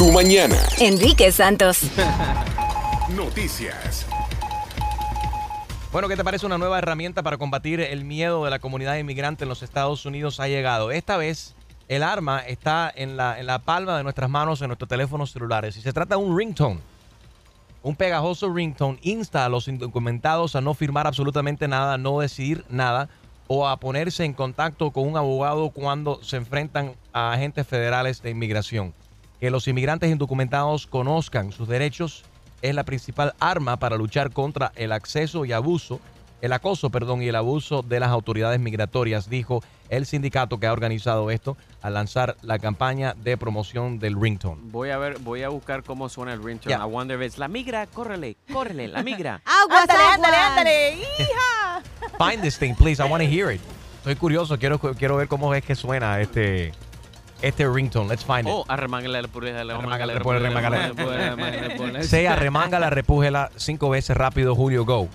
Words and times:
tu 0.00 0.10
mañana. 0.12 0.56
Enrique 0.78 1.30
Santos. 1.30 1.82
Noticias. 3.14 4.06
Bueno, 5.92 6.08
¿qué 6.08 6.16
te 6.16 6.24
parece 6.24 6.46
una 6.46 6.56
nueva 6.56 6.78
herramienta 6.78 7.22
para 7.22 7.36
combatir 7.36 7.82
el 7.82 8.06
miedo 8.06 8.42
de 8.46 8.50
la 8.50 8.60
comunidad 8.60 8.96
inmigrante 8.96 9.44
en 9.44 9.50
los 9.50 9.62
Estados 9.62 10.06
Unidos? 10.06 10.40
Ha 10.40 10.48
llegado. 10.48 10.90
Esta 10.90 11.18
vez 11.18 11.54
el 11.88 12.02
arma 12.02 12.40
está 12.40 12.90
en 12.96 13.18
la, 13.18 13.38
en 13.38 13.44
la 13.44 13.58
palma 13.58 13.98
de 13.98 14.02
nuestras 14.02 14.30
manos 14.30 14.62
en 14.62 14.68
nuestros 14.68 14.88
teléfonos 14.88 15.32
celulares. 15.32 15.76
Y 15.76 15.82
se 15.82 15.92
trata 15.92 16.16
de 16.16 16.22
un 16.22 16.34
ringtone. 16.34 16.80
Un 17.82 17.94
pegajoso 17.94 18.50
ringtone 18.50 18.98
insta 19.02 19.44
a 19.44 19.50
los 19.50 19.68
indocumentados 19.68 20.56
a 20.56 20.62
no 20.62 20.72
firmar 20.72 21.08
absolutamente 21.08 21.68
nada, 21.68 21.98
no 21.98 22.20
decidir 22.20 22.64
nada 22.70 23.10
o 23.48 23.68
a 23.68 23.76
ponerse 23.76 24.24
en 24.24 24.32
contacto 24.32 24.92
con 24.92 25.06
un 25.06 25.18
abogado 25.18 25.68
cuando 25.68 26.24
se 26.24 26.38
enfrentan 26.38 26.94
a 27.12 27.32
agentes 27.32 27.66
federales 27.66 28.22
de 28.22 28.30
inmigración. 28.30 28.94
Que 29.40 29.50
los 29.50 29.66
inmigrantes 29.66 30.10
indocumentados 30.10 30.86
conozcan 30.86 31.50
sus 31.50 31.66
derechos 31.66 32.24
es 32.62 32.74
la 32.74 32.84
principal 32.84 33.34
arma 33.40 33.78
para 33.78 33.96
luchar 33.96 34.32
contra 34.32 34.72
el 34.76 34.92
acceso 34.92 35.44
y 35.46 35.52
abuso, 35.52 35.98
el 36.42 36.52
acoso, 36.52 36.90
perdón, 36.90 37.22
y 37.22 37.28
el 37.28 37.36
abuso 37.36 37.82
de 37.82 38.00
las 38.00 38.10
autoridades 38.10 38.60
migratorias, 38.60 39.30
dijo 39.30 39.62
el 39.88 40.06
sindicato 40.06 40.60
que 40.60 40.66
ha 40.66 40.72
organizado 40.72 41.30
esto 41.30 41.56
al 41.82 41.94
lanzar 41.94 42.36
la 42.42 42.58
campaña 42.58 43.14
de 43.14 43.36
promoción 43.36 43.98
del 43.98 44.20
ringtone. 44.20 44.60
Voy 44.64 44.90
a 44.90 44.98
ver, 44.98 45.18
voy 45.18 45.42
a 45.42 45.48
buscar 45.48 45.82
cómo 45.82 46.08
suena 46.08 46.32
el 46.32 46.42
ringtone. 46.42 46.76
Yeah. 46.76 46.86
I 46.86 46.88
wonder 46.90 47.20
if 47.20 47.26
it's 47.26 47.38
la 47.38 47.48
migra, 47.48 47.86
córrele, 47.86 48.36
córrele, 48.52 48.88
la 48.88 49.02
migra. 49.02 49.42
Aguas, 49.64 49.82
Ándale, 49.82 50.04
ándale, 50.04 50.36
ándale. 50.36 50.98
Hija. 51.18 51.82
Find 52.18 52.42
this 52.42 52.58
thing, 52.58 52.74
please. 52.74 53.02
I 53.02 53.08
want 53.08 53.22
to 53.22 53.28
hear 53.28 53.50
it. 53.50 53.60
Estoy 53.98 54.16
curioso, 54.16 54.58
quiero, 54.58 54.78
quiero 54.78 55.16
ver 55.16 55.28
cómo 55.28 55.54
es 55.54 55.62
que 55.62 55.74
suena 55.74 56.20
este, 56.20 56.72
este 57.42 57.66
ringtone. 57.68 58.08
Let's 58.08 58.24
find 58.24 58.46
it. 58.48 58.52
Oh, 58.54 58.64
arremángale 58.68 59.20
la 59.22 59.28
pureza, 59.28 59.60
Arremángale, 59.60 60.14
repule, 60.14 60.38
remangale. 60.38 60.76
arremángale. 60.78 62.04
Sea 62.04 62.36
remanga 62.36 62.78
repújela 62.90 63.50
cinco 63.56 63.90
veces 63.90 64.16
rápido, 64.16 64.54
Julio, 64.54 64.84
go. 64.84 65.08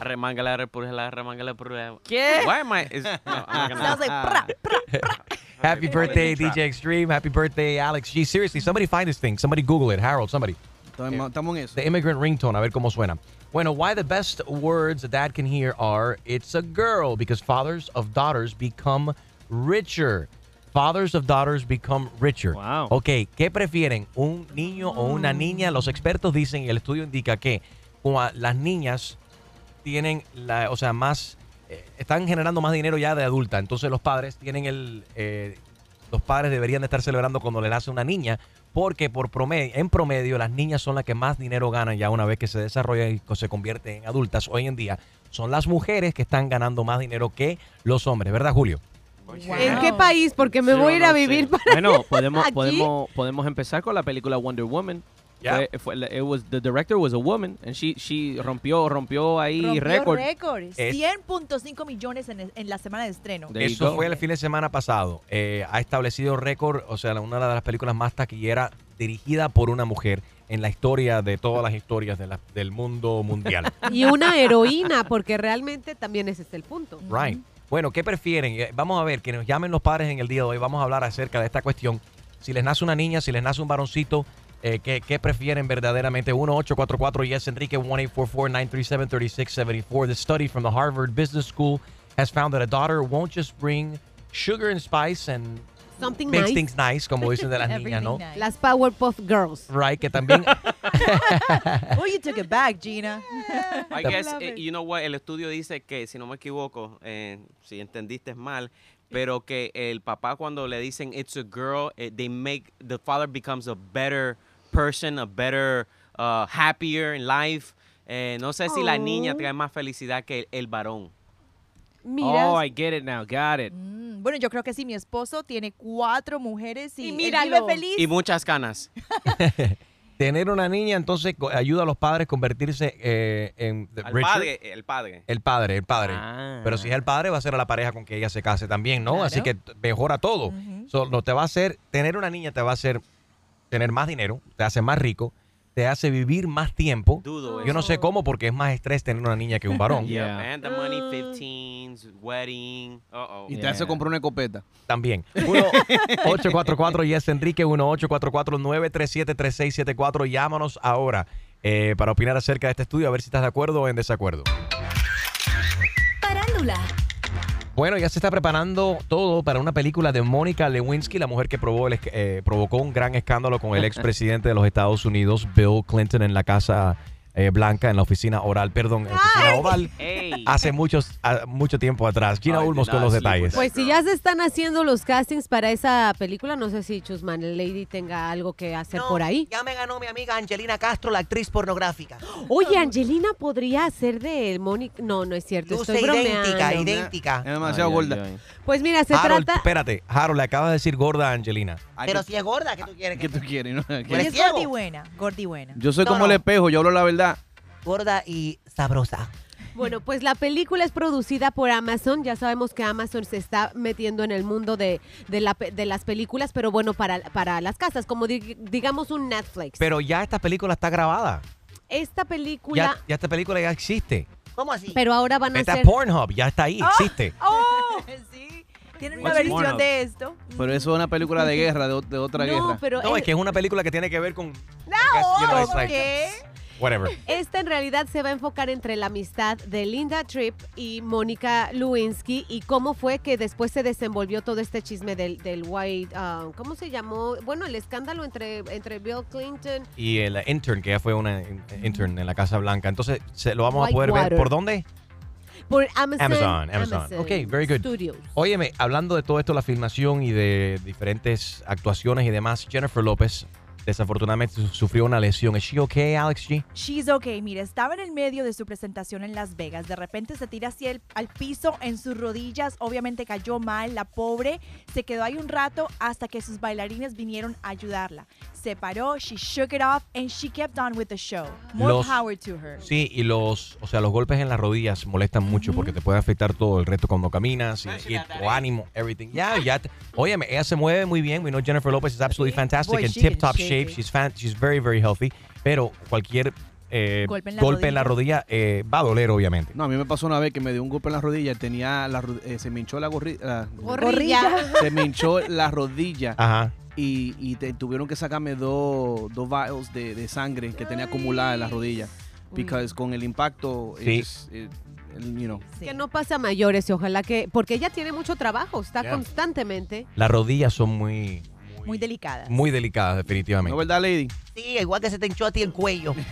Arremángale, 0.00 0.56
repújela, 0.56 1.06
arremángale, 1.08 1.52
repújela. 1.52 1.98
¿Qué? 2.04 2.40
Why 2.44 2.60
am 2.60 2.72
I? 2.72 2.88
is- 2.90 3.04
no, 3.04 3.44
I'm 3.48 3.68
gonna- 3.70 3.82
Sounds 3.82 4.00
like 4.00 4.10
pra, 4.10 4.46
pra, 4.62 4.80
pra. 5.00 5.38
Happy 5.62 5.86
birthday, 5.86 6.34
DJ 6.34 6.58
Extreme. 6.66 7.08
Happy 7.10 7.28
birthday, 7.28 7.78
Alex 7.78 8.10
G. 8.12 8.24
Seriously, 8.24 8.60
somebody 8.60 8.84
find 8.86 9.06
this 9.06 9.18
thing. 9.18 9.38
Somebody 9.38 9.62
Google 9.62 9.90
it. 9.92 10.00
Harold, 10.00 10.28
somebody. 10.28 10.56
Estamos 10.90 11.28
estamos 11.28 11.56
en 11.56 11.64
eso. 11.64 11.74
The 11.76 11.86
immigrant 11.86 12.18
ringtone, 12.20 12.56
a 12.56 12.60
ver 12.60 12.70
cómo 12.70 12.90
suena. 12.90 13.16
Bueno, 13.52 13.70
why 13.72 13.94
the 13.94 14.02
best 14.02 14.40
words 14.48 15.04
a 15.04 15.08
dad 15.08 15.34
can 15.34 15.46
hear 15.46 15.74
are 15.78 16.18
it's 16.24 16.54
a 16.56 16.62
girl 16.62 17.16
because 17.16 17.40
fathers 17.40 17.88
of 17.94 18.12
daughters 18.12 18.54
become 18.54 19.14
richer. 19.50 20.28
Fathers 20.72 21.14
of 21.14 21.26
daughters 21.26 21.66
become 21.66 22.08
richer. 22.18 22.54
Wow. 22.54 22.86
Ok, 22.88 23.08
¿qué 23.36 23.50
prefieren? 23.50 24.06
¿Un 24.14 24.46
niño 24.54 24.90
o 24.90 25.06
una 25.06 25.32
niña? 25.32 25.70
Los 25.70 25.86
expertos 25.86 26.32
dicen 26.32 26.62
y 26.62 26.70
el 26.70 26.78
estudio 26.78 27.04
indica 27.04 27.36
que 27.36 27.60
las 28.34 28.56
niñas 28.56 29.18
tienen, 29.82 30.22
la, 30.34 30.70
o 30.70 30.76
sea, 30.76 30.92
más, 30.92 31.36
eh, 31.68 31.84
están 31.98 32.26
generando 32.26 32.60
más 32.60 32.72
dinero 32.72 32.96
ya 32.96 33.14
de 33.14 33.22
adulta. 33.22 33.58
Entonces 33.58 33.90
los 33.90 34.00
padres 34.00 34.36
tienen 34.36 34.64
el, 34.64 35.04
eh, 35.14 35.58
los 36.10 36.22
padres 36.22 36.50
deberían 36.50 36.82
de 36.82 36.86
estar 36.86 37.02
celebrando 37.02 37.40
cuando 37.40 37.60
le 37.60 37.68
nace 37.68 37.90
una 37.90 38.04
niña, 38.04 38.38
porque 38.72 39.10
por 39.10 39.30
promedio, 39.30 39.72
en 39.74 39.90
promedio 39.90 40.38
las 40.38 40.50
niñas 40.50 40.80
son 40.80 40.94
las 40.94 41.04
que 41.04 41.14
más 41.14 41.38
dinero 41.38 41.70
ganan 41.70 41.98
ya 41.98 42.10
una 42.10 42.24
vez 42.24 42.38
que 42.38 42.46
se 42.46 42.58
desarrollan 42.58 43.20
y 43.28 43.36
se 43.36 43.48
convierten 43.48 43.98
en 43.98 44.06
adultas. 44.06 44.48
Hoy 44.50 44.66
en 44.66 44.76
día 44.76 44.98
son 45.30 45.50
las 45.50 45.66
mujeres 45.66 46.14
que 46.14 46.22
están 46.22 46.48
ganando 46.48 46.84
más 46.84 46.98
dinero 46.98 47.30
que 47.34 47.58
los 47.84 48.06
hombres, 48.06 48.32
¿verdad, 48.32 48.52
Julio? 48.52 48.78
¿En 49.34 49.78
qué 49.80 49.92
país? 49.92 50.32
Porque 50.36 50.62
me 50.62 50.72
Sí, 50.74 50.78
voy 50.78 50.92
a 50.94 50.96
ir 50.96 51.02
no 51.02 51.08
a 51.08 51.12
vivir 51.12 51.48
para 51.48 51.62
Bueno, 51.72 52.02
podemos, 52.08 52.44
aquí. 52.44 52.52
podemos, 52.54 53.10
podemos 53.10 53.46
empezar 53.46 53.82
con 53.82 53.94
la 53.94 54.02
película 54.02 54.36
Wonder 54.36 54.64
Woman. 54.64 55.02
Yeah. 55.40 55.66
Fue, 55.72 55.96
fue- 55.96 56.16
it 56.16 56.22
was, 56.22 56.44
the 56.50 56.60
director 56.60 56.96
was 56.96 57.12
a 57.12 57.16
woman 57.18 57.58
and 57.66 57.74
she, 57.74 57.94
she 57.94 58.40
rompió, 58.40 58.88
rompió 58.88 59.40
ahí 59.40 59.80
récord. 59.80 60.16
récord. 60.16 60.62
Es- 60.76 60.94
100.5 60.96 61.84
millones 61.84 62.28
en, 62.28 62.52
en 62.54 62.68
la 62.68 62.78
semana 62.78 63.04
de 63.04 63.10
estreno. 63.10 63.48
There 63.52 63.64
Eso 63.64 63.94
fue 63.96 64.06
el 64.06 64.16
fin 64.16 64.28
de 64.28 64.36
semana 64.36 64.70
pasado. 64.70 65.20
Eh, 65.28 65.66
ha 65.68 65.80
establecido 65.80 66.36
récord, 66.36 66.84
o 66.88 66.96
sea, 66.96 67.20
una 67.20 67.40
de 67.40 67.54
las 67.54 67.62
películas 67.62 67.96
más 67.96 68.14
taquilleras 68.14 68.70
dirigida 69.00 69.48
por 69.48 69.68
una 69.68 69.84
mujer 69.84 70.22
en 70.48 70.62
la 70.62 70.68
historia 70.68 71.22
de 71.22 71.38
todas 71.38 71.64
las 71.64 71.74
historias 71.74 72.18
de 72.20 72.28
la- 72.28 72.38
del 72.54 72.70
mundo 72.70 73.24
mundial. 73.24 73.72
Y 73.90 74.04
una 74.04 74.38
heroína, 74.38 75.02
porque 75.08 75.38
realmente 75.38 75.96
también 75.96 76.28
ese 76.28 76.42
es 76.42 76.54
el 76.54 76.62
punto. 76.62 77.00
Right. 77.10 77.40
Bueno, 77.72 77.90
¿qué 77.90 78.04
prefieren? 78.04 78.52
Eh, 78.60 78.70
Vamos 78.74 79.00
a 79.00 79.04
ver, 79.04 79.22
que 79.22 79.32
nos 79.32 79.46
llamen 79.46 79.70
los 79.70 79.80
padres 79.80 80.10
en 80.10 80.18
el 80.18 80.28
día 80.28 80.42
de 80.42 80.42
hoy. 80.42 80.58
Vamos 80.58 80.80
a 80.80 80.82
hablar 80.84 81.04
acerca 81.04 81.40
de 81.40 81.46
esta 81.46 81.62
cuestión. 81.62 82.02
Si 82.38 82.52
les 82.52 82.62
nace 82.62 82.84
una 82.84 82.94
niña, 82.94 83.22
si 83.22 83.32
les 83.32 83.42
nace 83.42 83.62
un 83.62 83.68
varoncito, 83.68 84.26
eh, 84.62 84.80
¿qué, 84.80 85.18
prefieren 85.18 85.68
verdaderamente? 85.68 86.34
1-844 86.34 87.26
Yes 87.26 87.48
Enrique 87.48 87.78
1-844-937-3674. 87.78 90.06
The 90.06 90.14
study 90.14 90.48
from 90.48 90.64
the 90.64 90.70
Harvard 90.70 91.14
Business 91.14 91.46
School 91.46 91.80
has 92.18 92.30
found 92.30 92.52
that 92.52 92.60
a 92.60 92.66
daughter 92.66 93.02
won't 93.02 93.32
just 93.34 93.58
bring 93.58 93.98
sugar 94.32 94.68
and 94.68 94.78
spice 94.78 95.32
and 95.32 95.58
Something 96.02 96.30
makes 96.30 96.42
nice. 96.48 96.54
things 96.54 96.76
nice, 96.76 97.08
como 97.08 97.30
dicen 97.30 97.48
de 97.50 97.58
las 97.58 97.68
niñas, 97.80 98.02
¿no? 98.02 98.18
Nice. 98.18 98.38
Las 98.38 98.56
Powerpuff 98.56 99.18
Girls. 99.26 99.66
Right, 99.70 99.98
que 100.00 100.10
también 100.10 100.44
Oh, 101.98 102.06
you 102.06 102.18
took 102.18 102.38
it 102.38 102.48
back, 102.48 102.80
Gina. 102.80 103.22
I 103.90 104.02
guess, 104.02 104.26
eh, 104.40 104.50
it. 104.52 104.58
you 104.58 104.70
know 104.70 104.82
what, 104.82 105.02
el 105.02 105.14
estudio 105.14 105.48
dice 105.48 105.80
que, 105.86 106.06
si 106.06 106.18
no 106.18 106.26
me 106.26 106.36
equivoco, 106.36 106.98
eh, 107.02 107.38
si 107.62 107.80
entendiste 107.80 108.34
mal, 108.34 108.70
pero 109.10 109.40
que 109.40 109.70
el 109.74 110.00
papá 110.00 110.36
cuando 110.36 110.66
le 110.66 110.80
dicen 110.80 111.12
it's 111.12 111.36
a 111.36 111.42
girl, 111.44 111.90
eh, 111.96 112.10
they 112.14 112.28
make, 112.28 112.72
the 112.78 112.98
father 112.98 113.26
becomes 113.26 113.68
a 113.68 113.74
better 113.74 114.36
person, 114.72 115.18
a 115.18 115.26
better, 115.26 115.86
uh, 116.18 116.46
happier 116.46 117.14
in 117.14 117.26
life. 117.26 117.74
Eh, 118.06 118.36
no 118.40 118.52
sé 118.52 118.68
si 118.68 118.82
la 118.82 118.98
niña 118.98 119.32
Oh. 119.34 119.36
trae 119.36 119.52
más 119.52 119.70
felicidad 119.70 120.24
que 120.24 120.40
el, 120.40 120.48
el 120.50 120.66
varón. 120.66 121.10
Mira. 122.04 122.50
Oh, 122.50 122.62
I 122.62 122.68
get 122.74 122.92
it 122.92 123.04
now, 123.04 123.22
got 123.22 123.60
it. 123.60 123.72
Mm, 123.72 124.22
bueno, 124.22 124.38
yo 124.38 124.50
creo 124.50 124.62
que 124.62 124.74
sí, 124.74 124.84
mi 124.84 124.94
esposo 124.94 125.42
tiene 125.42 125.72
cuatro 125.72 126.38
mujeres 126.38 126.98
y, 126.98 127.06
Y 127.06 127.08
él 127.10 127.16
míralo. 127.16 127.64
vive 127.64 127.74
feliz. 127.74 127.98
Y 127.98 128.06
muchas 128.06 128.44
ganas. 128.44 128.90
tener 130.22 130.50
una 130.50 130.68
niña 130.68 130.96
entonces 130.96 131.34
ayuda 131.52 131.82
a 131.82 131.86
los 131.86 131.96
padres 131.96 132.26
a 132.26 132.26
convertirse 132.26 132.96
eh, 133.00 133.54
en 133.56 133.88
Al 134.04 134.12
padre, 134.20 134.60
el 134.72 134.84
padre. 134.84 135.24
El 135.26 135.40
padre, 135.40 135.76
el 135.76 135.82
padre. 135.82 136.14
Ah. 136.16 136.60
Pero 136.62 136.78
si 136.78 136.88
es 136.88 136.94
el 136.94 137.02
padre, 137.02 137.30
va 137.30 137.38
a 137.38 137.40
ser 137.40 137.54
a 137.54 137.58
la 137.58 137.66
pareja 137.66 137.90
con 137.90 138.04
que 138.04 138.16
ella 138.16 138.28
se 138.28 138.40
case 138.40 138.68
también, 138.68 139.02
¿no? 139.02 139.12
Claro. 139.12 139.24
Así 139.26 139.42
que 139.42 139.56
mejora 139.82 140.18
todo. 140.18 140.52
So, 140.86 141.06
no 141.06 141.22
te 141.22 141.32
va 141.32 141.42
a 141.42 141.46
hacer, 141.46 141.78
tener 141.90 142.16
una 142.16 142.30
niña 142.30 142.52
te 142.52 142.62
va 142.62 142.70
a 142.70 142.74
hacer 142.74 143.00
tener 143.68 143.90
más 143.90 144.06
dinero, 144.06 144.40
te 144.54 144.64
hace 144.64 144.82
más 144.82 144.98
rico, 144.98 145.32
te 145.74 145.86
hace 145.86 146.10
vivir 146.10 146.48
más 146.48 146.74
tiempo. 146.74 147.20
Dudo 147.24 147.64
Yo 147.64 147.72
no 147.72 147.80
sé 147.82 147.96
cómo, 147.98 148.22
porque 148.24 148.48
es 148.48 148.52
más 148.52 148.72
estrés 148.74 149.02
tener 149.02 149.22
una 149.22 149.36
niña 149.36 149.58
que 149.58 149.68
un 149.68 149.78
varón. 149.78 150.06
Yeah, 150.12 150.26
Yeah. 150.26 150.36
man, 150.36 150.60
the 150.60 150.68
money, 150.70 151.00
15s, 151.00 152.12
wedding. 152.20 153.00
Uh-oh. 153.12 153.46
Y 153.48 153.56
te 153.56 153.66
hace 153.68 153.86
comprar 153.86 154.08
una 154.08 154.16
escopeta. 154.16 154.62
También. 154.86 155.24
1-844 155.34 157.06
Yes 157.06 157.28
Enrique, 157.28 157.64
1-844-937-3674. 157.64 160.26
Llámanos 160.26 160.78
ahora 160.82 161.26
eh, 161.62 161.94
para 161.96 162.12
opinar 162.12 162.36
acerca 162.36 162.66
de 162.66 162.72
este 162.72 162.82
estudio, 162.82 163.08
a 163.08 163.10
ver 163.10 163.22
si 163.22 163.28
estás 163.28 163.40
de 163.42 163.48
acuerdo 163.48 163.80
o 163.82 163.88
en 163.88 163.96
desacuerdo. 163.96 164.42
Parándula. 166.20 166.74
Bueno, 167.74 167.96
ya 167.96 168.10
se 168.10 168.18
está 168.18 168.30
preparando 168.30 168.98
todo 169.08 169.42
para 169.42 169.58
una 169.58 169.72
película 169.72 170.12
de 170.12 170.20
Mónica 170.20 170.68
Lewinsky, 170.68 171.18
la 171.18 171.26
mujer 171.26 171.48
que 171.48 171.56
probó 171.56 171.88
el 171.88 171.98
eh, 172.04 172.42
provocó 172.44 172.76
un 172.76 172.92
gran 172.92 173.14
escándalo 173.14 173.58
con 173.58 173.74
el 173.76 173.84
expresidente 173.86 174.48
de 174.50 174.54
los 174.54 174.66
Estados 174.66 175.06
Unidos, 175.06 175.48
Bill 175.56 175.82
Clinton, 175.86 176.22
en 176.22 176.34
la 176.34 176.44
Casa 176.44 176.96
eh, 177.34 177.50
Blanca, 177.50 177.88
en 177.90 177.96
la 177.96 178.02
oficina 178.02 178.42
oral, 178.42 178.70
perdón, 178.72 179.02
en 179.06 179.10
la 179.10 179.16
oficina 179.16 179.54
oval, 179.54 179.90
Hey. 179.98 180.44
hace 180.46 180.72
muchos, 180.72 181.18
a- 181.22 181.46
mucho 181.46 181.78
tiempo 181.78 182.06
atrás. 182.06 182.38
Gina 182.40 182.60
did 182.60 182.66
Ulmos 182.68 182.88
con 182.88 183.00
los 183.00 183.12
detalles. 183.12 183.52
with 183.52 183.54
Pues 183.54 183.72
si 183.72 183.86
ya 183.86 184.02
se 184.02 184.12
están 184.12 184.40
haciendo 184.40 184.84
los 184.84 185.04
castings 185.04 185.48
para 185.48 185.70
esa 185.70 186.12
película, 186.18 186.56
no 186.56 186.68
sé 186.70 186.82
si 186.82 187.00
Chusman 187.00 187.56
Lady 187.56 187.86
tenga 187.86 188.30
algo 188.30 188.52
que 188.52 188.74
hacer 188.74 189.00
por 189.08 189.22
ahí. 189.22 189.48
Ya 189.50 189.62
me 189.62 189.74
ganó 189.74 189.98
mi 189.98 190.06
amiga 190.06 190.36
Angelina 190.36 190.76
Castro, 190.78 191.10
la 191.10 191.20
actriz 191.20 191.48
pornográfica. 191.50 192.18
Oye, 192.48 192.76
Angelina 192.76 193.28
podría 193.38 193.88
ser 193.90 194.20
de 194.20 194.58
Mónica. 194.58 195.02
No, 195.02 195.24
no 195.24 195.34
es 195.34 195.44
cierto. 195.44 195.74
Luce 195.76 195.94
Estoy 195.94 196.10
idéntica, 196.10 196.56
bromeando. 196.68 196.90
idéntica. 196.90 197.38
Es 197.38 197.44
demasiado 197.52 197.88
Ay, 197.90 197.96
ay, 198.02 198.08
gorda. 198.08 198.24
ay. 198.24 198.38
Pues 198.66 198.82
mira, 198.82 199.02
se 199.04 199.14
Harold, 199.14 199.44
trata. 199.46 199.58
espérate, 199.58 200.02
Harold, 200.06 200.36
le 200.36 200.42
acabas 200.44 200.68
de 200.68 200.72
decir 200.74 200.96
gorda 200.96 201.30
a 201.30 201.32
Angelina. 201.32 201.76
Ay, 201.96 202.06
Pero 202.08 202.20
¿qué- 202.20 202.26
si 202.26 202.36
es 202.36 202.42
gorda, 202.42 202.76
¿qué 202.76 202.84
tú 202.84 202.92
quieres? 202.94 203.18
¿Qué 203.18 203.28
que 203.28 203.38
tú 203.40 203.44
quieres? 203.46 203.74
no? 203.74 203.82
¿Tú 203.82 203.92
Y 203.92 204.14
eres 204.14 204.26
es 204.28 204.32
ciego? 204.34 204.52
gordi 204.52 204.66
buena, 204.66 205.04
gordi 205.18 205.46
buena. 205.46 205.72
Yo 205.76 205.92
soy 205.92 206.04
No, 206.04 206.12
como 206.12 206.26
el 206.26 206.32
espejo, 206.32 206.68
yo 206.70 206.80
hablo 206.80 206.90
la 206.90 207.02
verdad. 207.02 207.21
Gorda 207.84 208.22
y 208.26 208.58
sabrosa. 208.74 209.28
Bueno, 209.74 210.00
pues 210.00 210.22
la 210.22 210.34
película 210.34 210.84
es 210.84 210.92
producida 210.92 211.50
por 211.50 211.70
Amazon. 211.70 212.24
Ya 212.24 212.36
sabemos 212.36 212.74
que 212.74 212.84
Amazon 212.84 213.24
se 213.24 213.38
está 213.38 213.72
metiendo 213.74 214.22
en 214.22 214.30
el 214.30 214.44
mundo 214.44 214.76
de, 214.76 215.00
de, 215.28 215.40
la 215.40 215.54
pe- 215.54 215.70
de 215.70 215.86
las 215.86 216.04
películas, 216.04 216.52
pero 216.52 216.70
bueno, 216.70 216.92
para, 216.92 217.20
para 217.30 217.60
las 217.62 217.76
casas, 217.78 218.04
como 218.04 218.26
di- 218.26 218.54
digamos 218.58 219.10
un 219.10 219.30
Netflix. 219.30 219.78
Pero 219.78 220.00
ya 220.02 220.22
esta 220.22 220.38
película 220.38 220.74
está 220.74 220.90
grabada. 220.90 221.40
Esta 221.88 222.24
película, 222.26 222.96
Ya, 222.98 223.04
ya 223.08 223.14
esta 223.14 223.28
película 223.28 223.60
ya 223.60 223.70
existe. 223.70 224.26
¿Cómo 224.54 224.72
así? 224.72 224.92
pero 224.94 225.14
ahora 225.14 225.38
van 225.38 225.56
a 225.56 225.60
Está 225.60 225.74
ser... 225.76 225.86
Pornhub, 225.86 226.30
ya 226.34 226.48
está 226.48 226.64
ahí, 226.64 226.78
existe. 226.80 227.32
¡Oh! 227.40 228.02
sí. 228.32 228.66
Tienen 228.98 229.20
una 229.20 229.32
versión 229.32 229.76
de 229.78 230.02
esto. 230.02 230.36
Pero 230.56 230.72
eso 230.74 230.90
es 230.92 230.96
una 230.96 231.08
película 231.08 231.44
de 231.46 231.56
guerra, 231.56 231.88
de, 231.88 232.00
de 232.06 232.18
otra 232.18 232.44
no, 232.44 232.52
guerra. 232.52 232.78
pero 232.80 233.00
No, 233.02 233.16
es- 233.16 233.22
es 233.22 233.24
que 233.24 233.30
es 233.32 233.36
una 233.38 233.52
película 233.52 233.82
que 233.82 233.90
tiene 233.90 234.10
que 234.10 234.20
ver 234.20 234.34
con... 234.34 234.52
No, 234.86 235.86
¿qué? 235.88 236.28
Whatever. 236.82 237.10
Esta 237.28 237.60
en 237.60 237.66
realidad 237.66 238.06
se 238.10 238.22
va 238.22 238.30
a 238.30 238.32
enfocar 238.32 238.68
entre 238.68 238.96
la 238.96 239.06
amistad 239.06 239.56
de 239.58 239.86
Linda 239.86 240.24
Tripp 240.24 240.54
y 240.76 241.00
Mónica 241.02 241.70
Lewinsky 241.72 242.44
y 242.48 242.60
cómo 242.62 242.94
fue 242.94 243.20
que 243.20 243.36
después 243.36 243.70
se 243.70 243.82
desenvolvió 243.82 244.42
todo 244.42 244.60
este 244.60 244.82
chisme 244.82 245.14
del, 245.14 245.38
del 245.38 245.62
White, 245.66 246.14
ah, 246.16 246.48
¿cómo 246.56 246.74
se 246.74 246.90
llamó? 246.90 247.36
Bueno, 247.44 247.66
el 247.66 247.74
escándalo 247.76 248.24
entre, 248.24 248.58
entre 248.58 248.98
Bill 248.98 249.22
Clinton. 249.30 249.84
Y 249.96 250.18
el 250.18 250.36
intern, 250.46 250.82
que 250.82 250.90
ya 250.90 251.00
fue 251.00 251.14
una 251.14 251.40
in- 251.42 251.62
intern 251.82 252.18
en 252.18 252.26
la 252.26 252.34
Casa 252.34 252.58
Blanca. 252.58 252.88
Entonces, 252.88 253.20
se, 253.32 253.54
lo 253.54 253.62
vamos 253.62 253.88
a 253.88 253.92
poder 253.92 254.10
ver. 254.10 254.14
Whitewater. 254.14 254.38
¿Por 254.38 254.48
dónde? 254.48 254.84
Por 255.68 255.86
Amazon. 255.94 256.20
Amazon, 256.32 256.74
Amazon. 256.74 257.20
Ok, 257.20 257.28
very 257.46 257.66
good. 257.66 257.78
Studios. 257.78 258.16
Óyeme, 258.34 258.72
hablando 258.78 259.14
de 259.14 259.22
todo 259.22 259.38
esto, 259.38 259.54
la 259.54 259.62
filmación 259.62 260.22
y 260.22 260.32
de 260.32 260.80
diferentes 260.84 261.62
actuaciones 261.66 262.26
y 262.26 262.30
demás, 262.30 262.66
Jennifer 262.68 263.02
López 263.02 263.46
desafortunadamente 263.86 264.54
su- 264.54 264.68
sufrió 264.68 265.04
una 265.04 265.20
lesión. 265.20 265.56
¿Es 265.56 265.64
she 265.64 265.78
okay, 265.80 266.14
Alex 266.14 266.48
G? 266.48 266.64
She's 266.74 267.08
okay. 267.08 267.40
Mira, 267.42 267.62
estaba 267.62 267.94
en 267.94 268.00
el 268.00 268.12
medio 268.12 268.44
de 268.44 268.52
su 268.52 268.64
presentación 268.66 269.24
en 269.24 269.34
Las 269.34 269.56
Vegas. 269.56 269.88
De 269.88 269.96
repente 269.96 270.36
se 270.36 270.46
tira 270.46 270.68
hacia 270.68 270.90
el 270.90 271.00
al 271.14 271.28
piso 271.28 271.76
en 271.80 271.98
sus 271.98 272.16
rodillas. 272.16 272.76
Obviamente 272.78 273.24
cayó 273.26 273.58
mal. 273.58 273.94
La 273.94 274.04
pobre 274.04 274.60
se 274.92 275.04
quedó 275.04 275.24
ahí 275.24 275.36
un 275.36 275.48
rato 275.48 275.88
hasta 275.98 276.28
que 276.28 276.40
sus 276.40 276.60
bailarines 276.60 277.14
vinieron 277.16 277.56
a 277.62 277.70
ayudarla. 277.70 278.26
Se 278.52 278.76
paró, 278.76 279.16
she 279.18 279.34
shook 279.36 279.72
it 279.72 279.82
off, 279.82 280.04
and 280.14 280.28
she 280.28 280.48
kept 280.48 280.78
on 280.78 280.96
with 280.96 281.06
the 281.06 281.16
show. 281.16 281.46
More 281.74 281.92
Los- 281.92 282.06
power 282.06 282.36
to 282.38 282.52
her. 282.56 282.80
Sí, 282.80 283.08
y 283.12 283.24
los, 283.24 283.76
o 283.80 283.86
sea, 283.88 284.00
los 284.00 284.12
golpes 284.12 284.38
en 284.38 284.48
las 284.48 284.60
rodillas 284.60 285.04
molestan 285.06 285.42
mucho 285.42 285.72
porque 285.72 285.92
te 285.92 286.00
puede 286.00 286.18
afectar 286.18 286.54
todo 286.54 286.78
el 286.78 286.86
resto 286.86 287.08
cuando 287.08 287.28
caminas, 287.30 287.84
y, 287.86 288.14
y 288.14 288.18
tu 288.38 288.48
ánimo, 288.48 288.86
everything. 288.94 289.30
Ya, 289.32 289.58
ya. 289.58 289.80
te- 289.80 289.90
óyeme, 290.14 290.46
ella 290.48 290.62
se 290.62 290.76
mueve 290.76 291.06
muy 291.06 291.20
bien. 291.22 291.42
We 291.44 291.50
know 291.50 291.60
Jennifer 291.64 291.90
Lopez 291.90 292.14
is 292.14 292.20
absolutely 292.20 292.54
fantastic 292.54 292.94
Boy, 292.94 293.04
in 293.04 293.10
she 293.10 293.20
tip 293.20 293.38
top 293.38 293.56
shake 293.56 293.71
shape. 293.80 293.92
She's 293.92 294.10
fan, 294.10 294.32
she's 294.34 294.58
very 294.58 294.80
very 294.80 295.00
healthy. 295.00 295.32
Pero 295.62 295.92
cualquier 296.08 296.52
eh, 296.94 297.24
Golpe 297.28 297.48
en 297.50 297.56
la 297.56 297.62
golpe 297.62 297.88
en 297.88 297.94
la 297.94 298.04
rodilla 298.04 298.44
eh, 298.48 298.84
va 298.92 298.98
a 298.98 299.02
doler, 299.02 299.30
obviamente. 299.30 299.72
No, 299.74 299.84
a 299.84 299.88
mí 299.88 299.96
me 299.96 300.04
pasó 300.04 300.26
una 300.26 300.38
vez 300.38 300.52
que 300.52 300.60
me 300.60 300.72
dio 300.72 300.82
un 300.82 300.88
golpe 300.90 301.08
en 301.08 301.14
la 301.14 301.20
rodilla, 301.22 301.54
tenía 301.54 302.06
la, 302.08 302.22
eh, 302.44 302.58
se 302.58 302.70
me 302.70 302.80
hinchó 302.80 303.00
la 303.00 303.06
gorrilla, 303.06 303.68
Gorrilla. 303.76 304.40
se 304.80 304.90
me 304.90 305.02
hinchó 305.02 305.40
la 305.48 305.70
rodilla 305.70 306.34
Ajá. 306.36 306.72
y, 306.96 307.34
y 307.38 307.56
te- 307.56 307.72
tuvieron 307.72 308.06
que 308.08 308.14
sacarme 308.16 308.56
dos 308.56 309.32
dos 309.32 309.48
vials 309.48 309.92
de, 309.94 310.14
de 310.14 310.28
sangre 310.28 310.74
que 310.74 310.84
tenía 310.84 311.06
acumulada 311.06 311.54
en 311.54 311.60
la 311.60 311.68
rodilla. 311.68 312.08
Porque 312.50 312.86
con 312.94 313.14
el 313.14 313.22
impacto, 313.24 313.94
Sí. 313.98 314.10
it's- 314.18 314.50
it- 314.52 314.70
you 315.18 315.46
know, 315.46 315.60
Sí. 315.78 315.86
Que 315.86 315.94
no 315.94 316.08
pasa 316.08 316.34
a 316.34 316.38
mayores 316.38 316.88
y 316.90 316.92
ojalá 316.92 317.22
que, 317.22 317.48
porque 317.50 317.74
ella 317.74 317.88
tiene 317.88 318.12
mucho 318.12 318.36
trabajo, 318.36 318.80
está 318.82 319.00
Yeah. 319.02 319.12
constantemente. 319.12 320.06
Las 320.16 320.30
rodillas 320.30 320.74
son 320.74 320.90
muy, 320.90 321.42
Muy 321.86 321.98
delicadas. 321.98 322.48
muy 322.50 322.70
delicadas, 322.70 323.16
definitivamente. 323.16 323.70
¿no 323.72 323.76
verdad, 323.76 324.00
Lady? 324.00 324.28
Sí, 324.54 324.78
igual 324.78 325.00
que 325.00 325.10
se 325.10 325.18
te 325.18 325.26
hinchó 325.26 325.46
a 325.46 325.50
ti 325.52 325.62
el 325.62 325.72
cuello. 325.72 326.14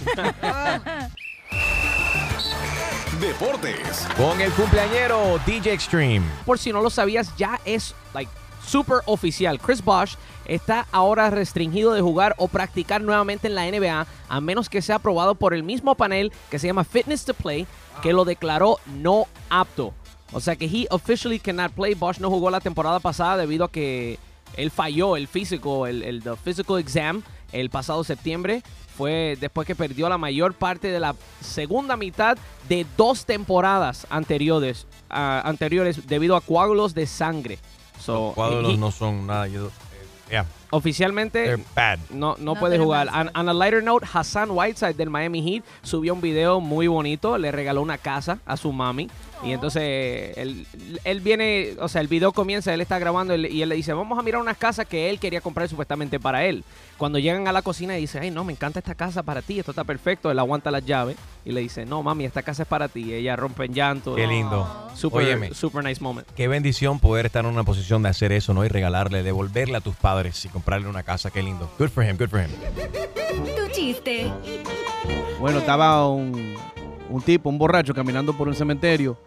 Deportes. 3.21 4.07
Con 4.17 4.41
el 4.41 4.51
cumpleañero 4.53 5.39
DJ 5.45 5.75
Extreme. 5.75 6.25
por 6.47 6.59
si 6.59 6.73
no 6.73 6.81
lo 6.81 6.89
sabías, 6.91 7.37
ya 7.37 7.61
es 7.65 7.95
like 8.15 8.31
super 8.67 8.99
oficial. 9.07 9.59
Chris 9.59 9.85
Bosh 9.85 10.15
está 10.47 10.87
ahora 10.93 11.29
restringido 11.31 11.93
de 11.93 12.01
jugar 12.01 12.35
o 12.39 12.49
practicar 12.49 13.03
nuevamente 13.03 13.47
en 13.49 13.55
la 13.55 13.71
NBA 13.71 14.07
a 14.29 14.41
menos 14.41 14.69
que 14.69 14.81
sea 14.81 14.97
aprobado 14.97 15.35
por 15.35 15.53
el 15.55 15.63
mismo 15.63 15.95
panel 15.97 16.33
que 16.51 16.59
se 16.59 16.67
llama 16.67 16.85
Fitness 16.85 17.25
to 17.25 17.35
Play 17.35 17.67
que 18.03 18.13
lo 18.13 18.25
declaró 18.25 18.79
no 18.87 19.27
apto. 19.51 19.93
O 20.33 20.41
sea 20.41 20.57
que 20.57 20.65
he 20.67 20.87
officially 20.91 21.39
cannot 21.41 21.73
play. 21.73 21.95
Bosch 21.95 22.21
no 22.21 22.31
jugó 22.31 22.51
la 22.51 22.61
temporada 22.61 23.01
pasada 23.01 23.37
debido 23.37 23.65
a 23.65 23.71
que 23.71 24.19
él 24.57 24.71
falló 24.71 25.17
el 25.17 25.29
físico, 25.29 25.87
el, 25.87 26.03
el 26.03 26.23
the 26.23 26.37
physical 26.37 26.79
exam 26.79 27.23
el 27.53 27.71
pasado 27.71 28.05
septiembre. 28.05 28.63
Fue 28.97 29.37
después 29.41 29.67
que 29.67 29.75
perdió 29.75 30.09
la 30.09 30.19
mayor 30.19 30.53
parte 30.55 30.89
de 30.89 31.01
la 31.01 31.15
segunda 31.41 31.97
mitad 31.97 32.37
de 32.69 32.85
dos 32.99 33.25
temporadas 33.25 34.07
anteriores, 34.11 34.87
ah, 35.09 35.41
anteriores 35.45 36.07
debido 36.07 36.37
a 36.37 36.41
coágulos 36.43 36.95
de 36.95 37.07
sangre. 37.07 37.59
So, 37.99 38.35
Los 38.37 38.75
he- 38.75 38.77
no 38.77 38.91
son 38.91 39.27
nada. 39.27 39.47
yo- 39.49 39.67
eh, 39.69 39.71
yeah, 40.31 40.47
oficialmente 40.71 41.57
bad. 41.75 41.99
no, 42.11 42.35
no, 42.39 42.55
No 42.55 42.57
puede 42.61 42.79
jugar. 42.79 43.09
On, 43.09 43.31
on 43.35 43.49
a 43.49 43.55
lighter 43.55 43.83
note, 43.83 44.07
Hassan 44.13 44.51
Whiteside 44.51 44.95
del 44.95 45.09
Miami 45.11 45.43
Heat 45.43 45.65
subió 45.83 46.13
un 46.15 46.21
video 46.21 46.61
muy 46.61 46.87
bonito. 46.87 47.39
Le 47.39 47.51
regaló 47.53 47.81
una 47.83 47.97
casa 47.99 48.39
a 48.45 48.57
su 48.57 48.73
mami. 48.73 49.09
Y 49.43 49.53
entonces 49.53 50.37
él, 50.37 50.67
él 51.05 51.21
viene, 51.21 51.71
o 51.81 51.89
sea, 51.89 52.03
el 52.03 52.09
video 52.09 52.31
comienza, 52.33 52.75
él 52.75 52.81
está 52.83 52.99
grabando 52.99 53.33
él- 53.33 53.47
y 53.51 53.63
él 53.63 53.71
le 53.71 53.75
dice, 53.75 53.93
vamos 53.95 54.19
a 54.19 54.23
mirar 54.23 54.41
unas 54.41 54.59
casas 54.59 54.87
que 54.87 55.09
él 55.09 55.19
quería 55.19 55.41
comprar 55.41 55.67
supuestamente 55.69 56.21
para 56.21 56.45
él. 56.45 56.63
Cuando 56.99 57.19
llegan 57.19 57.49
a 57.49 57.53
la 57.53 57.63
cocina 57.63 57.97
y 57.97 58.03
dice, 58.03 58.19
ay, 58.19 58.31
no, 58.31 58.45
me 58.45 58.53
encanta 58.53 58.81
esta 58.81 58.95
casa 58.95 59.23
para 59.23 59.41
ti, 59.41 59.59
esto 59.59 59.73
está 59.73 59.85
perfecto. 59.85 60.31
Él 60.31 60.39
aguanta 60.39 60.71
las 60.71 60.85
llaves 60.85 61.17
y 61.47 61.53
le 61.53 61.63
dice, 61.63 61.87
no, 61.87 62.03
mami, 62.03 62.27
esta 62.27 62.43
casa 62.43 62.65
es 62.65 62.69
para 62.69 62.89
ti. 62.89 63.05
Y 63.05 63.15
ella 63.15 63.35
rompe 63.37 63.65
en 63.65 63.73
llanto. 63.73 64.15
Qué 64.15 64.27
lindo. 64.27 64.91
Super, 64.95 65.23
Óyeme. 65.25 65.55
super 65.55 65.83
nice 65.83 66.03
moment. 66.03 66.29
Qué 66.37 66.47
bendición 66.47 67.01
poder 67.01 67.25
estar 67.25 67.43
en 67.45 67.51
una 67.51 67.65
posición 67.65 68.03
de 68.03 68.11
hacer 68.11 68.33
eso, 68.33 68.53
¿no? 68.53 68.63
Y 68.65 68.69
regalarle, 68.69 69.23
devolverle 69.23 69.79
a 69.79 69.81
tus 69.81 69.97
padres 69.97 70.45
y 70.45 70.49
comprarle 70.51 70.87
una 70.89 71.03
casa. 71.03 71.31
Qué 71.31 71.43
lindo. 71.43 71.71
Good 71.79 71.89
for 71.89 72.05
him, 72.05 72.19
good 72.19 72.29
for 72.29 72.41
him. 72.41 72.51
Tu 73.57 73.73
chiste. 73.73 74.31
Bueno, 75.39 75.61
estaba 75.61 76.07
un, 76.11 76.55
un 77.11 77.23
tipo, 77.23 77.49
un 77.51 77.59
borracho, 77.59 77.93
caminando 77.93 78.33
por 78.33 78.49
un 78.49 78.55
cementerio 78.55 79.19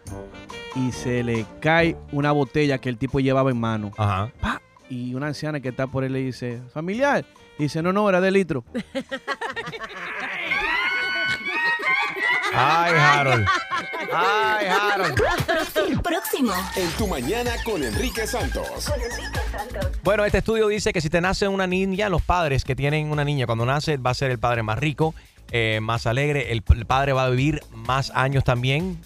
y 0.75 0.91
se 0.91 1.24
le 1.24 1.45
cae 1.59 1.95
una 2.12 2.31
botella 2.31 2.80
que 2.80 2.89
el 2.89 2.97
tipo 2.97 3.19
llevaba 3.19 3.51
en 3.51 3.59
mano. 3.59 3.91
Ajá. 3.97 4.31
¡Pa! 4.41 4.62
Y 4.89 5.13
una 5.15 5.27
anciana 5.27 5.59
que 5.59 5.69
está 5.69 5.88
por 5.88 6.03
él 6.03 6.13
le 6.13 6.19
dice, 6.19 6.62
familiar. 6.74 7.25
Y 7.57 7.63
dice, 7.63 7.81
no, 7.81 7.94
no, 7.94 8.09
era 8.09 8.21
de 8.21 8.31
litro. 8.31 8.63
Ay, 12.56 12.94
Harold. 12.95 13.47
Ay, 14.13 14.68
Harold. 14.68 15.19
Próximo. 16.03 16.53
En 16.75 16.89
tu 16.91 17.07
mañana 17.07 17.51
con 17.63 17.83
Enrique 17.83 18.27
Santos. 18.27 18.91
Bueno, 20.03 20.24
este 20.25 20.38
estudio 20.39 20.68
dice 20.68 20.94
que 20.94 21.01
si 21.01 21.09
te 21.09 21.19
nace 21.19 21.47
una 21.47 21.65
niña, 21.65 22.09
los 22.09 22.21
padres 22.21 22.63
que 22.63 22.75
tienen 22.75 23.09
una 23.09 23.24
niña 23.24 23.47
cuando 23.47 23.65
nace 23.65 23.97
va 23.97 24.12
a 24.12 24.13
ser 24.13 24.30
el 24.30 24.38
padre 24.38 24.62
más 24.62 24.77
rico, 24.77 25.15
eh, 25.53 25.79
más 25.81 26.05
alegre, 26.07 26.51
el, 26.51 26.63
el 26.75 26.85
padre 26.85 27.13
va 27.13 27.23
a 27.25 27.29
vivir 27.29 27.61
más 27.71 28.11
años 28.15 28.44
también. 28.44 29.00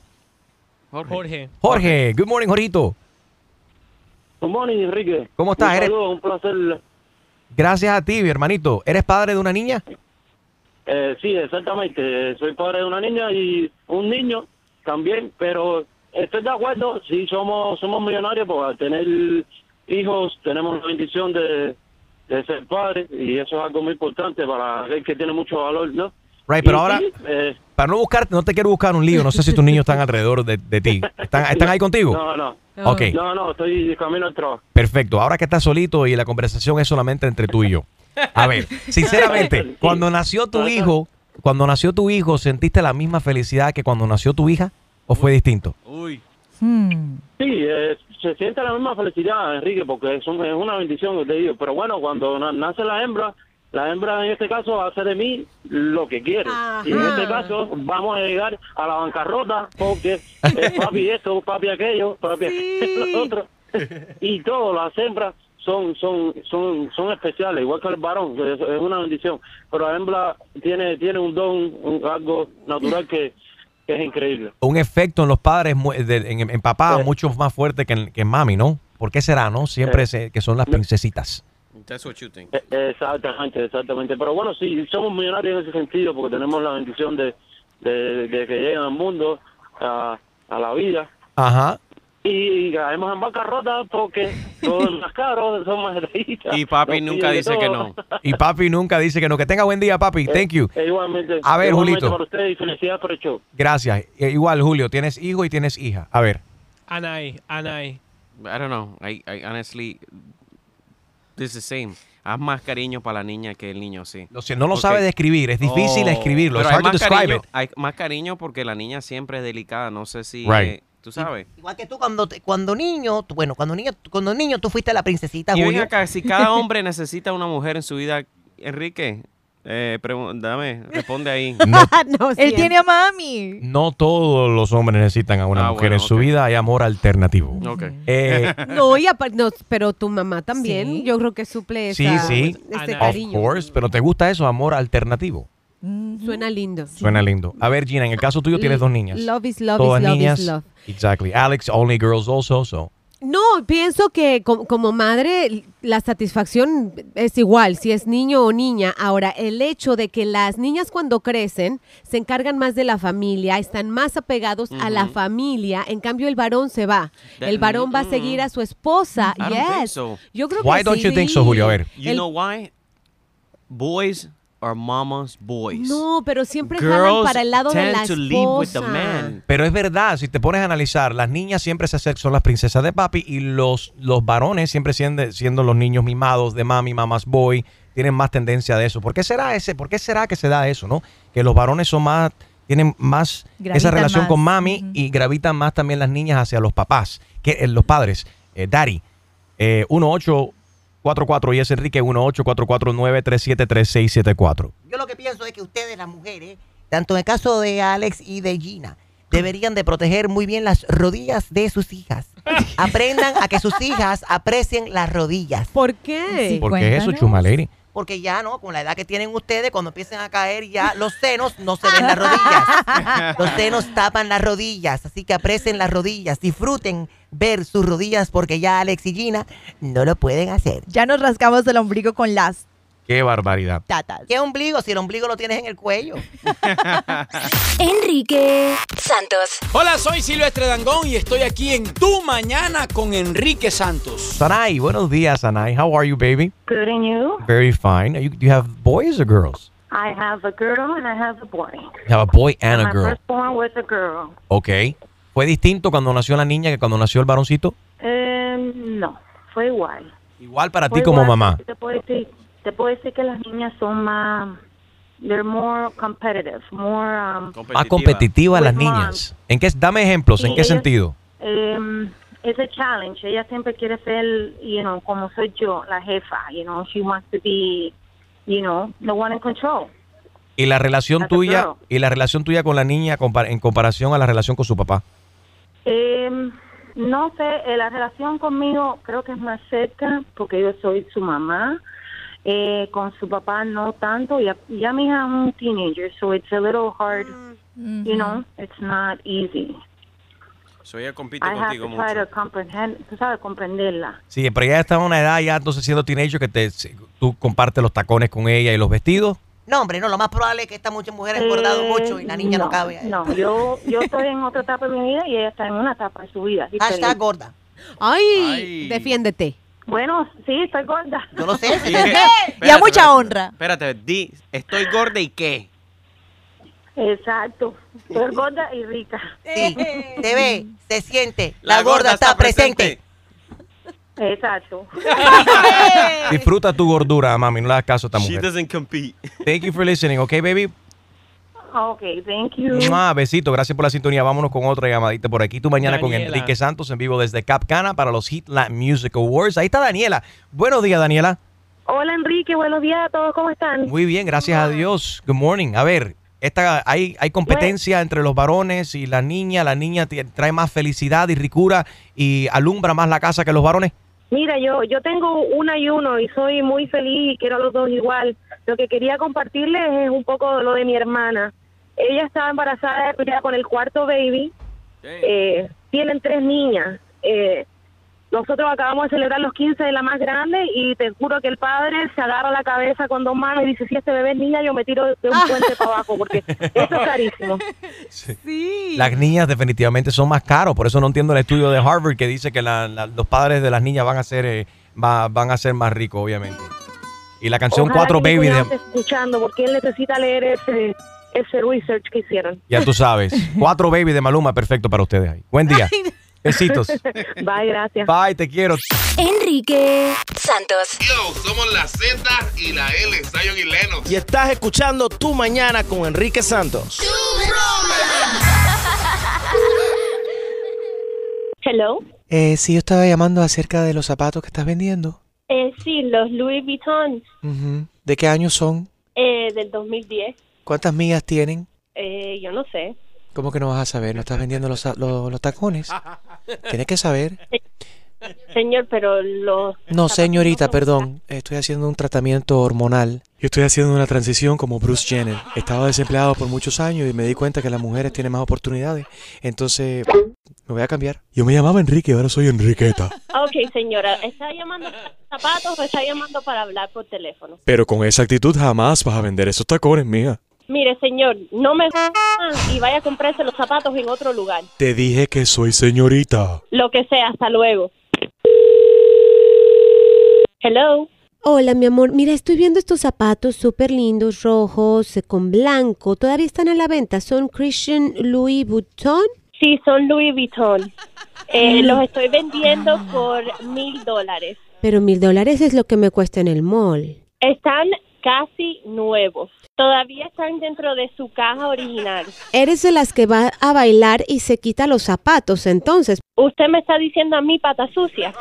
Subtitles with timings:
[0.91, 1.49] Jorge.
[1.61, 2.95] Jorge, good morning, Jorito.
[4.39, 5.27] Good morning, Enrique.
[5.35, 5.73] ¿Cómo estás?
[5.79, 6.81] Un saludo, un placer.
[7.55, 8.83] Gracias a ti, mi hermanito.
[8.85, 9.83] ¿Eres padre de una niña?
[10.85, 12.37] Eh, sí, exactamente.
[12.37, 14.45] Soy padre de una niña y un niño
[14.85, 17.01] también, pero estoy de acuerdo.
[17.07, 19.05] Sí, somos somos millonarios, pues al tener
[19.87, 21.75] hijos tenemos la bendición de,
[22.29, 25.93] de ser padres y eso es algo muy importante para aquel que tiene mucho valor,
[25.93, 26.13] ¿no?
[26.47, 29.23] Right, pero ahora, sí, eh, para no buscarte, no te quiero buscar un lío.
[29.23, 31.01] No sé si tus niños están alrededor de, de ti.
[31.17, 32.13] ¿Están, ¿Están ahí contigo?
[32.13, 32.55] No, no.
[32.91, 33.01] Ok.
[33.13, 34.61] No, no, estoy de camino trabajo.
[34.71, 35.19] Perfecto.
[35.19, 37.83] Ahora que estás solito y la conversación es solamente entre tú y yo.
[38.33, 41.07] A ver, sinceramente, cuando nació tu hijo,
[41.41, 44.71] cuando nació tu hijo, ¿sentiste la misma felicidad que cuando nació tu hija?
[45.05, 45.75] ¿O fue distinto?
[45.85, 46.21] Uy.
[46.59, 47.17] Hmm.
[47.37, 51.35] Sí, eh, se siente la misma felicidad, Enrique, porque es, un- es una bendición de
[51.39, 51.55] Dios.
[51.59, 53.33] Pero bueno, cuando na- nace la hembra,
[53.71, 56.49] la hembra en este caso hace de mí lo que quiere.
[56.85, 61.69] Y en este caso vamos a llegar a la bancarrota porque es papi esto, papi
[61.69, 63.47] aquello, papi aquello, lo otro.
[64.21, 68.61] Y todas las hembras son son son son especiales, igual que el varón, que es,
[68.61, 69.39] es una bendición.
[69.69, 73.33] Pero la hembra tiene tiene un don, un- algo natural que,
[73.85, 74.53] que es increíble.
[74.61, 78.27] Un efecto en los padres, en, en papá, mucho más fuerte que en, que en
[78.29, 78.79] mami, ¿no?
[78.97, 79.67] ¿Por qué será, no?
[79.67, 81.43] Siempre se- que son las princesitas.
[81.87, 82.53] That's what you think.
[82.53, 84.15] Eh, Exactamente, exactamente.
[84.17, 87.33] Pero bueno, sí, somos millonarios en ese sentido porque tenemos la bendición de,
[87.81, 89.39] de, de que lleguen al mundo,
[89.79, 91.09] a, a la vida.
[91.35, 91.79] Ajá.
[92.23, 96.03] Y, caemos en bancarrota porque todo es más caro, son más.
[96.51, 97.95] Y papi nos nunca dice que todo.
[98.21, 99.37] Y papi nunca dice que no.
[99.37, 100.25] Que tenga buen día, papi.
[100.25, 100.67] Thank you.
[100.75, 101.39] Eh, igualmente.
[101.41, 102.11] A ver, igualmente Julito.
[102.11, 103.41] para usted y felicidades por el show.
[103.53, 104.07] Gracias.
[104.17, 106.09] Eh, igual, Julio, tienes hijo y tienes hija.
[106.11, 106.41] A ver.
[106.87, 107.99] Anay, Anay.
[108.41, 108.97] I don't know.
[109.01, 109.99] I, I honestly,
[111.37, 111.93] this is the same.
[112.23, 114.27] Haz más cariño para la niña que el niño, sí.
[114.57, 117.41] No lo sabe describir, es difícil escribirlo, Pero it's hay más cariño.
[117.53, 119.89] Hay más cariño porque la niña siempre es delicada.
[119.91, 120.67] No sé si, Right.
[120.67, 121.47] eh, tú sabes.
[121.57, 124.91] Igual que tú cuando, te- cuando niño, tú- bueno, cuando niño, cuando niño tú fuiste
[124.93, 125.83] la princesita, Y ven Julio.
[125.83, 128.25] acá, si cada hombre necesita una mujer en su vida,
[128.57, 129.23] Enrique,
[129.69, 129.99] eh,
[130.35, 131.55] dame, responde ahí.
[132.19, 133.59] No, Él tiene a mami.
[133.61, 136.83] no todos los hombres necesitan a una Ah, mujer bueno, en su vida, hay amor
[136.83, 137.59] alternativo.
[137.67, 137.83] Ok.
[138.05, 142.27] Eh, No, y apar- no, pero tu mamá también, yo creo que suple sí, esa-
[142.27, 142.55] sí.
[142.71, 143.39] este Of cariño.
[143.39, 145.47] course, pero ¿te gusta eso, amor alternativo?
[146.25, 146.87] Suena lindo.
[146.87, 147.53] Suena lindo.
[147.59, 149.19] A ver, Gina, en el caso tuyo tienes dos niñas.
[149.19, 150.39] Love is love Todas is love niñas.
[150.39, 150.63] is love.
[150.87, 151.31] Exactly.
[151.33, 152.91] Alex, only girls also, so.
[153.19, 158.93] No, pienso que co- como madre la satisfacción es igual, si es niño o niña.
[158.95, 163.57] Ahora, el hecho de que las niñas cuando crecen se encargan más de la familia,
[163.57, 167.11] están más apegados a la familia, en cambio el varón se va.
[167.39, 169.33] That- El varón va a seguir a su esposa.
[169.37, 169.91] I don't think Yes.
[169.91, 170.19] so.
[170.31, 171.07] Yo creo Why que don't sí.
[171.07, 171.65] you think so, Julio?
[171.65, 171.87] A ver.
[171.97, 172.71] You El- know why?
[173.67, 175.87] Boys are mama's boys.
[175.87, 178.79] No, pero siempre jalan Girls para el lado de tend la to leave with the
[178.79, 178.91] esposa.
[178.93, 179.43] man.
[179.45, 182.41] Pero es verdad, si te pones a analizar, las niñas siempre se hacen- son las
[182.41, 186.93] princesas de papi y los, los varones siempre siendo, siendo los niños mimados de mami,
[186.93, 188.99] mamás boy, tienen más tendencia de eso.
[189.01, 189.75] ¿Por qué será ese?
[189.75, 191.01] ¿Por qué será que se da eso, no?
[191.33, 192.31] Que los varones son más,
[192.67, 194.27] tienen más esa Gravitan relación más.
[194.29, 198.25] con mami y gravitan más también las niñas hacia los papás, que eh, los padres.
[198.55, 199.01] Eh, Daddy,
[199.59, 199.85] eh,
[201.07, 204.71] 1844 y es Enrique 1844-937-3674.
[204.89, 206.57] Yo lo que pienso es que ustedes, las mujeres,
[206.89, 208.97] tanto en el caso de Alex y de Gina,
[209.31, 212.27] deberían de proteger muy bien las rodillas de sus hijas.
[212.77, 215.67] Aprendan a que sus hijas aprecien las rodillas.
[215.69, 216.57] ¿Por qué?
[216.59, 217.69] ¿Por qué eso, Chuma Lady?
[217.93, 221.15] Porque ya no, con la edad que tienen ustedes, cuando empiecen a caer ya los
[221.15, 223.35] senos no se ven las rodillas.
[223.39, 228.59] Los senos tapan las rodillas, así que aprecien las rodillas, disfruten ver sus rodillas porque
[228.59, 229.45] ya Alex y Gina
[229.81, 230.83] no lo pueden hacer.
[230.87, 232.65] Ya nos rascamos el ombligo con las
[233.07, 233.83] Qué barbaridad.
[233.87, 234.21] tatas.
[234.27, 234.81] ¿Qué ombligo?
[234.81, 236.15] Si el ombligo lo tienes en el cuello.
[237.79, 239.59] Enrique Santos.
[239.73, 244.21] Hola, soy Silvestre Dangón y estoy aquí en Tu Mañana con Enrique Santos.
[244.21, 245.73] Sanai, buenos días, Sanai.
[245.77, 246.51] How are you, baby?
[246.67, 247.37] Good and you?
[247.47, 248.15] Very fine.
[248.17, 249.71] Are you, do you have boys or girls?
[249.91, 251.69] I have a girl and I have a boy.
[251.73, 253.09] You have a boy and a My girl.
[253.09, 254.33] firstborn was a girl.
[254.49, 254.95] Ok.
[255.37, 257.75] ¿Fue distinto cuando nació la niña que cuando nació el varoncito?
[257.99, 259.19] Eh, no,
[259.53, 260.11] fue igual.
[260.39, 261.57] Igual para Fue ti como igual, mamá.
[261.63, 262.27] Te puedo, decir,
[262.63, 264.57] te puedo decir que las niñas son más...
[265.21, 267.37] They're more competitive, more...
[267.37, 268.83] Um, Más competitivas las mom.
[268.83, 269.35] niñas.
[269.47, 270.43] ¿En qué, dame ejemplos.
[270.43, 271.15] ¿En qué ellas- sentido?
[271.39, 272.05] um,
[272.41, 273.19] it's a challenge.
[273.23, 274.25] Ella siempre quiere ser,
[274.63, 276.47] you know, como soy yo, la jefa.
[276.51, 277.93] You know, she wants to be,
[278.47, 279.85] you know, the one in control.
[280.55, 281.73] Y la relación tuya girl.
[281.89, 285.03] y la relación tuya con la niña en comparación a la relación con su papá.
[285.89, 286.51] Eh,
[286.95, 291.21] no sé, eh, la relación conmigo creo que es más cerca porque yo soy su
[291.21, 291.81] mamá.
[292.49, 294.39] Eh, con su papá no tanto.
[294.39, 297.27] Ya, ya mi hija es un teenager, so it's a little hard.
[297.75, 299.75] You know, it's not easy.
[300.83, 302.25] So ella compite I have contigo to try mucho.
[302.25, 304.21] to comprehend, tú sabes, comprenderla.
[304.29, 306.69] Sí, pero ella está en una edad ya entonces siendo teenager que te,
[307.19, 309.37] tú compartes los tacones con ella y los vestidos.
[309.67, 312.19] No, hombre, no, lo más probable es que esta mucha mujer ha engordado Eh, mucho
[312.19, 312.97] y la niña no, cabe.
[312.99, 313.07] ahí.
[313.09, 315.91] No, yo, yo estoy en otra etapa de mi vida y ella está en una
[315.91, 316.63] etapa de su vida.
[316.71, 317.15] Hashtag diferente.
[317.19, 317.53] gorda.
[317.99, 319.55] Ay, defiéndete.
[319.85, 321.27] Bueno, sí, estoy gorda.
[321.37, 321.67] Yo lo sé.
[321.85, 322.13] ¿Y qué?
[322.61, 323.07] Y a mucha espérate.
[323.09, 323.45] honra.
[323.47, 325.69] Espérate, di, estoy gorda y qué.
[326.95, 327.75] Exacto.
[328.09, 329.21] Estoy gorda y rica.
[329.43, 329.75] Sí,
[330.21, 331.55] se ve, se siente.
[331.61, 332.99] La, gorda, está, presente.
[334.19, 334.85] Exacto.
[336.31, 338.41] Disfruta tu gordura, mami, no le hagas caso a esta She mujer.
[338.41, 339.15] doesn't compete.
[339.45, 340.69] Thank you for listening, okay, baby?
[341.73, 342.75] Ok, thank you.
[342.89, 344.23] Mua, besito, gracias por la sintonía.
[344.23, 345.59] Vámonos con otra llamadita por aquí.
[345.61, 346.13] Tú mañana con.
[346.13, 349.57] Enrique Santos en vivo desde Cap Cana para los Hit Latin Music Awards.
[349.57, 350.23] Ahí está Daniela.
[350.51, 351.37] Buenos días, Daniela.
[351.85, 353.87] Hola Enrique, buenos días a todos, ¿cómo están?
[353.87, 355.23] Muy bien, gracias a Dios.
[355.25, 355.75] Good morning.
[355.75, 359.63] A ver, esta, hay, hay competencia entre los varones y la niña.
[359.63, 363.91] La niña trae más felicidad y ricura y alumbra más la casa que los varones.
[364.29, 367.73] Mira, yo yo tengo una y uno y soy muy feliz y quiero a los
[367.73, 368.35] dos igual.
[368.65, 371.53] Lo que quería compartirles es un poco lo de mi hermana.
[371.95, 374.51] Ella estaba embarazada ya con el cuarto baby.
[375.03, 376.99] Eh, tienen tres niñas.
[377.23, 377.65] Eh,
[378.31, 381.57] nosotros acabamos de celebrar los 15 de la más grande y te juro que el
[381.57, 384.61] padre se agarra la cabeza con dos manos y dice, si este bebé es niña,
[384.63, 387.57] yo me tiro de un puente para abajo porque eso es carísimo.
[388.97, 390.75] Las niñas definitivamente son más caros.
[390.75, 393.61] Por eso no entiendo el estudio de Harvard que dice que la- la- los padres
[393.61, 394.67] de las niñas van a ser, eh,
[395.01, 396.57] va- van a ser más ricos, obviamente.
[397.41, 398.75] Y la canción Ojalá Cuatro que mi Baby cuñado de...
[398.75, 400.95] escuchando porque él necesita leer ese,
[401.33, 402.61] ese research que hicieron.
[402.67, 403.31] Ya tú sabes.
[403.59, 405.43] Cuatro Baby de Maluma, perfecto para ustedes ahí.
[405.51, 405.87] Buen día.
[406.43, 406.87] Besitos.
[407.43, 408.07] Bye, gracias.
[408.07, 408.75] Bye, te quiero.
[409.17, 410.97] Enrique Santos.
[410.99, 412.23] Yo, somos la Z
[412.57, 414.09] y la L, Zion y Lennox.
[414.11, 416.99] Y estás escuchando Tu Mañana con Enrique Santos.
[421.63, 421.99] Hello.
[422.29, 425.19] Eh, sí, yo estaba llamando acerca de los zapatos que estás vendiendo.
[425.49, 427.87] Eh, sí, los Louis Vuitton Ujú.
[428.03, 428.87] ¿De qué año son?
[429.15, 430.35] eh, del 2010.
[430.63, 431.65] ¿Cuántas millas tienen?
[431.95, 432.95] Eh, yo no sé.
[433.37, 434.15] ¿Cómo que no vas a saber?
[434.15, 435.91] ¿No estás vendiendo los, los tacones?
[436.71, 437.37] Tienes que saber.
[438.51, 439.75] Señor, pero los...
[439.89, 441.21] No, señorita, perdón.
[441.27, 443.21] Estoy haciendo un tratamiento hormonal.
[443.37, 445.37] Yo estoy haciendo una transición como Bruce Jenner.
[445.55, 449.05] Estaba desempleado por muchos años y me di cuenta que las mujeres tienen más oportunidades.
[449.43, 450.03] Entonces,
[450.65, 451.21] me voy a cambiar.
[451.31, 453.11] Yo me llamaba Enrique, ahora soy Enriqueta.
[453.35, 457.59] Ok, señora, ¿está llamando para zapatos o está llamando para hablar por teléfono?
[457.65, 460.39] Pero con esa actitud jamás vas a vender esos tacones, mía.
[460.69, 461.87] Mire, señor, no me
[462.73, 464.63] y vaya a comprarse los zapatos en otro lugar.
[464.77, 466.61] Te dije que soy señorita.
[466.71, 467.89] Lo que sea, hasta luego.
[470.59, 471.07] Hello.
[471.43, 472.11] Hola, mi amor.
[472.11, 476.17] Mira, estoy viendo estos zapatos súper lindos, rojos, eh, con blanco.
[476.17, 477.21] Todavía están a la venta.
[477.21, 479.23] ¿Son Christian Louis Vuitton?
[479.57, 480.91] Sí, son Louis Vuitton.
[481.53, 484.57] Eh, los estoy vendiendo por mil dólares.
[484.81, 487.15] Pero mil dólares es lo que me cuesta en el mall.
[487.39, 487.87] Están
[488.21, 489.49] casi nuevos.
[489.77, 492.25] Todavía están dentro de su caja original.
[492.51, 496.19] Eres de las que va a bailar y se quita los zapatos, entonces.
[496.35, 498.33] Usted me está diciendo a mí pata sucia.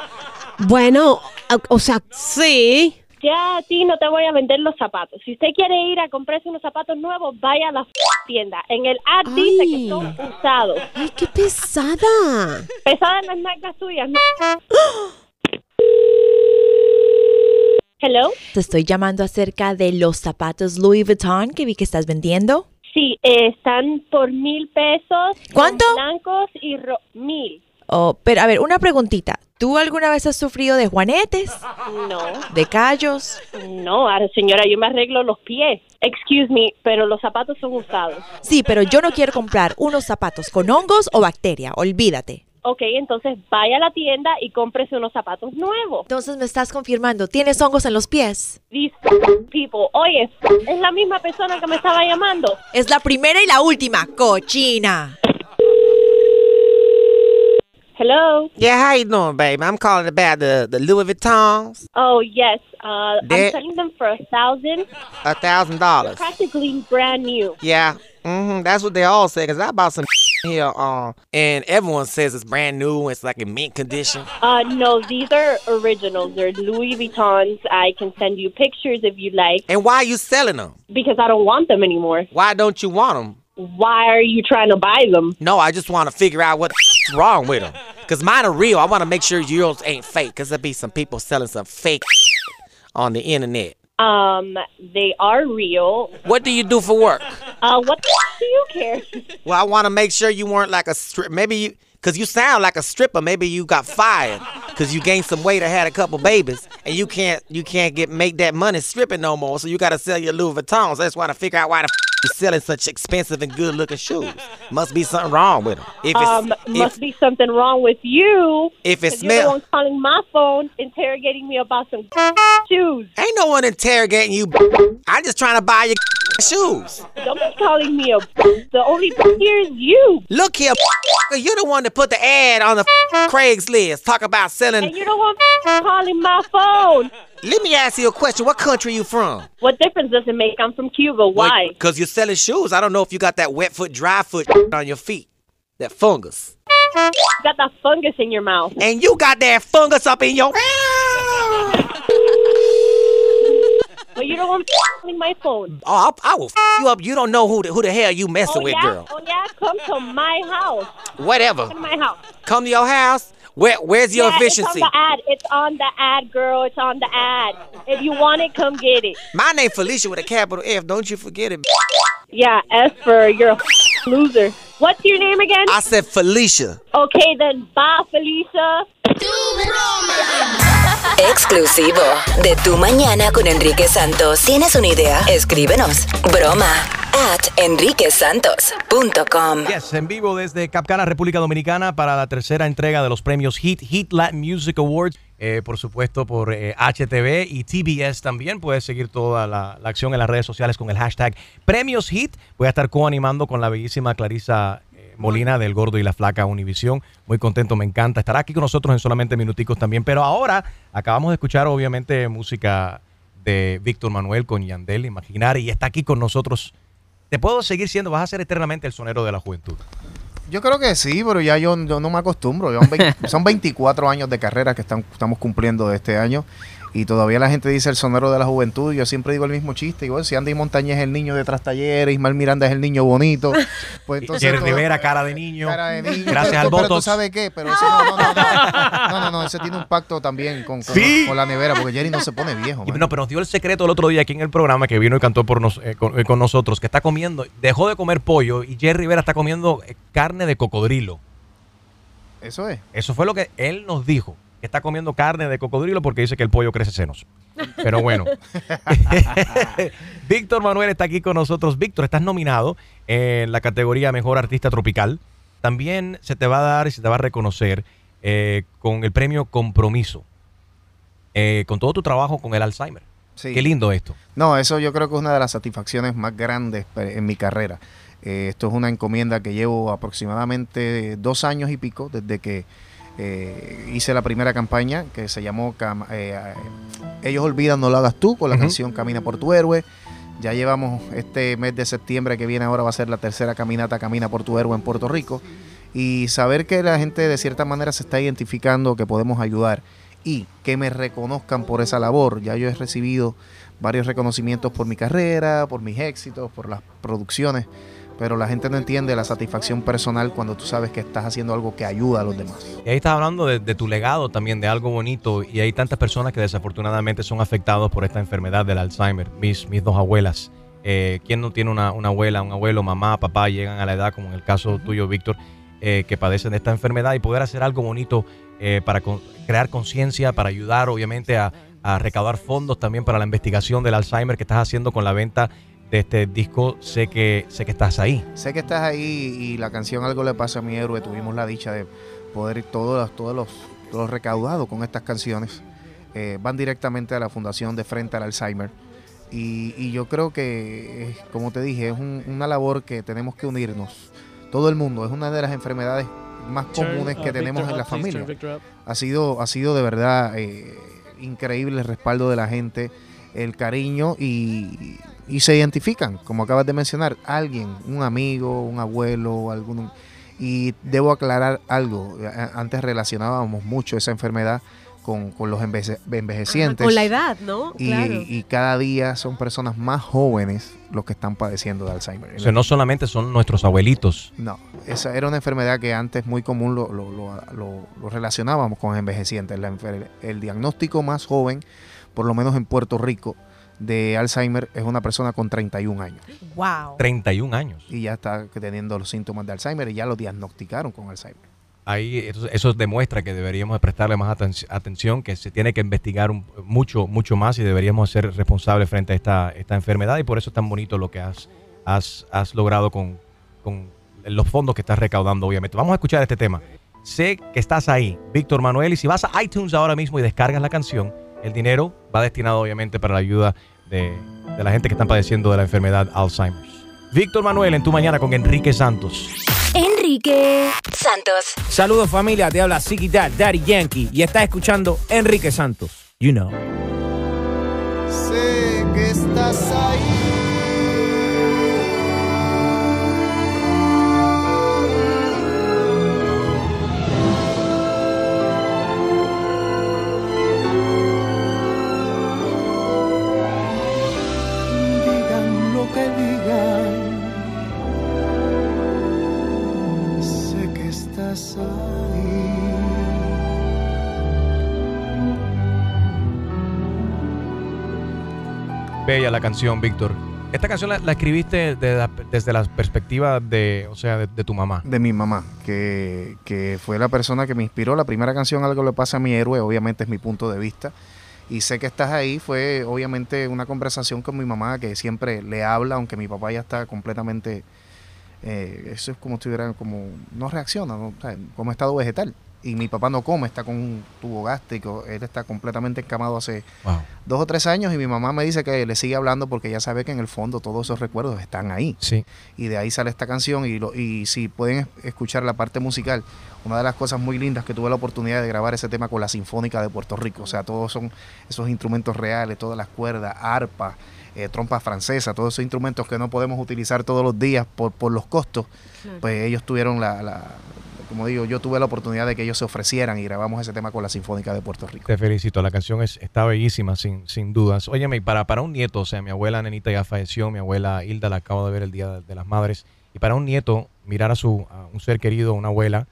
[0.66, 1.20] Bueno,
[1.52, 2.96] o- o sea, sí.
[3.22, 5.20] Ya a ti no te voy a vender los zapatos.
[5.26, 7.86] Si usted quiere ir a comprarse unos zapatos nuevos, vaya a la
[8.26, 8.62] tienda.
[8.68, 10.06] En el ad dice que son
[10.38, 10.78] usados.
[10.94, 12.62] ¡Ay, qué pesada!
[12.84, 14.08] Pesadas las nalgas suyas.
[14.08, 14.18] ¿no?
[18.06, 18.30] Hello.
[18.54, 22.66] Te estoy llamando acerca de los zapatos Louis Vuitton que vi que estás vendiendo.
[22.94, 25.36] Sí, eh, están por mil pesos.
[25.52, 25.84] ¿Cuánto?
[25.94, 27.60] Blancos y ro- mil.
[27.88, 29.40] Oh, pero a ver, una preguntita.
[29.58, 31.50] ¿Tú alguna vez has sufrido de juanetes?
[32.08, 32.20] No.
[32.54, 33.38] ¿De callos?
[33.70, 35.80] No, señora, yo me arreglo los pies.
[36.00, 38.22] Excuse me, pero los zapatos son usados.
[38.40, 41.72] Sí, pero yo no quiero comprar unos zapatos con hongos o bacteria.
[41.74, 42.45] Olvídate.
[42.68, 46.00] Ok, entonces vaya a la tienda y cómprese unos zapatos nuevos.
[46.02, 48.60] Entonces me estás confirmando, ¿tienes hongos en los pies?
[48.70, 48.92] These
[49.52, 50.28] people, oye,
[50.66, 52.58] es la misma persona que me estaba llamando.
[52.72, 55.16] Es la primera y la última, cochina.
[57.96, 58.50] Hello.
[58.56, 59.62] Yeah, how you doing, baby?
[59.62, 61.86] I'm calling about the, the Louis Vuittons.
[61.94, 64.86] Oh yes, uh, I'm selling them for a thousand.
[65.24, 66.16] A thousand dollars.
[66.16, 67.54] Practically brand new.
[67.62, 69.46] Yeah, hmm that's what they all say.
[69.46, 70.04] Cause I bought some
[70.42, 73.08] here, um, and everyone says it's brand new.
[73.08, 74.24] It's like in mint condition.
[74.42, 76.34] Uh, no, these are originals.
[76.34, 77.58] They're Louis Vuittons.
[77.70, 79.64] I can send you pictures if you like.
[79.68, 80.74] And why are you selling them?
[80.92, 82.26] Because I don't want them anymore.
[82.30, 83.42] Why don't you want them?
[83.56, 85.34] Why are you trying to buy them?
[85.40, 86.74] No, I just want to figure out what's
[87.14, 87.72] wrong with them.
[88.06, 88.78] Cause mine are real.
[88.78, 90.34] I want to make sure yours ain't fake.
[90.34, 92.02] Cause there be some people selling some fake
[92.94, 93.76] on the internet.
[93.98, 96.08] Um, they are real.
[96.24, 97.22] What do you do for work?
[97.62, 99.02] Uh, what the do you care?
[99.44, 101.30] Well, I want to make sure you weren't like a strip.
[101.30, 103.20] Maybe you, Cause you sound like a stripper.
[103.20, 106.94] Maybe you got fired because you gained some weight or had a couple babies, and
[106.94, 109.58] you can't you can't get make that money stripping no more.
[109.58, 110.98] So you gotta sell your Louis Vuittons.
[110.98, 111.88] That's why to figure out why the
[112.24, 114.32] you selling such expensive and good looking shoes.
[114.70, 115.86] Must be something wrong with them.
[116.02, 118.70] If it's um, if, must be something wrong with you.
[118.84, 122.08] If it 'cause you're the one calling my phone, interrogating me about some
[122.68, 123.08] shoes.
[123.18, 124.46] ain't no one interrogating you.
[125.06, 125.94] I'm just trying to buy your
[126.40, 127.02] shoes.
[127.16, 128.18] Don't be calling me a.
[128.72, 130.22] The only here is you.
[130.30, 130.72] Look here,
[131.32, 132.84] you're the one that put the ad on the
[133.30, 134.04] Craigslist.
[134.04, 134.84] Talk about selling.
[134.84, 135.34] And you're the one
[135.82, 137.10] calling my phone.
[137.42, 138.46] Let me ask you a question.
[138.46, 139.44] What country are you from?
[139.60, 140.54] What difference does it make?
[140.58, 141.28] I'm from Cuba.
[141.28, 141.68] Why?
[141.68, 142.72] Because you're selling shoes.
[142.72, 145.28] I don't know if you got that wet foot, dry foot on your feet.
[145.78, 146.56] That fungus.
[146.68, 147.10] You
[147.42, 148.72] got that fungus in your mouth.
[148.80, 150.52] And you got that fungus up in your.
[154.16, 154.64] But you're the one
[155.02, 155.82] calling my phone.
[155.84, 157.04] Oh, I, I will f you up.
[157.04, 158.82] You don't know who the, who the hell you messing oh, with, yeah?
[158.82, 159.08] girl.
[159.10, 159.46] Oh, yeah?
[159.58, 160.86] Come to my house.
[161.18, 161.68] Whatever.
[161.68, 162.18] Come to my house.
[162.46, 163.34] Come to your house.
[163.54, 164.80] Where, where's your yeah, efficiency?
[164.80, 165.18] It's on the ad.
[165.26, 166.62] It's on the ad, girl.
[166.64, 167.56] It's on the ad.
[167.86, 169.16] If you want it, come get it.
[169.34, 170.86] My name Felicia with a capital F.
[170.86, 171.66] Don't you forget it.
[172.36, 173.58] Yeah, S for you're a
[174.06, 174.50] loser.
[174.78, 175.64] What's your name again?
[175.70, 176.78] I said Felicia.
[176.92, 178.84] Okay, then bye, Felicia.
[181.30, 182.02] Exclusivo
[182.42, 184.42] de Tu Mañana con Enrique Santos.
[184.42, 185.20] ¿Tienes una idea?
[185.30, 186.06] Escríbenos.
[186.30, 186.70] Broma
[187.32, 189.64] at enriquesantos.com.
[189.66, 193.80] Yes, en vivo desde Capcana, República Dominicana, para la tercera entrega de los premios HIT,
[193.82, 195.18] HIT Latin Music Awards.
[195.38, 198.58] Eh, por supuesto, por eh, HTV y TBS también.
[198.58, 202.36] Puedes seguir toda la, la acción en las redes sociales con el hashtag Premios HIT.
[202.56, 206.46] Voy a estar coanimando con la bellísima Clarisa eh, Molina del Gordo y la Flaca
[206.46, 207.02] Univisión.
[207.26, 208.20] Muy contento, me encanta.
[208.20, 210.04] Estará aquí con nosotros en solamente minuticos también.
[210.04, 213.02] Pero ahora acabamos de escuchar, obviamente, música
[213.44, 216.72] de Víctor Manuel con Yandel, Imaginar, y está aquí con nosotros.
[217.28, 219.76] Te puedo seguir siendo, vas a ser eternamente el sonero de la juventud.
[220.50, 222.72] Yo creo que sí, pero ya yo, yo no me acostumbro.
[222.80, 226.44] Son, 20 son 24 años de carrera que están, estamos cumpliendo de este año.
[226.98, 228.94] Y todavía la gente dice el sonero de la juventud.
[228.94, 230.06] Yo siempre digo el mismo chiste.
[230.06, 233.04] Igual si Andy Montaña es el niño de tras talleres, Ismael Miranda es el niño
[233.04, 233.52] bonito.
[234.06, 235.68] Pues entonces Jerry Rivera, cara de niño.
[235.68, 236.24] cara de niño.
[236.26, 239.42] Gracias pero, al tú sabes qué, pero ese no, no, no, no, no, no, no,
[239.46, 241.24] ese tiene un pacto también con, con, Sí.
[241.28, 242.84] con la nevera, porque Jerry no se pone viejo.
[242.86, 242.92] Y.
[242.92, 245.16] No, pero nos dio el secreto el otro día aquí en el programa que vino
[245.16, 248.20] y cantó por nos- eh, con, eh, con nosotros, que está comiendo, dejó de comer
[248.22, 251.20] pollo y Jerry Rivera está comiendo eh, carne de cocodrilo.
[252.40, 252.80] Eso es.
[252.94, 254.34] Eso fue lo que él nos dijo,
[254.66, 257.24] que está comiendo carne de cocodrilo porque dice que el pollo crece senos.
[257.82, 258.24] Pero bueno.
[260.28, 261.78] Víctor Manuel está aquí con nosotros.
[261.78, 262.76] Víctor, estás nominado
[263.06, 265.18] en la categoría Mejor Artista Tropical.
[265.60, 267.84] También se te va a dar y se te va a reconocer
[268.22, 270.24] eh, con el premio Compromiso.
[271.34, 273.02] eh, con todo tu trabajo con el Alzheimer.
[273.34, 273.52] Sí.
[273.52, 274.14] Qué lindo esto.
[274.34, 277.36] No, eso yo creo que es una de las satisfacciones más grandes pe- en mi
[277.36, 277.78] carrera.
[278.22, 282.64] Eh, esto es una encomienda que llevo aproximadamente dos años y pico desde que
[283.18, 286.54] eh, hice la primera campaña que se llamó Cam- eh, eh,
[287.28, 289.84] Ellos olvidan, no lo hagas tú, con la canción Camina por tu héroe.
[290.40, 293.98] Ya llevamos este mes de septiembre que viene ahora va a ser la tercera caminata
[293.98, 295.40] Camina por tu héroe en Puerto Rico.
[295.94, 299.82] Y saber que la gente de cierta manera se está identificando, que podemos ayudar
[300.24, 302.42] y que me reconozcan por esa labor.
[302.42, 303.34] Ya yo he recibido
[303.80, 307.66] varios reconocimientos por mi carrera, por mis éxitos, por las producciones,
[308.18, 311.76] pero la gente no entiende la satisfacción personal cuando tú sabes que estás haciendo algo
[311.76, 312.66] que ayuda a los demás.
[312.84, 315.42] Y ahí estás hablando de, de tu legado también, de algo bonito.
[315.42, 319.30] Y hay tantas personas que desafortunadamente son afectados por esta enfermedad del Alzheimer.
[319.40, 320.50] Mis, mis dos abuelas.
[320.84, 324.14] Eh, ¿Quién no tiene una, una abuela, un abuelo, mamá, papá, llegan a la edad,
[324.14, 325.36] como en el caso tuyo, Víctor,
[325.80, 328.24] eh, que padecen de esta enfermedad y poder hacer algo bonito
[328.60, 331.52] eh, para con- crear conciencia, para ayudar, obviamente, a,
[331.82, 335.50] a recaudar fondos también para la investigación del Alzheimer que estás haciendo con la venta
[335.90, 336.76] de este disco?
[336.80, 338.24] Sé que, sé que estás ahí.
[338.34, 341.46] Sé que estás ahí y la canción Algo le pasa a mi héroe, tuvimos la
[341.46, 341.86] dicha de
[342.34, 343.48] poder ir todos, los- todos los,
[343.90, 345.62] todos recaudados con estas canciones
[346.14, 348.70] eh, van directamente a la Fundación de Frente al Alzheimer.
[349.30, 353.46] Y, y yo creo que, como te dije, es un- una labor que tenemos que
[353.46, 354.10] unirnos.
[354.52, 356.06] Todo el mundo, es una de las enfermedades
[356.48, 358.24] más comunes que uh, tenemos en la familia.
[358.86, 360.74] Ha sido, ha sido de verdad eh,
[361.20, 362.90] increíble el respaldo de la gente,
[363.34, 369.50] el cariño y, y se identifican, como acabas de mencionar, alguien, un amigo, un abuelo,
[369.50, 369.90] algún...
[370.38, 374.60] Y debo aclarar algo, a- antes relacionábamos mucho esa enfermedad
[375.02, 376.84] con, con los enveje- envejecientes.
[376.84, 377.72] Con la edad, ¿no?
[377.78, 378.12] Y, claro.
[378.12, 382.34] y cada día son personas más jóvenes los que están padeciendo de Alzheimer.
[382.36, 384.32] O sea, no solamente son nuestros abuelitos.
[384.36, 388.78] No, esa era una enfermedad que antes muy común lo, lo- lo- lo- lo relacionábamos
[388.78, 389.58] con envejecientes.
[389.58, 389.72] La
[390.22, 391.60] el diagnóstico más joven,
[392.12, 393.36] por lo menos en Puerto Rico,
[393.78, 396.20] de Alzheimer es una persona con 31 años.
[396.54, 396.96] Wow.
[396.98, 397.84] 31 años.
[397.88, 401.40] Y ya está teniendo los síntomas de Alzheimer y ya lo diagnosticaron con Alzheimer.
[401.84, 406.30] ahí eso, eso demuestra que deberíamos prestarle más aten- atención, que se tiene que investigar
[406.32, 410.36] un- mucho, mucho más y deberíamos ser responsables frente a esta, esta enfermedad y por
[410.38, 411.48] eso es tan bonito lo que has,
[411.84, 413.18] has, has logrado con,
[413.62, 413.88] con
[414.24, 415.76] los fondos que estás recaudando, obviamente.
[415.76, 416.60] Vamos a escuchar este tema.
[417.04, 420.60] Sé que estás ahí, Víctor Manuel, y si vas a iTunes ahora mismo y descargas
[420.60, 423.54] la canción, el dinero va destinado obviamente para la ayuda
[423.88, 424.12] de,
[424.56, 426.64] de la gente que están padeciendo de la enfermedad Alzheimer.
[427.12, 429.30] Víctor Manuel en tu mañana con Enrique Santos.
[429.74, 431.54] Enrique Santos.
[431.68, 435.90] Saludos familia, te habla Ziggy Dad, Daddy Yankee y estás escuchando Enrique Santos.
[436.18, 436.50] You know.
[438.08, 440.15] Sé que estás ahí.
[456.16, 456.92] Digan.
[460.22, 462.66] Sé que estás ahí.
[469.06, 470.12] Bella la canción, Víctor.
[470.52, 474.44] Esta canción la, la escribiste de la- desde la perspectiva de, o sea, de, de
[474.44, 474.80] tu mamá.
[474.84, 477.94] De mi mamá, que, que fue la persona que me inspiró.
[477.94, 480.92] La primera canción, Algo le pasa a mi héroe, obviamente es mi punto de vista.
[481.48, 485.62] Y sé que estás ahí, fue obviamente una conversación con mi mamá que siempre le
[485.64, 487.62] habla, aunque mi papá ya está completamente,
[488.42, 491.08] eh, eso es como estuviera como, no reacciona, ¿no?
[491.08, 492.34] O sea, como estado vegetal.
[492.62, 496.64] Y mi papá no come, está con un tubo gástrico, él está completamente encamado hace
[496.82, 497.00] Wow.
[497.24, 499.78] dos o tres años y mi mamá me dice que le sigue hablando porque ya
[499.78, 501.96] sabe que en el fondo todos esos recuerdos están ahí.
[502.00, 502.24] Sí.
[502.56, 505.78] Y de ahí sale esta canción y, lo, y si pueden es- escuchar la parte
[505.78, 506.24] musical,
[506.66, 509.20] una de las cosas muy lindas que tuve la oportunidad de grabar ese tema con
[509.20, 511.10] la Sinfónica de Puerto Rico, o sea, todos son
[511.48, 513.96] esos instrumentos reales, todas las cuerdas, arpa,
[514.34, 518.12] eh, trompa francesa, todos esos instrumentos que no podemos utilizar todos los días por, por
[518.12, 518.66] los costos,
[519.02, 519.18] Claro.
[519.20, 520.42] pues ellos tuvieron la, la-
[521.08, 523.92] como digo, yo tuve la oportunidad de que ellos se ofrecieran y grabamos ese tema
[523.92, 525.06] con la Sinfónica de Puerto Rico.
[525.06, 527.86] Te felicito, la canción es, está bellísima, sin, sin dudas.
[527.86, 531.28] Óyeme, para, para un nieto, o sea, mi abuela Nenita ya falleció, mi abuela Hilda
[531.28, 534.32] la acabo de ver el Día de, de las Madres, y para un nieto mirar
[534.32, 536.08] a, su, a un ser querido, una abuela,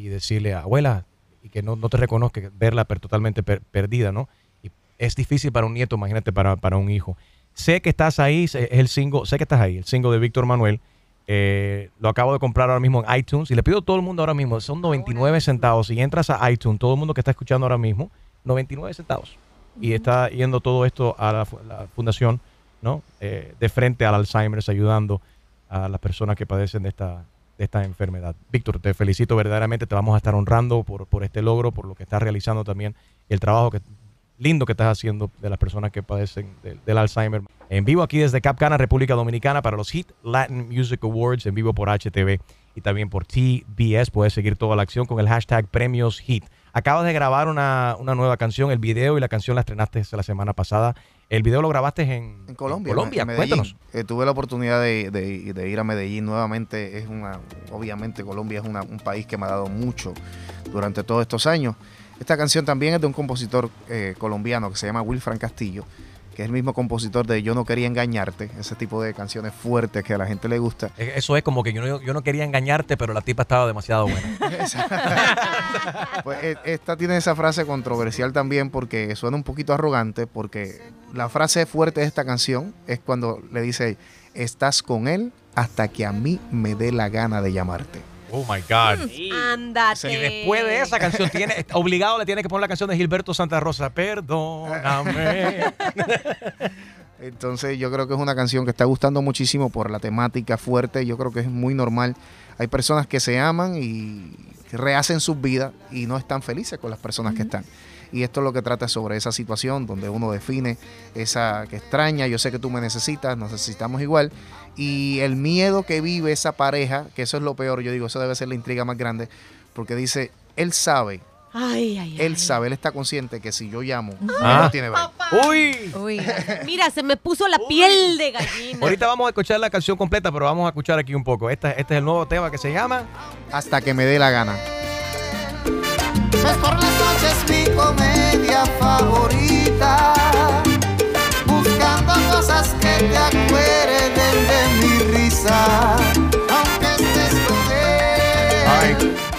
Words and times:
y 0.00 0.08
decirle, 0.08 0.54
abuela, 0.54 1.04
y 1.42 1.48
que 1.48 1.62
no, 1.62 1.76
no 1.76 1.88
te 1.88 1.96
reconozca, 1.96 2.40
verla 2.54 2.84
totalmente 2.84 3.42
per- 3.42 3.62
perdida, 3.62 4.12
¿no? 4.12 4.28
Y 4.62 4.70
es 4.98 5.14
difícil 5.14 5.52
para 5.52 5.66
un 5.66 5.74
nieto, 5.74 5.96
imagínate, 5.96 6.32
para, 6.32 6.56
para 6.56 6.76
un 6.76 6.90
hijo. 6.90 7.16
Sé 7.54 7.80
que 7.80 7.88
estás 7.90 8.18
ahí, 8.18 8.44
es 8.44 8.54
el 8.54 8.88
single, 8.88 9.22
sé 9.24 9.36
que 9.36 9.44
estás 9.44 9.60
ahí, 9.60 9.78
el 9.78 9.84
single 9.84 10.10
de 10.12 10.18
Víctor 10.18 10.46
Manuel. 10.46 10.80
eh, 11.26 11.90
lo 12.00 12.08
acabo 12.08 12.32
de 12.32 12.38
comprar 12.38 12.68
ahora 12.70 12.80
mismo 12.80 13.04
en 13.06 13.16
iTunes 13.18 13.50
y 13.50 13.54
le 13.54 13.62
pido 13.62 13.78
a 13.78 13.82
todo 13.82 13.96
el 13.96 14.02
mundo 14.02 14.22
ahora 14.22 14.34
mismo, 14.34 14.60
son 14.60 14.80
99 14.80 15.40
centavos. 15.40 15.86
Si 15.88 16.00
entras 16.00 16.28
a 16.30 16.50
iTunes, 16.50 16.78
todo 16.78 16.94
el 16.94 16.98
mundo 16.98 17.14
que 17.14 17.20
está 17.20 17.30
escuchando 17.30 17.66
ahora 17.66 17.78
mismo, 17.78 18.10
99 18.44 18.92
centavos. 18.94 19.36
Y 19.80 19.92
está 19.92 20.28
yendo 20.30 20.60
todo 20.60 20.84
esto 20.84 21.14
a 21.18 21.32
la 21.32 21.44
fundación, 21.94 22.40
¿no? 22.82 23.02
Eh, 23.20 23.54
de 23.60 23.68
frente 23.68 24.04
al 24.04 24.14
Alzheimer, 24.14 24.60
ayudando 24.66 25.20
a 25.68 25.88
las 25.88 26.00
personas 26.00 26.34
que 26.36 26.46
padecen 26.46 26.82
de 26.82 26.88
esta, 26.88 27.24
esta 27.64 27.84
enfermedad. 27.84 28.34
Víctor, 28.50 28.78
te 28.80 28.94
felicito 28.94 29.36
verdaderamente, 29.36 29.86
te 29.86 29.94
vamos 29.94 30.14
a 30.14 30.16
estar 30.18 30.34
honrando 30.34 30.82
por, 30.84 31.06
por 31.06 31.24
este 31.24 31.42
logro, 31.42 31.72
por 31.72 31.86
lo 31.86 31.94
que 31.94 32.02
estás 32.02 32.22
realizando 32.22 32.64
también, 32.64 32.94
el 33.28 33.40
trabajo 33.40 33.70
lindo 34.38 34.64
que 34.64 34.72
estás 34.72 34.88
haciendo 34.98 35.30
de 35.40 35.50
las 35.50 35.58
personas 35.58 35.90
que 35.92 36.02
padecen 36.02 36.54
del- 36.62 36.80
del 36.84 36.98
Alzheimer. 36.98 37.42
En 37.68 37.84
vivo 37.84 38.02
aquí 38.02 38.18
desde 38.18 38.40
Cap 38.40 38.58
Cana, 38.58 38.78
República 38.78 39.14
Dominicana, 39.14 39.60
para 39.62 39.76
los 39.76 39.90
Hit 39.90 40.10
Latin 40.24 40.68
Music 40.68 41.00
Awards, 41.04 41.44
en 41.46 41.54
vivo 41.54 41.74
por 41.74 41.88
HTV 41.90 42.40
y 42.74 42.80
también 42.80 43.10
por 43.10 43.26
TBS. 43.26 44.10
Puedes 44.10 44.32
seguir 44.32 44.56
toda 44.56 44.76
la 44.76 44.82
acción 44.82 45.04
con 45.06 45.20
el 45.20 45.28
hashtag 45.28 45.66
Premios 45.66 46.18
Hit. 46.20 46.44
Acabas 46.72 47.04
de 47.04 47.12
grabar 47.12 47.48
una, 47.48 47.96
una 47.98 48.14
nueva 48.14 48.36
canción, 48.38 48.70
el 48.70 48.78
video 48.78 49.18
y 49.18 49.20
la 49.20 49.28
canción 49.28 49.56
la 49.56 49.60
estrenaste 49.60 50.02
la 50.12 50.22
semana 50.22 50.52
pasada. 50.54 50.94
El 51.30 51.42
video 51.44 51.62
lo 51.62 51.68
grabaste 51.68 52.02
en, 52.02 52.38
En 52.48 52.54
Colombia. 52.56 52.92
Colombia, 52.92 53.22
en 53.22 53.28
Medellín. 53.28 53.48
cuéntanos. 53.56 53.76
Eh, 53.92 54.02
tuve 54.04 54.24
la 54.24 54.32
oportunidad 54.32 54.82
de, 54.82 55.10
de- 55.12 55.52
de 55.54 55.68
ir 55.70 55.78
a 55.78 55.84
Medellín 55.84 56.24
nuevamente. 56.26 56.98
Es 56.98 57.06
una, 57.08 57.38
obviamente 57.70 58.24
Colombia 58.24 58.58
es 58.60 58.66
una- 58.66 58.82
un 58.82 58.98
país 58.98 59.26
que 59.26 59.38
me 59.38 59.46
ha 59.46 59.50
dado 59.50 59.68
mucho 59.68 60.12
durante 60.72 61.04
todos 61.04 61.22
estos 61.22 61.46
años. 61.46 61.76
Esta 62.18 62.36
canción 62.36 62.64
también 62.64 62.94
es 62.94 63.00
de 63.00 63.06
un 63.06 63.12
compositor 63.12 63.70
eh, 63.88 64.14
colombiano 64.18 64.70
que 64.70 64.76
se 64.76 64.86
llama 64.86 65.02
Wilfran 65.02 65.38
Castillo, 65.38 65.84
que 66.34 66.42
es 66.42 66.46
el 66.46 66.52
mismo 66.52 66.72
compositor 66.74 67.26
de 67.26 67.42
Yo 67.42 67.54
no 67.54 67.64
quería 67.64 67.86
engañarte, 67.86 68.50
ese 68.58 68.74
tipo 68.76 69.02
de 69.02 69.14
canciones 69.14 69.52
fuertes 69.52 70.02
que 70.04 70.14
a 70.14 70.18
la 70.18 70.26
gente 70.26 70.48
le 70.48 70.58
gusta. 70.58 70.90
E- 70.96 71.12
Eso 71.16 71.36
es 71.36 71.42
como 71.42 71.62
que 71.62 71.72
yo 71.72 71.82
no, 71.82 72.00
yo 72.00 72.12
no 72.14 72.22
quería 72.22 72.44
engañarte, 72.44 72.96
pero 72.96 73.12
la 73.14 73.20
tipa 73.20 73.42
estaba 73.42 73.66
demasiado 73.66 74.04
buena. 74.08 74.38
Pues 76.24 76.38
eh, 76.42 76.56
esta 76.64 76.96
tiene 76.96 77.16
esa 77.16 77.34
frase 77.34 77.64
controversial 77.64 78.32
también 78.32 78.70
porque 78.70 79.14
suena 79.16 79.36
un 79.36 79.42
poquito 79.42 79.72
arrogante, 79.72 80.26
porque 80.26 80.80
la 81.14 81.28
frase 81.28 81.66
fuerte 81.66 82.00
de 82.00 82.06
esta 82.06 82.24
canción 82.24 82.74
es 82.86 82.98
cuando 83.00 83.40
le 83.52 83.62
dice, 83.62 83.96
estás 84.34 84.82
con 84.82 85.08
él 85.08 85.32
hasta 85.54 85.88
que 85.88 86.04
a 86.06 86.12
mí 86.12 86.38
me 86.50 86.74
dé 86.74 86.92
la 86.92 87.08
gana 87.08 87.40
de 87.42 87.52
llamarte. 87.52 88.00
Oh 88.32 88.44
my 88.48 88.60
God. 88.68 89.08
Ándate. 89.52 90.12
Y 90.12 90.16
después 90.16 90.64
de 90.64 90.80
esa 90.80 90.98
canción, 90.98 91.28
tiene, 91.30 91.66
obligado 91.72 92.18
le 92.18 92.26
tiene 92.26 92.42
que 92.42 92.48
poner 92.48 92.62
la 92.62 92.68
canción 92.68 92.88
de 92.90 92.96
Gilberto 92.96 93.34
Santa 93.34 93.60
Rosa. 93.60 93.90
Perdóname. 93.90 95.64
Entonces 97.20 97.78
yo 97.78 97.92
creo 97.92 98.08
que 98.08 98.14
es 98.14 98.20
una 98.20 98.34
canción 98.34 98.64
que 98.64 98.70
está 98.70 98.84
gustando 98.86 99.20
muchísimo 99.20 99.68
por 99.68 99.90
la 99.90 99.98
temática 99.98 100.56
fuerte, 100.56 101.04
yo 101.04 101.18
creo 101.18 101.30
que 101.32 101.40
es 101.40 101.48
muy 101.48 101.74
normal. 101.74 102.16
Hay 102.56 102.66
personas 102.66 103.06
que 103.06 103.20
se 103.20 103.38
aman 103.38 103.76
y 103.76 104.32
rehacen 104.72 105.20
sus 105.20 105.40
vidas 105.40 105.72
y 105.90 106.06
no 106.06 106.16
están 106.16 106.42
felices 106.42 106.78
con 106.78 106.90
las 106.90 106.98
personas 106.98 107.34
que 107.34 107.42
están. 107.42 107.64
Y 108.12 108.22
esto 108.24 108.40
es 108.40 108.44
lo 108.44 108.52
que 108.52 108.62
trata 108.62 108.88
sobre 108.88 109.16
esa 109.16 109.30
situación 109.32 109.86
donde 109.86 110.08
uno 110.08 110.30
define 110.32 110.76
esa 111.14 111.66
que 111.70 111.76
extraña, 111.76 112.26
yo 112.26 112.38
sé 112.38 112.50
que 112.50 112.58
tú 112.58 112.68
me 112.70 112.80
necesitas, 112.80 113.36
nos 113.36 113.52
necesitamos 113.52 114.02
igual. 114.02 114.32
Y 114.76 115.20
el 115.20 115.36
miedo 115.36 115.82
que 115.84 116.00
vive 116.00 116.32
esa 116.32 116.52
pareja, 116.52 117.06
que 117.14 117.22
eso 117.22 117.36
es 117.36 117.42
lo 117.42 117.54
peor, 117.54 117.82
yo 117.82 117.92
digo, 117.92 118.06
eso 118.06 118.18
debe 118.20 118.34
ser 118.34 118.48
la 118.48 118.54
intriga 118.54 118.84
más 118.84 118.96
grande, 118.96 119.28
porque 119.74 119.94
dice, 119.94 120.30
él 120.56 120.72
sabe, 120.72 121.20
Ay, 121.52 121.98
ay, 121.98 122.14
ay. 122.14 122.16
él 122.20 122.36
sabe, 122.36 122.68
él 122.68 122.72
está 122.72 122.92
consciente 122.92 123.40
que 123.40 123.50
si 123.50 123.68
yo 123.70 123.82
llamo, 123.82 124.14
Ah. 124.40 124.60
no 124.64 124.70
tiene 124.70 124.88
break. 124.90 125.10
Uy. 125.46 126.20
Mira, 126.64 126.90
se 126.90 127.02
me 127.02 127.16
puso 127.16 127.46
la 127.48 127.58
piel 127.68 128.16
de 128.18 128.30
gallina. 128.32 128.78
Ahorita 128.80 129.06
vamos 129.08 129.26
a 129.26 129.30
escuchar 129.30 129.58
la 129.60 129.70
canción 129.70 129.96
completa, 129.96 130.30
pero 130.30 130.44
vamos 130.46 130.64
a 130.66 130.68
escuchar 130.68 130.98
aquí 130.98 131.14
un 131.14 131.24
poco. 131.24 131.50
Esta- 131.50 131.72
este 131.72 131.94
es 131.94 131.98
el 131.98 132.04
nuevo 132.04 132.26
tema 132.26 132.50
que 132.50 132.58
se 132.58 132.72
llama 132.72 133.04
Hasta 133.52 133.80
que 133.80 133.94
me 133.94 134.04
dé 134.04 134.18
la 134.18 134.30
gana. 134.30 134.56
Es 136.48 136.56
por 136.56 136.72
las 136.72 136.92
noches 136.98 137.36
mi 137.48 137.64
comedia 137.74 138.64
favorita. 138.78 140.14
Buscando 141.46 142.14
cosas 142.30 142.74
que 142.80 143.04
te 143.04 143.18
acuerden 143.18 144.46
de 144.48 144.86
mi 144.86 144.98
risa. 145.12 146.29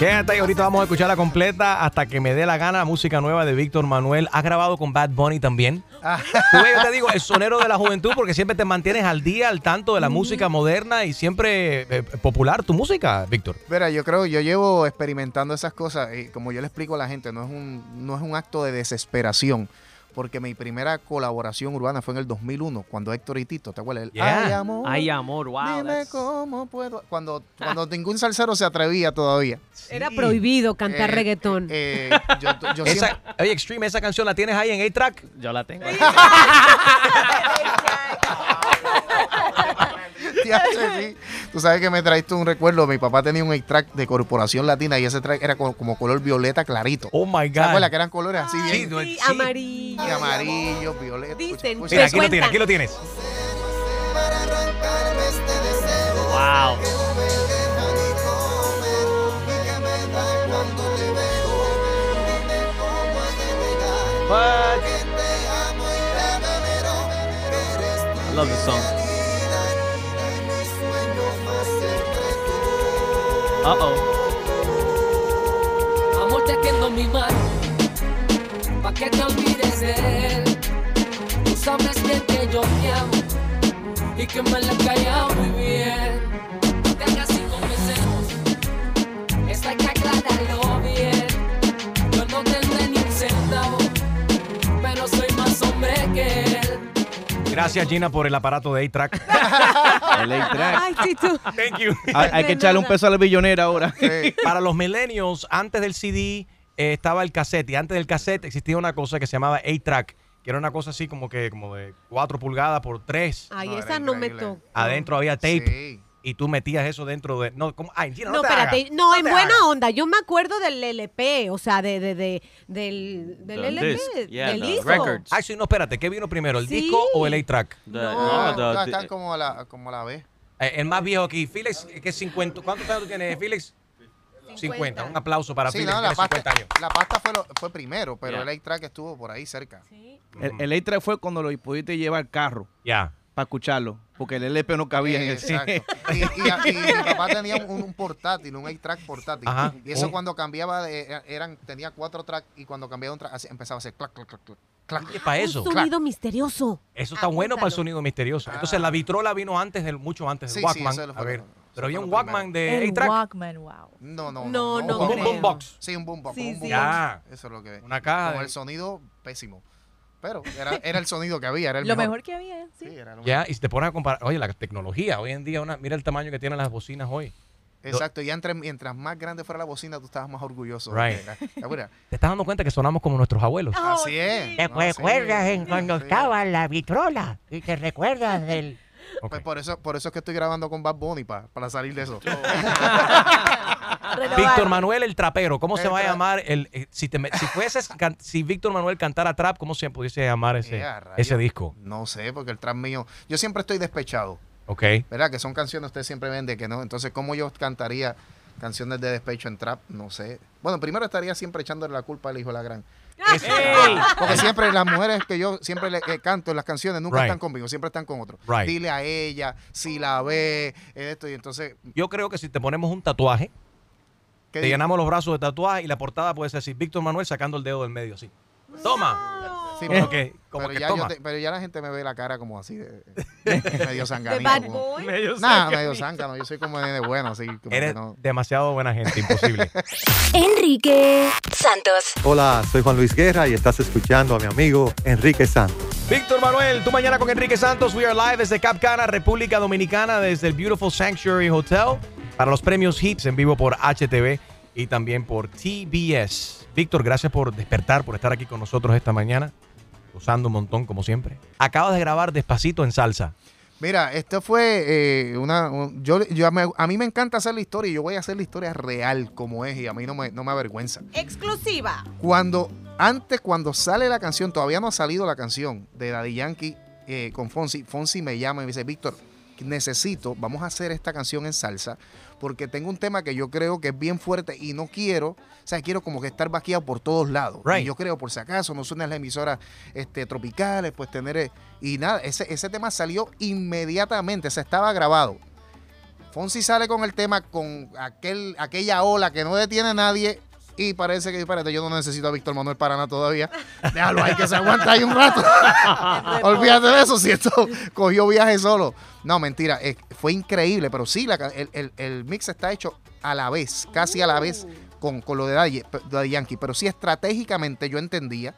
Quédate 0.02 0.32
ahí, 0.32 0.40
ahorita 0.40 0.64
vamos 0.64 0.80
a 0.80 0.82
escuchar 0.82 1.06
la 1.06 1.14
completa 1.14 1.84
hasta 1.84 2.06
que 2.06 2.18
me 2.18 2.34
dé 2.34 2.44
la 2.44 2.56
gana. 2.56 2.84
Música 2.84 3.20
nueva 3.20 3.44
de 3.44 3.54
Víctor 3.54 3.86
Manuel. 3.86 4.28
¿Has 4.32 4.42
grabado 4.42 4.76
con 4.76 4.92
Bad 4.92 5.10
Bunny 5.10 5.38
también? 5.38 5.84
Tú 6.00 6.58
ves, 6.60 6.72
yo 6.74 6.82
te 6.82 6.90
digo, 6.90 7.08
el 7.10 7.20
sonero 7.20 7.60
de 7.60 7.68
la 7.68 7.78
juventud 7.78 8.10
porque 8.16 8.34
siempre 8.34 8.56
te 8.56 8.64
mantienes 8.64 9.04
al 9.04 9.22
día, 9.22 9.48
al 9.48 9.62
tanto 9.62 9.94
de 9.94 10.00
la 10.00 10.08
música 10.08 10.48
moderna 10.48 11.04
y 11.04 11.12
siempre 11.12 11.86
eh, 11.88 12.02
popular 12.20 12.64
tu 12.64 12.74
música, 12.74 13.24
Víctor. 13.30 13.54
Mira, 13.68 13.90
yo 13.90 14.02
creo, 14.02 14.26
yo 14.26 14.40
llevo 14.40 14.88
experimentando 14.88 15.54
esas 15.54 15.72
cosas 15.72 16.08
y 16.16 16.30
como 16.30 16.50
yo 16.50 16.60
le 16.60 16.66
explico 16.66 16.96
a 16.96 16.98
la 16.98 17.06
gente, 17.06 17.32
no 17.32 17.44
es 17.44 17.50
un, 17.50 18.04
no 18.04 18.16
es 18.16 18.22
un 18.22 18.34
acto 18.34 18.64
de 18.64 18.72
desesperación. 18.72 19.68
Porque 20.14 20.40
mi 20.40 20.54
primera 20.54 20.98
colaboración 20.98 21.74
urbana 21.74 22.02
fue 22.02 22.12
en 22.14 22.18
el 22.18 22.26
2001, 22.26 22.84
cuando 22.90 23.12
Héctor 23.12 23.38
y 23.38 23.44
Tito, 23.46 23.72
¿te 23.72 23.80
acuerdas? 23.80 24.04
El, 24.04 24.12
Yeah. 24.12 24.46
Ay, 24.46 24.52
amor. 24.52 24.84
Ay, 24.86 25.10
amor, 25.10 25.48
wow. 25.48 25.76
Dime 25.78 25.90
that's- 25.90 26.08
cómo 26.10 26.66
puedo. 26.66 27.02
Cuando, 27.08 27.42
cuando 27.56 27.86
ningún 27.86 28.18
salsero 28.18 28.54
se 28.54 28.64
atrevía 28.64 29.12
todavía. 29.12 29.58
Era 29.88 30.10
prohibido 30.10 30.74
cantar 30.74 31.10
Eh, 31.10 31.14
reggaetón. 31.14 31.66
eh, 31.70 32.10
yo, 32.40 32.50
yo 32.74 32.84
Esa- 32.84 33.06
siempre- 33.06 33.34
oye, 33.40 33.52
Extreme, 33.52 33.86
esa 33.86 34.00
canción 34.00 34.26
la 34.26 34.34
tienes 34.34 34.54
ahí 34.54 34.70
en 34.70 34.86
A-Track. 34.86 35.24
Yo 35.38 35.52
la 35.52 35.64
tengo. 35.64 35.84
Sí. 40.42 41.16
Tú 41.52 41.60
sabes 41.60 41.80
que 41.80 41.90
me 41.90 42.02
traiste 42.02 42.34
un 42.34 42.44
recuerdo. 42.46 42.86
Mi 42.86 42.98
papá 42.98 43.22
tenía 43.22 43.44
un 43.44 43.62
track 43.62 43.92
de 43.94 44.06
Corporación 44.06 44.66
Latina 44.66 44.98
y 44.98 45.04
ese 45.04 45.20
track 45.20 45.42
era 45.42 45.56
co- 45.56 45.72
como, 45.74 45.96
color 45.96 46.20
violeta 46.20 46.64
clarito. 46.64 47.08
Oh 47.12 47.26
my 47.26 47.50
¿Te 47.50 47.58
God. 47.60 47.68
acuerdas 47.68 47.90
que 47.90 47.96
eran 47.96 48.10
colores 48.10 48.42
así 48.42 48.56
Sí, 48.70 48.76
bien? 48.78 48.90
no, 48.90 49.00
Sí, 49.00 49.14
sí. 49.24 49.30
amarillo. 49.30 50.02
Y 50.06 50.10
amarillo, 50.10 50.94
violeta. 50.94 51.34
Dicen, 51.34 51.72
Escucha, 51.72 51.94
Mira, 51.96 52.08
pues 52.10 52.12
aquí 52.12 52.18
lo 52.20 52.28
tienes, 52.30 52.48
aquí 52.48 52.58
lo 52.58 52.66
tienes. 52.66 52.90
Wow. 56.32 56.76
I 67.04 68.34
love 68.34 68.48
this 68.48 68.58
song. 68.64 69.01
Uh 73.64 73.76
oh. 73.78 73.94
Amor, 76.26 76.44
te 76.44 76.54
tiendo 76.56 76.90
mi 76.90 77.04
mano, 77.04 77.38
pa' 78.82 78.92
que 78.92 79.08
te 79.08 79.22
olvides 79.22 79.80
de 79.80 79.92
él. 79.92 80.58
Tú 81.44 81.54
sabes 81.56 82.02
bien 82.02 82.20
que 82.26 82.48
yo 82.52 82.60
te 82.60 82.92
amo 82.92 83.12
y 84.16 84.26
que 84.26 84.42
me 84.42 84.60
la 84.60 84.72
he 84.72 84.76
callado 84.78 85.34
muy 85.36 85.50
bien. 85.50 86.20
No 86.84 86.94
te 86.96 87.04
hagas 87.04 87.30
y 87.30 87.42
comencemos, 87.54 88.24
esto 89.48 89.68
hay 89.68 89.76
que 89.76 89.86
aclararlo 89.86 90.80
bien. 90.80 91.26
Yo 92.10 92.24
no 92.26 92.42
tendré 92.42 92.88
ni 92.88 92.98
un 92.98 93.12
centavo, 93.12 93.78
pero 94.82 95.06
soy 95.06 95.28
más 95.36 95.62
hombre 95.62 95.94
que 96.12 96.44
él. 96.44 96.80
Gracias, 97.48 97.86
Gina, 97.88 98.10
por 98.10 98.26
el 98.26 98.34
aparato 98.34 98.74
de 98.74 98.86
A-Track. 98.86 99.22
El 100.22 100.32
A-Track. 100.32 100.76
Ay, 100.80 100.94
Tito. 101.04 101.38
Thank 101.38 101.78
you. 101.78 101.94
Hay, 102.14 102.30
hay 102.32 102.44
que 102.44 102.52
echarle 102.52 102.78
un 102.78 102.86
peso 102.86 103.06
a 103.06 103.10
la 103.10 103.16
billonera 103.16 103.64
ahora. 103.64 103.94
Para 104.44 104.60
los 104.60 104.74
millennials, 104.74 105.46
antes 105.50 105.80
del 105.80 105.94
CD 105.94 106.46
eh, 106.76 106.92
estaba 106.94 107.22
el 107.22 107.32
cassette 107.32 107.68
y 107.70 107.74
antes 107.74 107.94
del 107.96 108.06
cassette 108.06 108.44
existía 108.44 108.76
una 108.78 108.94
cosa 108.94 109.18
que 109.20 109.26
se 109.26 109.32
llamaba 109.32 109.56
A-Track, 109.58 110.16
que 110.42 110.50
era 110.50 110.58
una 110.58 110.70
cosa 110.70 110.90
así 110.90 111.06
como 111.08 111.28
que 111.28 111.50
como 111.50 111.74
de 111.74 111.94
4 112.08 112.38
pulgadas 112.38 112.80
por 112.80 113.04
3. 113.04 113.48
Ay, 113.52 113.68
No, 113.68 113.78
esa 113.78 113.98
no 113.98 114.14
me 114.14 114.30
tocó. 114.30 114.60
Adentro 114.74 115.16
había 115.16 115.36
tape 115.36 115.64
Sí. 115.66 116.02
Y 116.22 116.34
tú 116.34 116.48
metías 116.48 116.86
eso 116.86 117.04
dentro 117.04 117.40
de... 117.40 117.50
No, 117.52 117.74
como, 117.74 117.92
ay, 117.94 118.12
Gina, 118.14 118.30
no, 118.30 118.36
No, 118.36 118.42
te 118.42 118.48
espérate, 118.48 118.80
hagas. 118.82 118.92
no, 118.92 119.14
en 119.16 119.24
te 119.24 119.30
buena 119.30 119.46
hagas. 119.48 119.62
onda. 119.62 119.90
Yo 119.90 120.06
me 120.06 120.16
acuerdo 120.16 120.58
del 120.60 120.82
LP, 120.82 121.50
o 121.50 121.58
sea, 121.58 121.82
de, 121.82 121.98
de, 122.00 122.14
de- 122.14 122.42
del, 122.68 123.36
del 123.46 123.60
The 123.60 123.68
LP, 123.68 123.86
disc, 123.88 124.28
yeah, 124.30 124.48
del 124.50 124.60
the 124.60 124.66
disco. 124.66 124.88
records. 124.88 125.32
Ay, 125.32 125.42
sí, 125.42 125.56
no, 125.56 125.64
espérate, 125.64 125.98
¿qué 125.98 126.08
vino 126.08 126.28
primero, 126.28 126.58
el 126.58 126.68
Sí. 126.68 126.82
disco 126.82 127.02
o 127.14 127.26
el 127.26 127.34
A-Track? 127.34 127.76
No, 127.86 128.02
no, 128.56 128.74
no, 128.74 128.82
están 128.84 129.06
como 129.08 129.34
a 129.34 129.36
la, 129.36 129.64
como 129.66 129.90
la 129.90 130.04
vez. 130.04 130.24
Eh, 130.60 130.72
el 130.76 130.84
más 130.86 131.02
viejo 131.02 131.24
aquí, 131.24 131.46
Felix, 131.46 131.84
que 131.84 132.08
es 132.08 132.14
50. 132.16 132.60
¿Cuántos 132.62 132.88
años 132.88 133.02
tú 133.02 133.08
tienes, 133.08 133.36
Felix? 133.38 133.74
50. 134.54 135.04
Un 135.04 135.16
aplauso 135.16 135.54
para 135.54 135.70
Sí, 135.70 135.78
Felix, 135.78 135.92
no, 135.94 136.00
que 136.02 136.08
la 136.08 136.14
tiene 136.14 136.28
50 136.28 136.44
pasta, 136.44 136.50
años. 136.60 136.68
la 136.80 136.88
pasta 136.88 137.20
fue, 137.20 137.32
lo- 137.32 137.46
fue 137.58 137.70
primero, 137.70 138.16
pero 138.16 138.32
Yeah. 138.34 138.42
el 138.42 138.48
A-Track 138.58 138.82
estuvo 138.84 139.16
por 139.16 139.30
ahí 139.30 139.46
cerca. 139.46 139.82
El, 140.40 140.52
el 140.60 140.72
A-Track 140.72 141.00
fue 141.00 141.18
cuando 141.18 141.42
lo 141.42 141.56
pudiste 141.58 141.96
llevar 141.96 142.28
carro 142.28 142.66
Ya. 142.84 143.12
Para 143.34 143.44
escucharlo, 143.44 143.98
porque 144.18 144.36
el 144.36 144.44
LP 144.44 144.76
no 144.76 144.88
cabía 144.88 145.16
en 145.22 145.28
el 145.30 145.38
Exacto. 145.38 145.72
cine. 145.72 145.84
Y, 146.12 146.68
y- 146.68 146.70
y 146.70 146.74
mi 146.74 146.92
papá 147.04 147.28
tenía 147.28 147.56
un, 147.56 147.82
un 147.82 147.92
portátil, 147.94 148.54
un 148.56 148.66
A-Track 148.68 149.06
portátil. 149.06 149.48
Ajá. 149.48 149.74
Y 149.84 149.92
eso 149.92 150.06
Un- 150.06 150.12
cuando 150.12 150.34
cambiaba 150.34 150.82
de, 150.82 151.22
eran, 151.26 151.56
tenía 151.64 151.90
cuatro 151.90 152.22
tracks 152.24 152.46
y 152.56 152.64
cuando 152.66 152.88
cambiaba 152.88 153.14
un 153.14 153.18
track 153.18 153.32
así, 153.34 153.48
empezaba 153.50 153.76
a 153.76 153.78
hacer 153.78 153.94
clac, 153.94 154.12
clac, 154.12 154.26
clac, 154.28 154.40
clac, 154.44 154.58
clac. 154.86 155.06
¿Qué 155.10 155.16
es 155.16 155.22
para 155.22 155.38
eso? 155.38 155.62
Un 155.62 155.72
sonido 155.72 155.98
misterioso. 156.00 156.78
Eso 156.94 157.14
está 157.14 157.26
bueno 157.28 157.54
para 157.56 157.68
el 157.68 157.72
sonido 157.72 158.02
misterioso. 158.02 158.50
Entonces 158.52 158.78
la 158.80 158.90
vitrola 158.90 159.32
vino 159.32 159.58
antes 159.58 159.82
del, 159.84 159.98
mucho 159.98 160.28
antes 160.28 160.52
del 160.52 160.62
Sí, 160.64 160.68
sí, 160.74 160.82
Walkman. 160.84 161.10
eso 161.10 161.18
a 161.18 161.22
ver. 161.24 161.42
Pero 161.74 161.86
había 161.86 162.00
un 162.00 162.12
Walkman 162.12 162.52
de 162.52 162.84
El 162.84 162.90
A-Track. 162.90 163.08
Walkman, 163.08 163.56
wow. 163.58 163.72
No, 164.00 164.30
no, 164.30 164.44
No, 164.44 164.82
no 164.82 164.98
Como 164.98 165.06
un 165.08 165.12
creo. 165.14 165.24
boombox. 165.24 165.76
Sí, 165.78 165.96
un 165.96 166.04
boombox. 166.04 166.34
Sí, 166.34 166.48
un 166.48 166.54
sí. 166.56 166.60
boombox. 166.60 166.68
Ya. 166.68 167.22
Eso 167.30 167.46
es 167.46 167.52
lo 167.52 167.62
que 167.62 167.80
Una 167.82 168.02
caja 168.02 168.34
Con 168.34 168.42
el 168.42 168.50
sonido 168.50 169.00
pésimo. 169.22 169.62
Pero 170.22 170.42
era, 170.58 170.76
era 170.84 170.98
el 171.00 171.06
sonido 171.06 171.38
que 171.40 171.46
había, 171.48 171.68
era 171.70 171.80
el 171.80 171.86
Lo 171.88 171.96
mejor. 171.96 172.10
mejor 172.12 172.22
que 172.22 172.34
había, 172.34 172.64
sí. 172.78 172.88
Sí, 172.88 172.96
era 172.96 173.16
lo 173.16 173.24
Ya, 173.24 173.44
y 173.46 173.52
si 173.54 173.60
te 173.60 173.68
pones 173.68 173.88
a 173.88 173.92
comparar, 173.92 174.20
oye, 174.22 174.38
la 174.38 174.48
tecnología, 174.52 175.20
hoy 175.20 175.32
en 175.32 175.42
día, 175.44 175.60
una, 175.60 175.76
mira 175.76 175.96
el 175.96 176.04
tamaño 176.04 176.30
que 176.30 176.38
tienen 176.38 176.56
las 176.58 176.70
bocinas 176.70 177.08
hoy. 177.10 177.32
Exacto, 177.84 178.20
y 178.22 178.30
entre, 178.30 178.54
mientras 178.54 178.94
más 178.94 179.18
grande 179.18 179.42
fuera 179.42 179.58
la 179.58 179.64
bocina, 179.64 179.98
tú 179.98 180.04
estabas 180.06 180.30
más 180.30 180.40
orgulloso. 180.40 180.94
Right. 180.94 181.16
de 181.26 181.36
que- 181.36 181.60
¿te? 181.60 181.90
¿Te 182.10 182.14
estás 182.16 182.30
dando 182.30 182.44
cuenta 182.44 182.62
que 182.62 182.70
sonamos 182.70 183.02
como 183.02 183.16
nuestros 183.16 183.42
abuelos? 183.42 183.74
Así 183.76 184.16
es. 184.16 184.56
¿Te 184.56 184.68
No, 184.68 184.80
sí, 184.80 184.86
recuerdas 184.86 185.46
en 185.48 185.66
cuando 185.66 185.96
sí. 185.98 186.04
estaba 186.04 186.44
la 186.44 186.68
vitrola? 186.68 187.40
¿Y 187.50 187.60
te 187.60 187.74
recuerdas 187.74 188.40
del...? 188.46 188.78
Ok. 189.20 189.30
Pues 189.30 189.42
por 189.42 189.58
eso, 189.58 189.76
por 189.80 189.96
eso 189.96 190.08
es 190.08 190.12
que 190.12 190.20
estoy 190.20 190.34
grabando 190.34 190.70
con 190.70 190.84
Bad 190.84 190.94
Bunny 190.94 191.24
pa- 191.24 191.48
para 191.52 191.68
salir 191.68 191.92
de 191.96 192.02
eso. 192.02 192.20
Víctor 194.36 194.68
Manuel 194.68 195.02
el 195.02 195.14
trapero, 195.16 195.58
¿cómo 195.58 195.76
se 195.76 195.88
va 195.88 196.00
a 196.00 196.02
llamar 196.02 196.42
el 196.46 196.68
eh, 196.72 196.86
si 196.90 197.08
te 197.08 197.18
si 197.38 197.46
fueses 197.46 197.88
can- 197.98 198.16
si 198.20 198.42
Víctor 198.42 198.72
Manuel 198.72 198.96
cantara 198.98 199.34
trap, 199.34 199.58
¿cómo 199.58 199.74
se 199.74 199.90
pudiese 199.90 200.24
llamar 200.24 200.56
ese 200.56 200.78
rayos. 200.78 201.18
ese 201.18 201.36
disco? 201.36 201.74
No 201.78 202.06
sé, 202.06 202.32
porque 202.32 202.50
el 202.50 202.58
trap 202.58 202.76
mío. 202.76 203.06
Yo 203.28 203.38
siempre 203.38 203.60
estoy 203.62 203.78
despechado. 203.78 204.38
Ok. 204.66 204.82
¿Verdad? 205.10 205.30
Que 205.30 205.38
son 205.38 205.54
canciones 205.54 205.86
ustedes 205.88 206.06
siempre 206.06 206.30
ven 206.30 206.46
de 206.46 206.56
que 206.56 206.68
no. 206.68 206.82
Entonces, 206.82 207.10
¿cómo 207.12 207.34
yo 207.34 207.52
cantaría 207.52 208.14
canciones 208.60 209.00
de 209.00 209.10
despecho 209.10 209.48
en 209.48 209.56
trap? 209.58 209.80
No 209.88 210.10
sé. 210.10 210.38
Bueno, 210.62 210.78
primero 210.78 211.04
estaría 211.04 211.34
siempre 211.34 211.62
echándole 211.62 211.92
la 211.92 212.02
culpa 212.02 212.30
al 212.30 212.38
hijo 212.38 212.50
de 212.50 212.54
la 212.54 212.62
gran. 212.62 212.84
Eso. 213.34 213.46
Porque 214.18 214.36
siempre 214.36 214.72
las 214.72 214.86
mujeres 214.86 215.24
que 215.26 215.38
yo 215.38 215.58
siempre 215.62 215.90
le 215.90 215.98
eh, 215.98 216.18
canto 216.22 216.50
en 216.50 216.56
las 216.56 216.64
canciones 216.64 217.00
nunca 217.02 217.18
Right. 217.18 217.26
están 217.26 217.38
conmigo, 217.38 217.68
siempre 217.68 217.88
están 217.88 218.04
con 218.04 218.20
otro. 218.20 218.38
Right. 218.48 218.66
Dile 218.66 218.90
a 218.90 219.02
ella, 219.02 219.54
si 219.72 219.98
la 219.98 220.22
ve, 220.22 220.74
esto, 220.94 221.28
y 221.28 221.34
entonces. 221.34 221.76
Yo 221.94 222.08
creo 222.08 222.28
que 222.30 222.38
si 222.38 222.48
te 222.48 222.60
ponemos 222.60 222.90
un 222.90 223.02
tatuaje, 223.02 223.46
¿qué 223.46 223.52
te 224.60 224.66
digo? 224.66 224.74
llenamos 224.74 224.96
los 224.98 225.06
brazos 225.06 225.34
de 225.34 225.38
tatuaje 225.38 225.82
y 225.82 225.86
la 225.86 225.98
portada 225.98 226.34
puede 226.34 226.50
ser 226.50 226.58
así, 226.58 226.74
Víctor 226.74 227.02
Manuel 227.02 227.26
sacando 227.26 227.56
el 227.56 227.64
dedo 227.64 227.82
del 227.82 227.90
medio 227.90 228.14
así. 228.14 228.30
Toma. 228.82 229.38
Sí, 229.78 229.86
como 229.88 229.98
pero, 229.98 230.10
que, 230.10 230.32
como 230.48 230.68
pero 230.68 230.74
que 230.74 230.80
ya 230.80 230.88
toma. 230.88 231.08
te- 231.08 231.20
pero 231.20 231.36
ya 231.38 231.50
la 231.50 231.58
gente 231.60 231.82
me 231.82 231.90
ve 231.90 232.04
la 232.04 232.14
cara 232.14 232.38
como 232.38 232.58
así, 232.58 232.76
de, 232.76 233.02
de- 233.44 233.84
medio 233.86 234.06
sanganito. 234.06 234.44
Bad 234.48 234.62
como- 234.66 234.78
Boy? 234.78 235.04
Medio 235.04 235.32
Nah, 235.32 235.40
sanganito. 235.40 235.76
medio 235.78 235.94
zángano. 235.96 236.36
Yo 236.36 236.44
soy 236.44 236.58
como 236.58 236.78
de 236.78 237.00
bueno, 237.00 237.30
así. 237.30 237.46
Como 237.46 237.60
que 237.68 237.76
Eres 237.76 237.94
no. 237.94 238.14
demasiado 238.18 238.72
buena 238.72 238.94
gente, 238.94 239.18
imposible. 239.20 239.70
Enrique 240.32 241.28
Santos. 241.54 242.12
Hola, 242.24 242.62
soy 242.70 242.82
Juan 242.82 242.96
Luis 242.96 243.14
Guerra 243.14 243.48
y 243.48 243.54
estás 243.54 243.78
escuchando 243.80 244.36
a 244.36 244.38
mi 244.38 244.46
amigo 244.46 244.92
Enrique 245.04 245.46
Santos. 245.46 245.76
Víctor 246.08 246.40
Manuel, 246.40 246.82
tú 246.84 246.90
mañana 246.90 247.18
con 247.18 247.28
Enrique 247.28 247.56
Santos. 247.56 247.94
We 247.94 248.06
are 248.06 248.14
live 248.14 248.36
desde 248.38 248.60
Cap 248.60 248.78
Cana, 248.80 249.06
República 249.06 249.58
Dominicana, 249.58 250.20
desde 250.20 250.48
el 250.48 250.54
Beautiful 250.54 250.90
Sanctuary 250.90 251.50
Hotel 251.50 251.98
para 252.36 252.50
los 252.50 252.62
premios 252.62 253.02
Hits 253.02 253.26
en 253.26 253.36
vivo 253.36 253.56
por 253.56 253.76
HTV 253.76 254.38
y 254.74 254.86
también 254.86 255.24
por 255.24 255.48
TBS. 255.48 256.66
Víctor, 256.74 257.02
gracias 257.02 257.30
por 257.30 257.54
despertar, 257.54 258.04
por 258.04 258.14
estar 258.14 258.32
aquí 258.32 258.46
con 258.46 258.58
nosotros 258.60 258.96
esta 258.96 259.12
mañana, 259.12 259.52
usando 260.14 260.48
un 260.48 260.52
montón 260.54 260.86
como 260.86 261.02
siempre. 261.02 261.38
Acabas 261.58 261.92
de 261.94 262.00
grabar 262.00 262.32
Despacito 262.32 262.84
en 262.84 262.92
salsa. 262.92 263.34
Mira, 263.80 264.12
esto 264.12 264.40
fue 264.40 264.84
eh, 265.32 265.36
una. 265.36 265.68
un- 265.68 266.04
yo, 266.04 266.24
yo 266.28 266.46
a 266.46 266.86
mí 266.86 266.98
me 266.98 267.04
encanta 267.04 267.38
hacer 267.38 267.52
la 267.54 267.60
historia 267.60 267.90
y 267.90 267.94
yo 267.94 268.02
voy 268.02 268.14
a 268.14 268.20
hacer 268.20 268.36
la 268.36 268.42
historia 268.42 268.72
real 268.72 269.32
como 269.34 269.64
es 269.66 269.76
y 269.76 269.88
a 269.88 269.92
mí 269.92 270.06
no 270.06 270.14
me, 270.14 270.30
no 270.30 270.44
me 270.44 270.52
avergüenza. 270.52 271.00
Exclusiva. 271.12 272.04
Cuando, 272.18 272.70
antes, 272.96 273.40
cuando 273.40 273.74
sale 273.74 274.08
la 274.08 274.20
canción, 274.20 274.52
todavía 274.52 274.78
no 274.80 274.86
ha 274.86 274.92
salido 274.92 275.26
la 275.26 275.34
canción 275.34 275.88
de 275.94 276.10
Daddy 276.10 276.34
Yankee 276.34 276.76
eh, 277.08 277.32
con 277.34 277.50
Fonsi. 277.50 277.82
Fonsi 277.82 278.22
me 278.22 278.38
llama 278.38 278.62
y 278.62 278.66
me 278.66 278.68
dice, 278.68 278.84
Víctor, 278.84 279.16
necesito, 279.60 280.34
vamos 280.38 280.62
a 280.62 280.66
hacer 280.66 280.92
esta 280.92 281.12
canción 281.12 281.44
en 281.46 281.52
salsa 281.52 281.98
porque 282.42 282.66
tengo 282.66 282.90
un 282.90 282.96
tema 282.96 283.22
que 283.22 283.36
yo 283.36 283.50
creo 283.50 283.80
que 283.80 283.88
es 283.90 283.98
bien 283.98 284.18
fuerte 284.18 284.56
y 284.58 284.72
no 284.72 284.88
quiero, 284.88 285.28
o 285.28 285.36
sea, 285.62 285.80
quiero 285.80 286.00
como 286.00 286.20
que 286.20 286.26
estar 286.26 286.48
vaqueado 286.48 286.84
por 286.84 286.98
todos 286.98 287.30
lados. 287.30 287.60
Right. 287.64 287.82
Y 287.82 287.84
yo 287.84 287.94
creo, 287.94 288.18
por 288.18 288.32
si 288.32 288.40
acaso, 288.40 288.74
no 288.74 288.82
suenan 288.82 289.10
las 289.10 289.18
emisoras 289.18 289.60
este, 289.94 290.26
tropicales, 290.26 290.90
pues 290.90 291.08
tener... 291.08 291.36
eh, 291.36 291.52
Y 291.80 291.98
nada, 291.98 292.18
ese, 292.18 292.52
ese 292.52 292.68
tema 292.68 292.90
salió 292.90 293.30
inmediatamente, 293.38 294.50
se 294.50 294.60
estaba 294.60 294.92
grabado. 294.92 295.38
Fonsi 296.32 296.62
sale 296.62 296.88
con 296.88 297.04
el 297.04 297.14
tema 297.14 297.42
con 297.42 297.88
aquel, 297.96 298.56
aquella 298.58 299.04
ola 299.04 299.32
que 299.32 299.44
no 299.44 299.54
detiene 299.54 299.90
a 299.90 299.94
nadie. 299.94 300.40
Y 300.76 300.94
parece 300.94 301.30
que, 301.32 301.38
espérate, 301.38 301.72
yo 301.72 301.86
no 301.88 301.94
necesito 301.94 302.28
a 302.28 302.30
Víctor 302.30 302.54
Manuel 302.54 302.76
para 302.76 302.94
nada 302.94 303.06
todavía. 303.06 303.50
Déjalo 303.92 304.24
ahí 304.24 304.34
que 304.34 304.48
se 304.48 304.56
aguanta 304.56 304.92
ahí 304.92 305.04
un 305.04 305.14
rato. 305.14 305.42
Olvídate 306.42 306.86
de 306.86 307.02
eso, 307.02 307.18
si 307.18 307.30
esto 307.30 307.50
cogió 307.92 308.26
viaje 308.26 308.58
solo. 308.58 308.94
No, 309.24 309.38
mentira, 309.38 309.78
eh, 309.82 309.96
fue 310.18 310.32
increíble, 310.32 310.90
pero 310.90 311.06
sí, 311.06 311.26
la 311.26 311.34
el, 311.34 311.68
el- 311.72 311.92
el 311.96 312.24
mix 312.24 312.48
está 312.48 312.72
hecho 312.72 312.98
a 313.22 313.34
la 313.34 313.50
vez, 313.50 313.86
casi 313.92 314.20
a 314.22 314.26
la 314.26 314.40
vez 314.40 314.66
con, 314.98 315.20
con 315.20 315.38
lo 315.38 315.46
de 315.46 315.54
Daddy, 315.54 315.82
Daddy 316.10 316.30
Yankee. 316.30 316.56
Pero 316.56 316.74
sí, 316.74 316.86
estratégicamente 316.86 317.88
yo 317.88 317.98
entendía 317.98 318.54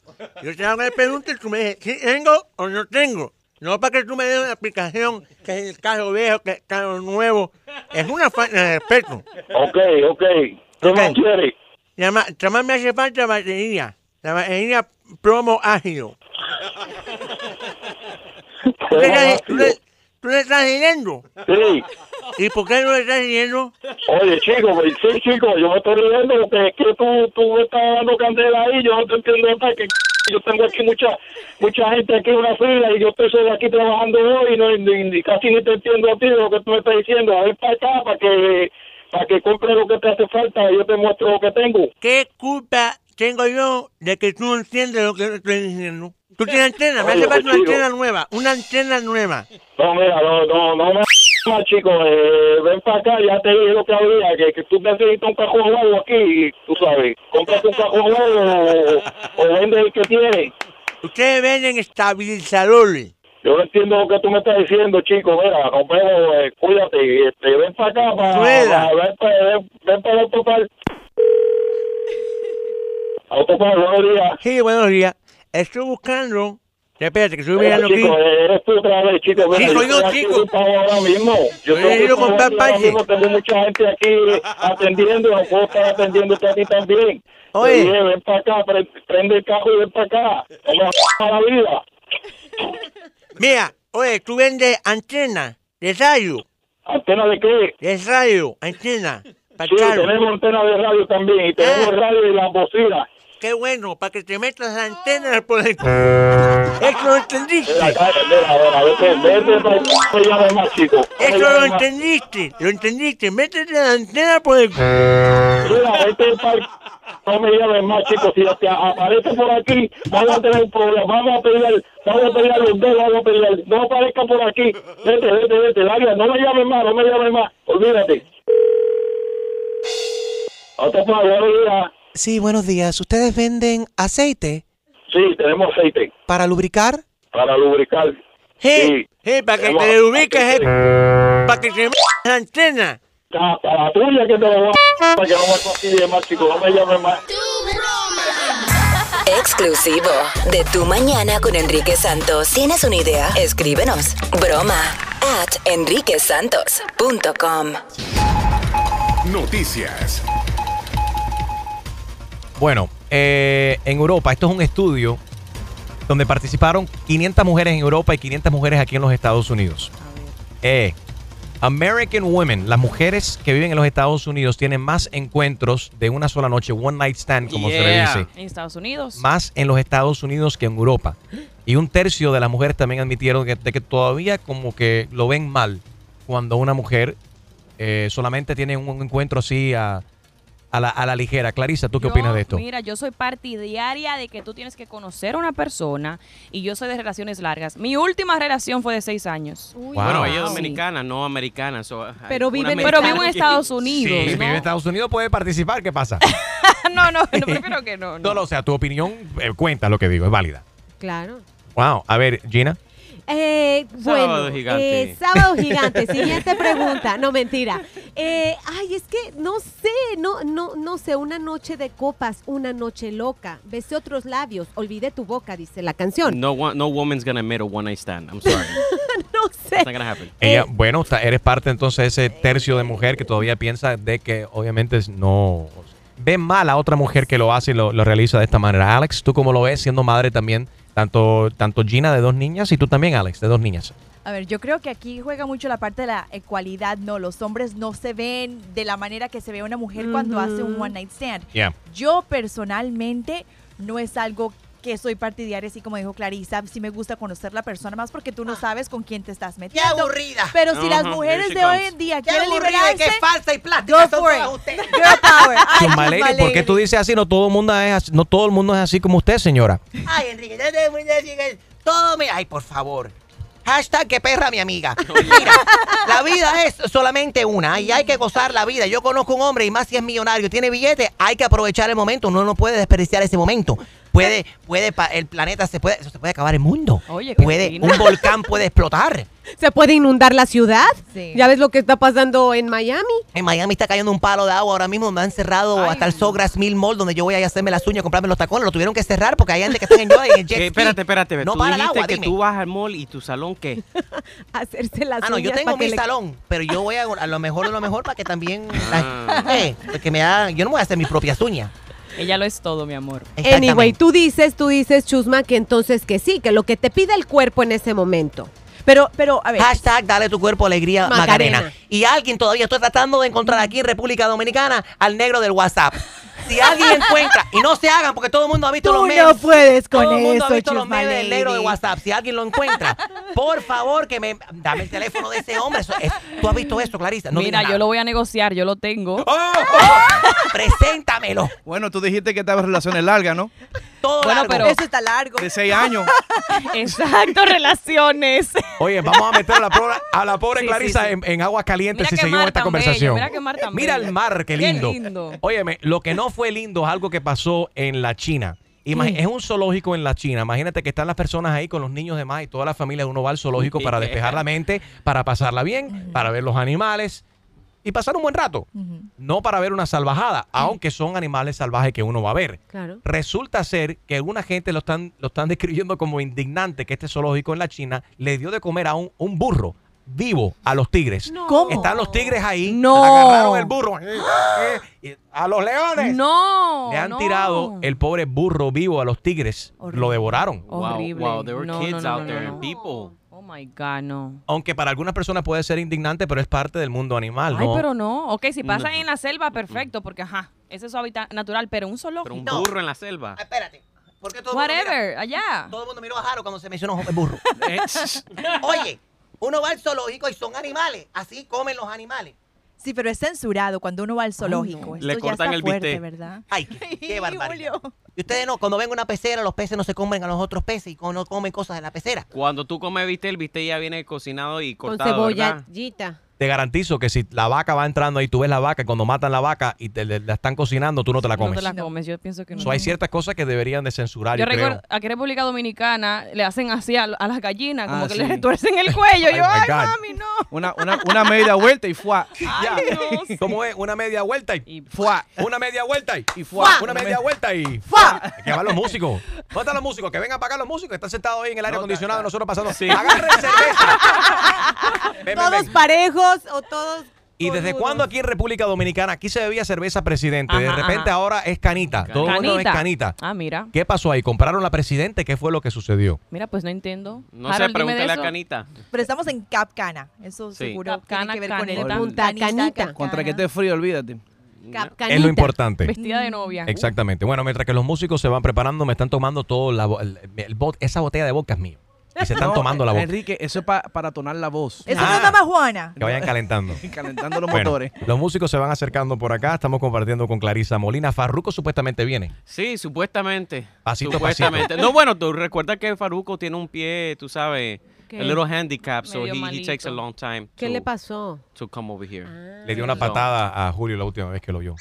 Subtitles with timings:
[0.43, 3.33] Yo te hago una pregunta y tú me dices, ¿sí tengo o no tengo?
[3.61, 6.57] No para que tú me des una explicación que es el carro viejo, que es
[6.57, 7.51] el carro nuevo.
[7.93, 9.23] Es una falta de respeto.
[9.53, 9.77] Ok,
[10.09, 10.23] ok.
[10.81, 11.53] ¿Qué más quieres?
[11.97, 13.95] Llama, además me hace falta batería.
[14.21, 14.87] La batería
[15.21, 16.05] promo ágil.
[18.89, 19.81] ¿Tú le estás-
[20.21, 21.23] tú le- estás siguiendo?
[21.45, 21.83] Sí.
[22.37, 23.71] ¿Y por qué no le estás siguiendo?
[24.21, 27.63] Oye, chico, pues, sí, chico, yo me estoy riendo porque es que tú, tú me
[27.63, 29.87] estás dando candela ahí, yo no te entiendo hasta que
[30.31, 31.17] yo tengo aquí mucha
[31.59, 34.67] mucha gente aquí en una fila y yo estoy solo aquí trabajando hoy y no,
[35.25, 37.35] casi ni te entiendo a ti lo que tú me estás diciendo.
[37.37, 38.71] A ver para acá para que
[39.11, 41.89] para que compre lo que te hace falta y yo te muestro lo que tengo.
[41.99, 46.13] ¿Qué culpa tengo yo de que tú no entiendes lo que estoy diciendo?
[46.37, 49.45] Tú tienes antena, me hace falta una antena nueva, una antena nueva.
[49.77, 53.83] No, mira, no, no, no más, chico, eh, ven para acá, ya te dije lo
[53.83, 58.09] que había, que, que tú necesitas un cajón nuevo aquí, tú sabes, cómprate un cajón
[58.09, 59.01] nuevo
[59.35, 60.53] o, o vende el que tienes.
[61.03, 63.15] Ustedes venden estabilizadores.
[63.43, 65.41] Yo no entiendo lo que tú me estás diciendo, chico.
[65.43, 67.27] Mira, nos vemos, eh, cuídate.
[67.27, 70.21] Este, ven para acá, para, ven para ven, ven para
[70.57, 70.69] el
[73.29, 73.67] autopar.
[73.73, 74.31] Autopar, buenos días.
[74.41, 75.15] Sí, buenos días.
[75.51, 76.57] Estoy buscando...
[76.99, 78.03] Espérate, que estoy Mira, mirando aquí.
[78.03, 79.55] chico, eh, eres tú otra vez, chico.
[79.55, 80.45] Sí, soy yo, aquí chico.
[80.51, 81.33] ahora mismo.
[81.63, 82.91] Yo Yo a ocupado comprar parche.
[83.07, 84.15] Tengo mucha gente aquí
[84.59, 85.29] atendiendo.
[85.31, 87.23] No puedo estar atendiéndote a ti también.
[87.53, 87.73] Oye.
[87.83, 90.45] Dije, ven para acá, pre- prende el carro y ven para acá.
[90.67, 91.83] Me a la vida.
[93.39, 96.45] Mira, oye, tú vendes antena de radio.
[96.83, 97.75] ¿Antena de qué?
[97.79, 99.21] De radio, antena.
[99.23, 101.91] Sí, tenemos antena de radio también y tenemos Ah.
[101.95, 103.07] radio y las bocinas.
[103.39, 105.71] Qué bueno, para que te metas la antena por el...
[105.71, 107.71] Eso lo entendiste.
[111.19, 113.31] Eso lo entendiste, lo entendiste.
[113.31, 114.69] Métete la antena por el...
[114.69, 116.69] Mira, vete para
[117.27, 118.31] no me llames más, chicos.
[118.35, 121.05] Si te aparece por aquí, vamos a tener un problema.
[121.05, 121.73] Vamos a pelear,
[122.05, 123.59] vamos a pelear los dos, vamos a pelear.
[123.67, 124.73] No aparezca por aquí.
[125.05, 127.51] Vete, vete, vete, Laria, no me llames más, no me llames más.
[127.65, 128.25] Olvídate.
[130.77, 131.98] Otro para.
[132.19, 132.99] Sí, buenos días.
[132.99, 134.65] ¿Ustedes venden aceite
[135.09, 136.99] Sí, tenemos aceite para lubricar?
[137.31, 138.07] para lubricar.
[138.57, 140.65] Sí, sí, para que te ubiques, aceite.
[141.47, 141.89] para que te
[142.25, 142.99] la antena.
[143.29, 145.15] Para la tuya que te lo voy a...
[145.15, 146.49] Para que no me consigue más, chicos.
[146.49, 147.19] No me llames más.
[149.39, 150.11] Exclusivo
[150.51, 152.49] de Tu Mañana con Enrique Santos.
[152.53, 153.29] ¿Tienes una idea?
[153.37, 154.13] Escríbenos.
[154.41, 154.81] Broma
[155.41, 157.75] at enriquesantos.com.
[159.31, 160.21] Noticias.
[162.59, 165.17] Bueno, eh, en Europa, esto es un estudio
[166.09, 169.91] donde participaron 500 mujeres en Europa y 500 mujeres aquí en los Estados Unidos.
[170.61, 170.93] Eh,
[171.61, 176.27] American Women, las mujeres que viven en los Estados Unidos tienen más encuentros de una
[176.27, 179.17] sola noche, one night stand, como se le dice, En Estados Unidos.
[179.19, 181.15] más en los Estados Unidos que en Europa.
[181.65, 185.29] Y un tercio de las mujeres también admitieron que, de que todavía como que lo
[185.29, 185.79] ven mal
[186.27, 187.15] cuando una mujer
[187.77, 190.01] eh, solamente tiene un encuentro así a,
[190.71, 191.51] a la, a la ligera.
[191.51, 192.57] Clarisa, ¿tú qué Yo, opinas de esto?
[192.57, 196.19] Mira, yo soy partidaria de que tú tienes que conocer a una persona
[196.51, 197.77] y yo soy de relaciones largas.
[197.77, 199.73] Mi última relación fue de seis años.
[199.75, 200.55] Bueno, ella es Sí.
[200.55, 201.83] dominicana, no americana.
[201.83, 203.23] so, Pero vive pero vive en.
[203.29, 206.19] Estados Unidos, Si vive en Estados Unidos puede participar, ¿qué pasa?
[206.93, 208.19] no, no, no, prefiero que no.
[208.19, 210.63] No, no, o sea, tu opinión eh, cuenta lo que digo, es válida.
[210.99, 211.39] Claro.
[211.75, 212.77] Wow, a ver, Gina.
[213.29, 215.01] Eh, bueno, Sábado gigante.
[215.03, 216.07] eh, sábado gigante.
[216.07, 217.17] Siguiente pregunta.
[217.17, 217.81] No, mentira.
[218.15, 221.15] Eh, ay, es que no sé, no, no, no sé.
[221.15, 223.59] Una noche de copas, una noche loca.
[223.65, 226.39] Besé otros labios, olvidé tu boca, dice la canción.
[226.39, 228.29] No, one- no woman's gonna admit a one night stand.
[228.31, 228.65] I'm sorry.
[229.33, 229.75] no sé.
[229.77, 230.31] It's not gonna happen.
[230.39, 234.19] Ella, bueno, ta- eres parte entonces de ese tercio de mujer que todavía piensa de
[234.19, 235.67] que obviamente no
[236.17, 238.97] ve mal a otra mujer que lo hace y lo, lo realiza de esta manera.
[238.97, 240.67] Alex, ¿tú cómo lo ves siendo madre también?
[240.93, 243.93] Tanto, tanto Gina de dos niñas y tú también, Alex, de dos niñas.
[244.23, 247.19] A ver, yo creo que aquí juega mucho la parte de la ecualidad, ¿no?
[247.19, 250.61] Los hombres no se ven de la manera que se ve una mujer cuando hace
[250.61, 251.47] un one night stand.
[251.53, 251.73] Yeah.
[251.95, 253.45] Yo personalmente
[253.77, 257.63] no es algo que soy partidaria, así como dijo Clarisa, sí me gusta conocer la
[257.63, 260.03] persona más porque tú no sabes con quién te estás metiendo.
[260.03, 260.49] aburrida!
[260.53, 263.57] Pero si las mujeres de hoy en día ¡Qué quieren aburrida, liberarse, qué falsa y
[263.59, 264.81] plástica son todas ustedes!
[264.81, 265.57] Girl power.
[265.97, 267.15] Ay, Lady, ¿por qué tú dices así?
[267.15, 269.79] No todo el mundo es así, no todo el mundo es así como usted, señora.
[270.07, 271.37] Ay, Enrique, ya te voy a decir
[271.83, 272.29] todo me...
[272.29, 273.11] Ay, por favor.
[273.65, 274.95] Hashtag que perra mi amiga.
[275.23, 275.51] Mira,
[276.07, 278.87] la vida es solamente una y hay que gozar la vida.
[278.87, 281.95] Yo conozco un hombre y más si es millonario, tiene billete, hay que aprovechar el
[281.95, 282.29] momento.
[282.29, 283.77] Uno no puede desperdiciar ese momento.
[284.25, 287.01] Puede, puede, el planeta se puede, eso se puede acabar el mundo.
[287.07, 289.25] Oye, qué puede, un volcán puede explotar.
[289.59, 290.85] ¿Se puede inundar la ciudad?
[291.15, 293.01] ¿Ya ves lo que está pasando en Miami?
[293.33, 295.11] En Miami está cayendo un palo de agua ahora mismo.
[295.11, 297.87] Me han cerrado hasta el Sogras Mill Mall, donde yo voy a a hacerme las
[297.87, 298.63] uñas, comprarme los tacones.
[298.65, 300.61] Lo tuvieron que cerrar porque hay gente que está en Yoda y en jet Eh,
[300.61, 300.67] ski.
[300.67, 301.45] espérate, espérate.
[301.45, 302.27] No tú para el agua, que dime.
[302.27, 303.81] tú vas al mall y tu salón, ¿qué?
[304.53, 306.95] Hacerse las Ah, no, yo uñas tengo pa' que mi le- salón, pero yo voy
[306.97, 308.67] a, a lo mejor de lo mejor para que también...
[308.91, 309.43] Ah.
[309.51, 311.71] eh, porque me da, yo no voy a hacer mis propias uñas.
[312.19, 313.23] Ella lo es todo, mi amor.
[313.37, 317.13] Anyway, tú dices, tú dices, Chusma, que entonces que sí, que lo que te pide
[317.13, 318.49] el cuerpo en ese momento.
[318.85, 319.61] Pero, pero, a ver.
[319.61, 321.57] Hashtag dale tu cuerpo alegría Macarena.
[321.57, 321.73] Macarena.
[321.89, 325.93] Y alguien todavía estoy tratando de encontrar aquí en República Dominicana al negro del WhatsApp.
[326.49, 329.03] Si alguien encuentra, y no se hagan porque todo el mundo ha visto Tú los
[329.03, 329.37] no memes.
[329.41, 331.59] puedes con todo el mundo eso, ha visto los memes del negro de.
[331.59, 331.99] WhatsApp.
[332.03, 332.97] Si alguien lo encuentra,
[333.35, 335.81] por favor que me dame el teléfono de ese hombre.
[335.81, 337.31] Eso es- ¿Tú has visto eso, Clarisa?
[337.31, 339.23] No Mira, yo lo voy a negociar, yo lo tengo.
[340.51, 341.49] Preséntamelo.
[341.65, 343.51] Bueno, tú dijiste que estaba en relaciones largas, ¿no?
[344.01, 344.51] Todo Bueno, largo.
[344.51, 345.37] pero- Eso está largo.
[345.39, 346.05] De seis años.
[346.73, 348.49] Exacto, relaciones.
[348.79, 351.13] Oye, vamos a meter a la pobre, a la pobre Sí, Clarisa sí, sí.
[351.13, 353.13] En, en aguas calientes Mira si qué seguimos mar esta bello, conversación.
[353.15, 354.07] mira qué mar tan Mira bello.
[354.07, 354.91] el mar, qué Qué lindo.
[354.91, 355.31] lindo.
[355.41, 358.57] Óyeme, lo que no fue lindo es algo que pasó en la China.
[358.85, 358.93] ¿Qué?
[359.17, 360.41] Es un zoológico en la China.
[360.41, 363.05] Imagínate que están las personas ahí con los niños demás y toda la familia.
[363.05, 367.23] Uno va al zoológico para despejar la mente, para pasarla bien, para ver los animales
[367.83, 368.67] y pasar un buen rato.
[369.17, 372.59] No para ver una salvajada, aunque son animales salvajes que uno va a ver.
[372.67, 372.99] Claro.
[373.03, 377.53] Resulta ser que alguna gente lo están, lo están describiendo como indignante que este zoológico
[377.53, 379.75] en la China le dio de comer a un, un burro
[380.11, 381.31] vivo a los tigres.
[381.47, 381.69] ¿Cómo?
[381.69, 383.03] Están los tigres ahí, No.
[383.05, 383.99] agarraron el burro.
[383.99, 384.17] eh,
[385.03, 386.15] eh, a los leones.
[386.15, 386.89] No.
[386.91, 387.17] Le han no.
[387.17, 389.73] tirado el pobre burro vivo a los tigres.
[389.91, 390.65] Lo devoraron.
[390.67, 391.23] Horrible.
[391.23, 392.53] Wow, wow, there were No, kids no, no, out no, there no.
[392.53, 393.11] and people.
[393.49, 394.41] Oh my God, no.
[394.45, 397.73] Aunque para algunas personas puede ser indignante, pero es parte del mundo animal, Ay, ¿no?
[397.73, 398.27] pero no.
[398.29, 398.95] Ok, si pasa No.
[398.95, 402.35] en la selva, perfecto, porque ajá, ese es su hábitat natural, pero un zoológico.
[402.45, 403.35] Pero un burro en la selva.
[403.39, 403.81] Espérate.
[404.19, 405.67] ¿Por qué todo el mundo Whatever, mira- allá.
[405.71, 407.39] Todo el mundo miró a Jaro cuando se mencionó el burro.
[408.63, 408.99] Oye,
[409.39, 411.07] uno va al zoológico y son animales.
[411.13, 412.35] Así comen los animales.
[412.77, 414.95] Sí, pero es censurado cuando uno va al zoológico.
[414.95, 416.01] Esto Le ya cortan está el fuerte, bistec.
[416.01, 416.41] ¿verdad?
[416.49, 417.73] Ay, qué, qué barbaridad.
[418.19, 420.61] Y ustedes no, cuando ven una pecera, los peces no se comen a los otros
[420.61, 422.27] peces y no comen cosas de la pecera.
[422.29, 425.63] Cuando tú comes bistec, el bistec ya viene cocinado y Con cortado, ¿verdad?
[425.63, 426.21] cebollita.
[426.39, 429.03] Te garantizo que si la vaca va entrando ahí, tú ves la vaca, y cuando
[429.03, 431.57] matan la vaca y te, le- la están cocinando, tú no te la No comes.
[431.57, 432.61] te la comes, yo pienso que no.
[432.61, 434.57] So, hay ciertas cosas que deberían de censurar, Yo yo, creo.
[434.69, 438.13] recuerdo, aquí en República Dominicana le hacen así a, a las gallinas, como Ah, que
[438.13, 438.19] sí.
[438.21, 439.27] le retuercen el cuello.
[439.31, 439.75] Ay, yo, ay, God.
[439.75, 440.25] mami, no.
[440.49, 442.23] Una, una, una media vuelta y fue.
[443.39, 443.75] ¿Cómo es?
[443.75, 445.25] Una media vuelta y, fuá.
[445.39, 446.77] Una media vuelta y, Y fuá.
[446.81, 448.21] Una media vuelta y fuá.
[448.45, 449.21] Que van los músicos.
[449.49, 450.09] ¿Dónde están los músicos?
[450.09, 450.89] Que vengan a pagar los músicos.
[450.91, 452.23] que Están sentados ahí en el aire acondicionado.
[452.23, 452.71] Nosotros pasando.
[452.73, 452.89] Sí.
[452.89, 453.97] Agarren cerveza.
[455.15, 455.73] Ven, ven, Todos ven.
[455.73, 457.05] parejos o todos.
[457.41, 460.53] ¿Y desde cuándo aquí en República Dominicana aquí se bebía cerveza presidente?
[460.57, 461.13] de repente ajá.
[461.13, 462.05] ahora es canita.
[462.11, 463.15] Todo el mundo es canita.
[463.21, 463.67] Ah, mira.
[463.71, 464.21] ¿Qué pasó ahí?
[464.21, 465.23] ¿Compraron la presidente?
[465.23, 466.19] ¿Qué fue lo que sucedió?
[466.31, 467.23] Mira, pues no entiendo.
[467.31, 468.17] No Harold, sé, pregúntale a.
[468.21, 468.65] Canita.
[468.91, 470.09] Pero estamos en Cap Cana.
[470.21, 470.57] Eso Sí.
[470.57, 471.97] seguro Cap Cana, tiene que ver con el.
[471.97, 472.71] Punta Canita.
[472.73, 473.23] Cap Contra Cana.
[473.23, 474.17] que esté frío, olvídate.
[474.73, 475.19] Cap Es Canita.
[475.21, 475.85] lo importante.
[475.87, 476.65] Vestida de novia.
[476.67, 477.23] Exactamente.
[477.23, 480.19] Bueno, mientras que los músicos se van preparando, me están tomando todo la, bo- el-
[480.35, 481.79] el bot- esa botella de vodka es mío.
[482.21, 483.03] Y se están No, tomando la vodka.
[483.03, 484.83] Enrique, eso es pa- para tonar la voz.
[484.85, 485.03] Eso Ah.
[485.09, 485.93] no es nada más Juana.
[485.97, 486.73] Que vayan calentando.
[486.93, 487.91] Calentando los Bueno, motores.
[488.05, 489.53] los músicos se van acercando por acá.
[489.55, 491.11] Estamos compartiendo con Clarisa Molina.
[491.11, 492.33] Farruco supuestamente viene.
[492.43, 493.67] Sí, supuestamente.
[493.83, 494.67] Pasito a supuestamente.
[494.69, 494.85] pasito.
[494.85, 497.79] No, bueno, tú recuerda que Faruco tiene un pie, tú sabes.
[498.13, 501.39] A little handicap, so he, he takes a long time ¿Qué to, le pasó?
[501.53, 502.25] to come over here.
[502.65, 504.75] Le dio una So- patada a Julio la última vez que lo vio.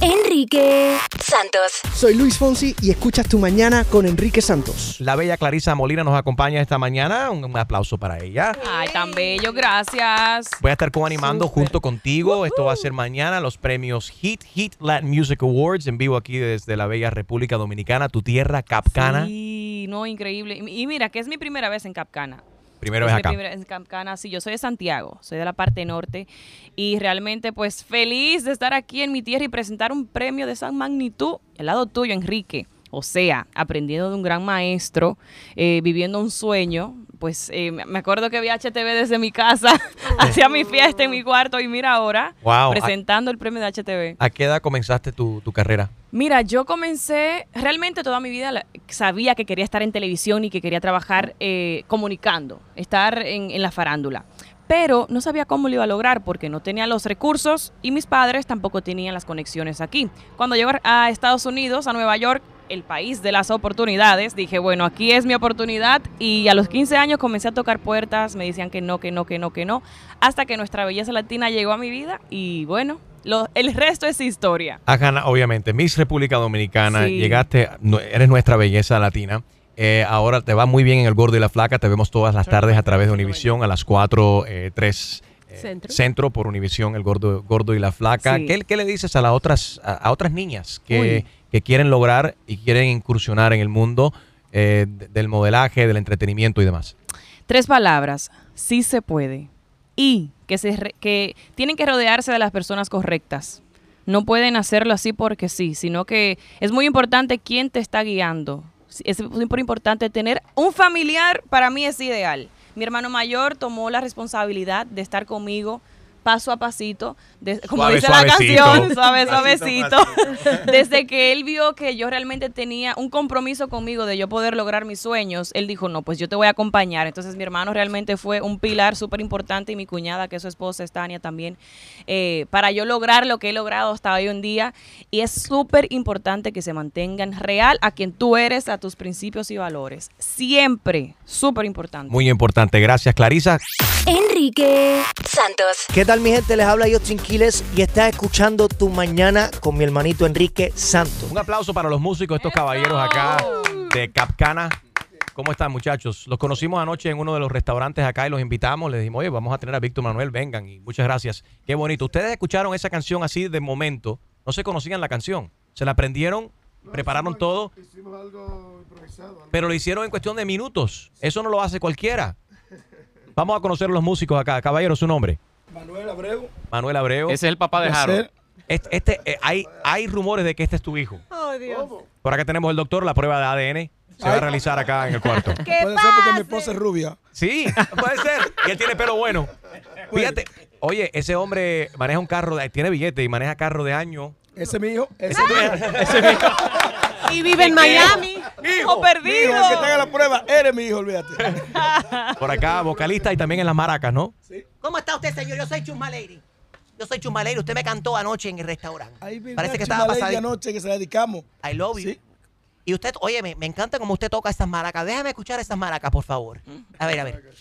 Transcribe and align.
Enrique 0.00 0.98
Santos. 1.22 1.80
Soy 1.94 2.14
Luis 2.14 2.36
Fonsi 2.36 2.74
y 2.82 2.90
escuchas 2.90 3.28
Tu 3.28 3.38
Mañana 3.38 3.84
con 3.84 4.06
Enrique 4.06 4.42
Santos. 4.42 5.00
La 5.00 5.16
bella 5.16 5.36
Clarisa 5.36 5.74
Molina 5.74 6.04
nos 6.04 6.14
acompaña 6.14 6.60
esta 6.60 6.78
mañana. 6.78 7.30
Un, 7.30 7.44
un 7.44 7.56
aplauso 7.56 7.96
para 7.96 8.18
ella. 8.22 8.52
Ay, 8.70 8.88
tan 8.92 9.12
bello, 9.12 9.52
gracias. 9.52 10.50
Voy 10.60 10.70
a 10.70 10.72
estar 10.72 10.90
coanimando 10.90 11.48
junto 11.48 11.80
contigo. 11.80 12.44
Esto 12.44 12.64
va 12.64 12.72
a 12.72 12.76
ser 12.76 12.92
mañana 12.92 13.40
los 13.40 13.56
premios 13.56 14.10
Hit 14.10 14.42
Hit 14.44 14.74
Latin 14.80 15.08
Music 15.10 15.42
Awards 15.42 15.86
en 15.86 15.96
vivo 15.96 16.16
aquí 16.16 16.36
desde 16.38 16.76
la 16.76 16.86
bella 16.86 17.10
República 17.10 17.56
Dominicana, 17.56 18.08
tu 18.08 18.20
tierra, 18.22 18.62
Capcana. 18.62 19.26
Sí, 19.26 19.86
no, 19.88 20.06
increíble. 20.06 20.58
Y 20.66 20.84
y 20.84 20.86
mira, 20.86 21.08
que 21.08 21.18
es 21.18 21.28
mi 21.28 21.38
primera 21.38 21.70
vez 21.70 21.86
en 21.86 21.94
Capcana. 21.94 22.42
Primero 22.84 23.06
Es 23.06 23.12
acá. 23.14 23.32
en 23.32 23.62
Capcana, 23.64 24.16
sí, 24.16 24.28
yo 24.30 24.40
soy 24.40 24.52
de 24.52 24.58
Santiago, 24.58 25.18
soy 25.22 25.38
de 25.38 25.44
la 25.44 25.52
parte 25.54 25.84
norte 25.84 26.28
y 26.76 26.98
realmente 26.98 27.52
pues 27.52 27.82
feliz 27.84 28.44
de 28.44 28.52
estar 28.52 28.74
aquí 28.74 29.02
en 29.02 29.10
mi 29.12 29.22
tierra 29.22 29.44
y 29.44 29.48
presentar 29.48 29.90
un 29.90 30.06
premio 30.06 30.46
de 30.46 30.52
esa 30.52 30.70
magnitud, 30.70 31.36
el 31.56 31.66
lado 31.66 31.86
tuyo, 31.86 32.12
Enrique. 32.12 32.66
O 32.90 33.02
sea, 33.02 33.48
aprendiendo 33.56 34.08
de 34.10 34.14
un 34.14 34.22
gran 34.22 34.44
maestro, 34.44 35.18
eh, 35.56 35.80
viviendo 35.82 36.20
un 36.20 36.30
sueño. 36.30 36.94
Pues 37.18 37.50
eh, 37.52 37.72
me 37.72 37.98
acuerdo 37.98 38.28
que 38.30 38.40
vi 38.40 38.48
HTV 38.50 38.84
desde 38.94 39.18
mi 39.18 39.32
casa, 39.32 39.72
hacía 40.18 40.48
mi 40.48 40.64
fiesta 40.64 41.02
en 41.04 41.10
mi 41.10 41.22
cuarto 41.24 41.58
y 41.58 41.66
mira 41.66 41.92
ahora, 41.92 42.34
Wow. 42.42 42.70
presentando 42.72 43.30
el 43.32 43.38
premio 43.38 43.60
de 43.60 43.66
HTV. 43.72 44.16
¿A 44.18 44.30
qué 44.30 44.44
edad 44.44 44.60
comenzaste 44.60 45.10
tu, 45.10 45.40
tu 45.40 45.50
carrera? 45.50 45.90
Mira, 46.14 46.42
yo 46.42 46.64
comencé, 46.64 47.48
realmente 47.52 48.04
toda 48.04 48.20
mi 48.20 48.30
vida 48.30 48.64
sabía 48.86 49.34
que 49.34 49.44
quería 49.44 49.64
estar 49.64 49.82
en 49.82 49.90
televisión 49.90 50.44
y 50.44 50.50
que 50.50 50.60
quería 50.60 50.80
trabajar 50.80 51.34
eh, 51.40 51.82
comunicando, 51.88 52.60
estar 52.76 53.18
en, 53.26 53.60
la 53.60 53.72
farándula. 53.72 54.24
Pero 54.68 55.08
no 55.10 55.20
sabía 55.20 55.44
cómo 55.44 55.68
lo 55.68 55.74
iba 55.74 55.82
a 55.82 55.88
lograr 55.88 56.22
porque 56.22 56.48
no 56.48 56.60
tenía 56.60 56.86
los 56.86 57.04
recursos 57.04 57.72
y 57.82 57.90
mis 57.90 58.06
padres 58.06 58.46
tampoco 58.46 58.80
tenían 58.80 59.12
las 59.12 59.24
conexiones 59.24 59.80
aquí. 59.80 60.08
Cuando 60.36 60.54
llego 60.54 60.70
a 60.84 61.10
Estados 61.10 61.46
Unidos, 61.46 61.88
a 61.88 61.92
Nueva 61.92 62.16
York, 62.16 62.44
el 62.68 62.84
país 62.84 63.20
de 63.20 63.32
las 63.32 63.50
oportunidades, 63.50 64.36
dije, 64.36 64.60
bueno, 64.60 64.84
aquí 64.84 65.10
es 65.10 65.26
mi 65.26 65.34
oportunidad 65.34 66.00
y 66.20 66.46
a 66.46 66.54
los 66.54 66.68
15 66.68 66.96
años 66.96 67.18
comencé 67.18 67.48
a 67.48 67.52
tocar 67.52 67.80
puertas, 67.80 68.36
me 68.36 68.46
decían 68.46 68.70
que 68.70 68.80
no, 68.80 68.98
que 69.00 69.10
no, 69.10 69.24
que 69.24 69.40
no, 69.40 69.52
que 69.52 69.64
no, 69.64 69.82
hasta 70.20 70.46
que 70.46 70.56
nuestra 70.56 70.84
belleza 70.84 71.10
latina 71.10 71.50
llegó 71.50 71.72
a 71.72 71.76
mi 71.76 71.90
vida 71.90 72.20
y 72.30 72.66
bueno, 72.66 73.00
lo- 73.24 73.48
el 73.54 73.74
resto 73.74 74.06
es 74.06 74.20
historia. 74.20 74.80
Has 74.86 75.00
ganado, 75.00 75.26
obviamente, 75.28 75.72
Miss 75.72 75.96
República 75.96 76.36
Dominicana, 76.36 77.06
Sí. 77.06 77.18
llegaste, 77.18 77.68
eres 78.12 78.28
nuestra 78.28 78.56
belleza 78.56 78.98
latina. 78.98 79.42
Eh, 79.76 80.04
ahora 80.08 80.40
te 80.40 80.54
va 80.54 80.66
muy 80.66 80.84
bien 80.84 81.00
en 81.00 81.06
El 81.06 81.14
Gordo 81.14 81.36
y 81.36 81.40
la 81.40 81.48
Flaca, 81.48 81.78
te 81.78 81.88
vemos 81.88 82.10
todas 82.10 82.34
las 82.34 82.46
tardes 82.46 82.76
a 82.76 82.82
través 82.84 83.08
de 83.08 83.12
Univisión 83.12 83.62
a 83.64 83.66
las 83.66 83.84
4, 83.84 84.44
eh, 84.46 84.70
3 84.72 85.22
Centro. 85.60 85.90
centro 85.92 86.30
por 86.30 86.46
Univisión, 86.46 86.94
El 86.96 87.02
Gordo, 87.02 87.42
Gordo 87.42 87.74
y 87.74 87.78
la 87.80 87.90
Flaca. 87.92 88.36
Sí. 88.36 88.46
¿Qué, 88.46 88.60
qué 88.60 88.76
le 88.76 88.84
dices 88.84 89.14
a 89.16 89.20
las 89.20 89.32
otras, 89.32 89.80
a, 89.84 89.92
a 89.94 90.10
otras 90.12 90.30
niñas 90.32 90.80
que, 90.86 91.24
que 91.50 91.60
quieren 91.62 91.90
lograr 91.90 92.36
y 92.46 92.58
quieren 92.58 92.86
incursionar 92.88 93.52
en 93.52 93.60
el 93.60 93.68
mundo 93.68 94.12
eh, 94.52 94.86
de- 94.88 95.08
del 95.08 95.26
modelaje, 95.28 95.86
del 95.88 95.96
entretenimiento 95.96 96.62
y 96.62 96.64
demás? 96.64 96.96
Tres 97.46 97.66
palabras, 97.66 98.30
sí 98.54 98.82
se 98.84 99.02
puede. 99.02 99.48
Y 99.96 100.30
que, 100.46 101.36
tienen 101.54 101.76
que 101.76 101.86
rodearse 101.86 102.32
de 102.32 102.38
las 102.38 102.50
personas 102.50 102.90
correctas. 102.90 103.62
No 104.06 104.24
pueden 104.24 104.56
hacerlo 104.56 104.92
así 104.92 105.12
porque 105.12 105.48
sí, 105.48 105.74
sino 105.74 106.04
que 106.04 106.38
es 106.60 106.72
muy 106.72 106.84
importante 106.86 107.38
quién 107.38 107.70
te 107.70 107.80
está 107.80 108.02
guiando. 108.02 108.64
Es 109.04 109.16
súper 109.16 109.58
importante 109.58 110.10
tener 110.10 110.42
un 110.54 110.72
familiar, 110.72 111.42
para 111.48 111.70
mí 111.70 111.84
es 111.84 112.00
ideal. 112.00 112.48
Mi 112.74 112.84
hermano 112.84 113.08
mayor 113.08 113.56
tomó 113.56 113.88
la 113.90 114.00
responsabilidad 114.00 114.86
de 114.86 115.00
estar 115.00 115.26
conmigo 115.26 115.80
paso 116.24 116.50
a 116.50 116.56
pasito, 116.56 117.16
de- 117.40 117.60
como 117.60 117.82
Suave, 117.82 117.94
dice 117.96 118.08
la 118.08 118.22
suavecito. 118.26 118.64
canción, 118.64 118.94
suave, 118.94 119.26
suavecito. 119.26 119.96
Desde 120.66 121.06
que 121.06 121.30
él 121.32 121.44
vio 121.44 121.74
que 121.76 121.94
yo 121.96 122.10
realmente 122.10 122.50
tenía 122.50 122.94
un 122.96 123.10
compromiso 123.10 123.68
conmigo 123.68 124.06
de 124.06 124.16
yo 124.18 124.28
poder 124.28 124.56
lograr 124.56 124.84
mis 124.84 124.98
sueños, 124.98 125.50
él 125.54 125.68
dijo, 125.68 125.88
no, 125.88 126.02
pues 126.02 126.18
yo 126.18 126.28
te 126.28 126.34
voy 126.34 126.48
a 126.48 126.50
acompañar. 126.50 127.06
Entonces 127.06 127.36
mi 127.36 127.44
hermano 127.44 127.72
realmente 127.72 128.16
fue 128.16 128.40
un 128.40 128.58
pilar 128.58 128.96
súper 128.96 129.20
importante 129.20 129.70
y 129.72 129.76
mi 129.76 129.86
cuñada, 129.86 130.26
que 130.26 130.36
es 130.36 130.42
su 130.42 130.48
esposa, 130.48 130.82
es 130.82 130.90
Tania 130.90 131.20
también, 131.20 131.56
eh, 132.06 132.46
para 132.50 132.70
yo 132.72 132.84
lograr 132.86 133.26
lo 133.26 133.38
que 133.38 133.50
he 133.50 133.52
logrado 133.52 133.92
hasta 133.92 134.12
hoy 134.14 134.26
en 134.26 134.40
día. 134.42 134.74
Y 135.10 135.20
es 135.20 135.30
súper 135.30 135.86
importante 135.90 136.52
que 136.52 136.62
se 136.62 136.72
mantengan 136.72 137.38
real 137.38 137.78
a 137.82 137.90
quien 137.90 138.12
tú 138.12 138.36
eres, 138.38 138.68
a 138.68 138.78
tus 138.78 138.96
principios 138.96 139.50
y 139.50 139.58
valores. 139.58 140.10
Siempre, 140.18 141.14
súper 141.26 141.66
importante. 141.66 142.10
Muy 142.10 142.28
importante. 142.30 142.80
Gracias, 142.80 143.14
Clarisa. 143.14 143.58
Enrique 144.06 145.02
Santos. 145.26 145.84
¿Qué 145.92 146.04
tal 146.04 146.13
mi 146.20 146.30
gente? 146.30 146.56
Les 146.56 146.66
habla 146.66 146.86
Justin 146.90 147.18
Quiles 147.18 147.64
y 147.76 147.82
estás 147.82 148.10
escuchando 148.10 148.68
Tu 148.68 148.88
Mañana 148.88 149.50
con 149.60 149.76
mi 149.76 149.84
hermanito 149.84 150.26
Enrique 150.26 150.72
Santos. 150.74 151.30
Un 151.30 151.38
aplauso 151.38 151.74
para 151.74 151.88
los 151.88 152.00
músicos, 152.00 152.36
estos 152.36 152.52
caballeros 152.52 153.00
acá 153.00 153.36
de 153.92 154.10
Capcana. 154.12 154.68
¿Cómo 155.32 155.50
están, 155.50 155.72
muchachos? 155.72 156.26
Los 156.28 156.38
conocimos 156.38 156.80
anoche 156.80 157.10
en 157.10 157.18
uno 157.18 157.34
de 157.34 157.40
los 157.40 157.50
restaurantes 157.50 158.04
acá 158.04 158.26
y 158.26 158.30
los 158.30 158.40
invitamos. 158.40 158.90
Les 158.90 159.00
dijimos, 159.00 159.20
oye, 159.20 159.30
vamos 159.30 159.52
a 159.52 159.58
tener 159.58 159.74
a 159.74 159.80
Víctor 159.80 160.04
Manuel, 160.04 160.30
vengan. 160.30 160.68
Y 160.68 160.78
muchas 160.80 161.04
gracias. 161.04 161.44
Qué 161.66 161.74
bonito. 161.74 162.04
Ustedes 162.04 162.30
escucharon 162.32 162.72
esa 162.74 162.88
canción 162.88 163.22
así 163.24 163.48
de 163.48 163.60
momento. 163.60 164.20
No 164.46 164.52
se 164.52 164.62
conocían 164.62 165.00
la 165.00 165.08
canción. 165.08 165.50
Se 165.74 165.84
la 165.84 165.90
aprendieron, 165.92 166.52
prepararon 166.92 167.36
todo, 167.36 167.72
Hicimos 167.76 168.14
algo 168.20 168.82
improvisado. 168.88 169.28
algo- 169.30 169.48
pero 169.50 169.66
lo 169.66 169.74
hicieron 169.74 170.04
en 170.04 170.10
cuestión 170.10 170.36
de 170.36 170.44
minutos. 170.44 171.10
Eso 171.20 171.42
no 171.42 171.48
lo 171.50 171.60
hace 171.60 171.80
cualquiera. 171.80 172.36
Vamos 173.34 173.56
a 173.56 173.60
conocer 173.60 173.90
los 173.90 174.02
músicos 174.04 174.38
acá. 174.40 174.62
Caballero, 174.62 174.94
su 174.94 175.08
nombre. 175.08 175.40
Manuel 175.74 176.08
Abreu. 176.08 176.48
Manuel 176.70 176.96
Abreu. 176.96 177.26
Ese 177.28 177.46
es 177.46 177.50
el 177.50 177.58
papá 177.58 177.82
de 177.82 177.88
Harold. 177.90 178.30
Este, 178.68 178.96
este, 178.96 179.20
eh, 179.24 179.36
hay, 179.42 179.66
hay 179.82 180.06
rumores 180.06 180.44
de 180.44 180.54
que 180.54 180.62
este 180.62 180.76
es 180.76 180.82
tu 180.82 180.96
hijo. 180.96 181.20
Oh, 181.30 181.52
Dios. 181.58 181.90
Por 182.22 182.32
acá 182.32 182.44
tenemos 182.44 182.70
el 182.70 182.76
doctor, 182.76 183.04
la 183.04 183.12
prueba 183.12 183.38
de 183.38 183.72
ADN. 183.72 183.90
Se 184.16 184.28
va 184.28 184.36
a 184.36 184.40
realizar 184.40 184.78
acá 184.78 185.08
en 185.08 185.16
el 185.16 185.20
cuarto. 185.20 185.52
¿Qué 185.64 185.80
Puede 185.82 185.96
ser 185.98 186.10
porque 186.14 186.32
mi 186.34 186.40
esposa 186.40 186.70
es 186.70 186.76
rubia. 186.78 187.18
Sí, 187.32 187.66
puede 188.00 188.16
ser. 188.18 188.52
Y 188.66 188.70
él 188.70 188.78
tiene 188.78 188.94
pelo 188.96 189.16
bueno. 189.16 189.48
Fíjate, 190.14 190.44
oye, 190.80 191.10
ese 191.12 191.34
hombre 191.34 191.90
maneja 191.96 192.18
un 192.20 192.26
carro, 192.26 192.56
de- 192.56 192.70
tiene 192.70 192.90
billete 192.90 193.22
y 193.22 193.28
maneja 193.28 193.56
carro 193.56 193.82
de 193.84 193.92
año. 193.92 194.34
Ese 194.54 194.76
es 194.76 194.80
mi 194.80 194.88
hijo. 194.88 195.08
Ese 195.18 195.40
hijo. 195.42 195.74
Ese 196.00 196.18
es 196.18 196.24
mi 196.24 196.30
hijo. 196.30 196.46
Y 197.32 197.42
vive 197.42 197.64
en 197.64 197.74
Miami. 197.74 198.42
Hijo, 198.78 199.00
perdido. 199.00 199.22
Mi 199.24 199.30
hijo, 199.44 199.56
el 199.56 199.68
que 199.68 199.76
te 199.76 199.86
haga 199.86 199.98
la 199.98 200.10
prueba, 200.10 200.44
eres 200.46 200.74
mi 200.74 200.84
hijo, 200.84 200.98
olvídate. 200.98 201.34
Por 202.38 202.50
acá, 202.50 202.82
vocalista 202.82 203.32
y 203.32 203.36
también 203.36 203.60
en 203.60 203.66
las 203.66 203.74
maracas, 203.74 204.12
¿no? 204.12 204.34
¿Cómo 204.80 204.98
está 204.98 205.16
usted, 205.16 205.34
señor? 205.34 205.58
Yo 205.58 205.66
soy 205.66 205.82
Chusma 205.82 206.10
Lady. 206.10 206.40
Yo 206.98 207.06
soy 207.06 207.18
Chusma 207.18 207.42
Lady. 207.44 207.58
Usted 207.58 207.74
me 207.74 207.82
cantó 207.84 208.16
anoche 208.16 208.48
en 208.48 208.58
el 208.58 208.66
restaurante. 208.66 209.18
Parece 209.54 209.76
que 209.76 209.82
estaba 209.82 210.06
pasadito. 210.06 210.38
anoche 210.38 210.72
que 210.72 210.80
se 210.80 210.88
la 210.88 210.94
dedicamos. 210.94 211.44
I 211.68 211.74
love 211.74 211.98
you. 211.98 212.16
Y 212.86 212.92
usted, 212.92 213.14
oye, 213.20 213.42
me, 213.42 213.54
me 213.54 213.66
encanta 213.66 213.98
como 213.98 214.12
usted 214.12 214.28
toca 214.28 214.50
esas 214.50 214.68
maracas. 214.68 215.06
Déjame 215.06 215.30
escuchar 215.30 215.58
esas 215.58 215.78
maracas, 215.78 216.10
por 216.10 216.22
favor. 216.22 216.60
A 216.98 217.06
ver, 217.06 217.20
a 217.20 217.24
ver. 217.24 217.54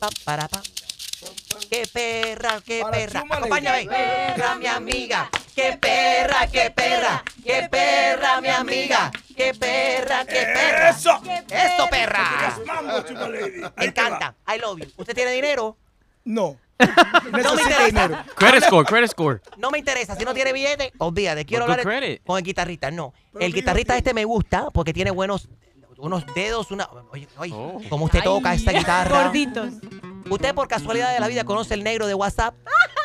Ah. 0.00 0.06
Pa, 0.06 0.08
para, 0.24 0.46
pa. 0.48 0.62
Qué 1.70 1.86
perra, 1.92 2.60
qué 2.64 2.82
perra. 2.90 3.24
Acompáñame. 3.30 3.82
Qué 3.82 3.88
perra, 3.88 4.54
mi 4.56 4.66
amiga. 4.66 5.30
Qué 5.54 5.78
perra, 5.80 6.46
qué 6.46 6.70
perra. 6.70 7.24
Qué 7.44 7.68
perra, 7.70 8.40
mi 8.40 8.48
amiga. 8.48 9.10
Qué 9.36 9.54
perra, 9.54 10.24
qué 10.24 10.42
perra. 10.54 10.90
Eso. 10.90 11.20
Eso, 11.50 11.88
perra. 11.90 12.56
Me 13.76 13.84
encanta. 13.86 14.34
I 14.54 14.58
love 14.60 14.78
you. 14.80 14.86
¿Usted 14.96 15.14
tiene 15.14 15.32
dinero? 15.32 15.76
No. 16.24 16.56
No 16.78 17.54
me 17.54 17.62
interesa. 17.62 17.84
dinero. 17.86 18.18
Credit 18.36 18.64
score, 18.64 18.84
credit 18.86 19.10
score. 19.10 19.42
No 19.56 19.70
me 19.70 19.78
interesa. 19.78 20.14
Si 20.16 20.24
no 20.24 20.32
tiene 20.32 20.52
billete, 20.52 20.92
olvídate. 20.98 21.44
Quiero 21.44 21.64
Good 21.64 21.70
hablar 21.72 21.86
credit. 21.86 22.22
con 22.24 22.38
el 22.38 22.44
guitarrista. 22.44 22.90
No. 22.90 23.12
Pero 23.32 23.44
el 23.44 23.52
guitarrista 23.52 23.96
este 23.96 24.14
me 24.14 24.24
gusta 24.24 24.70
porque 24.70 24.92
tiene 24.92 25.10
buenos 25.10 25.48
unos 25.98 26.24
dedos, 26.34 26.70
una. 26.70 26.88
Oye, 27.10 27.26
oye, 27.38 27.52
Oh. 27.54 27.80
como 27.88 28.04
usted 28.04 28.22
toca 28.22 28.54
esta 28.54 28.70
guitarra. 28.72 29.24
Gorditos. 29.24 29.74
¿Usted 30.30 30.54
por 30.54 30.68
casualidad 30.68 31.12
de 31.12 31.20
la 31.20 31.28
vida 31.28 31.44
conoce 31.44 31.74
el 31.74 31.82
negro 31.82 32.06
de 32.06 32.14
WhatsApp? 32.14 32.54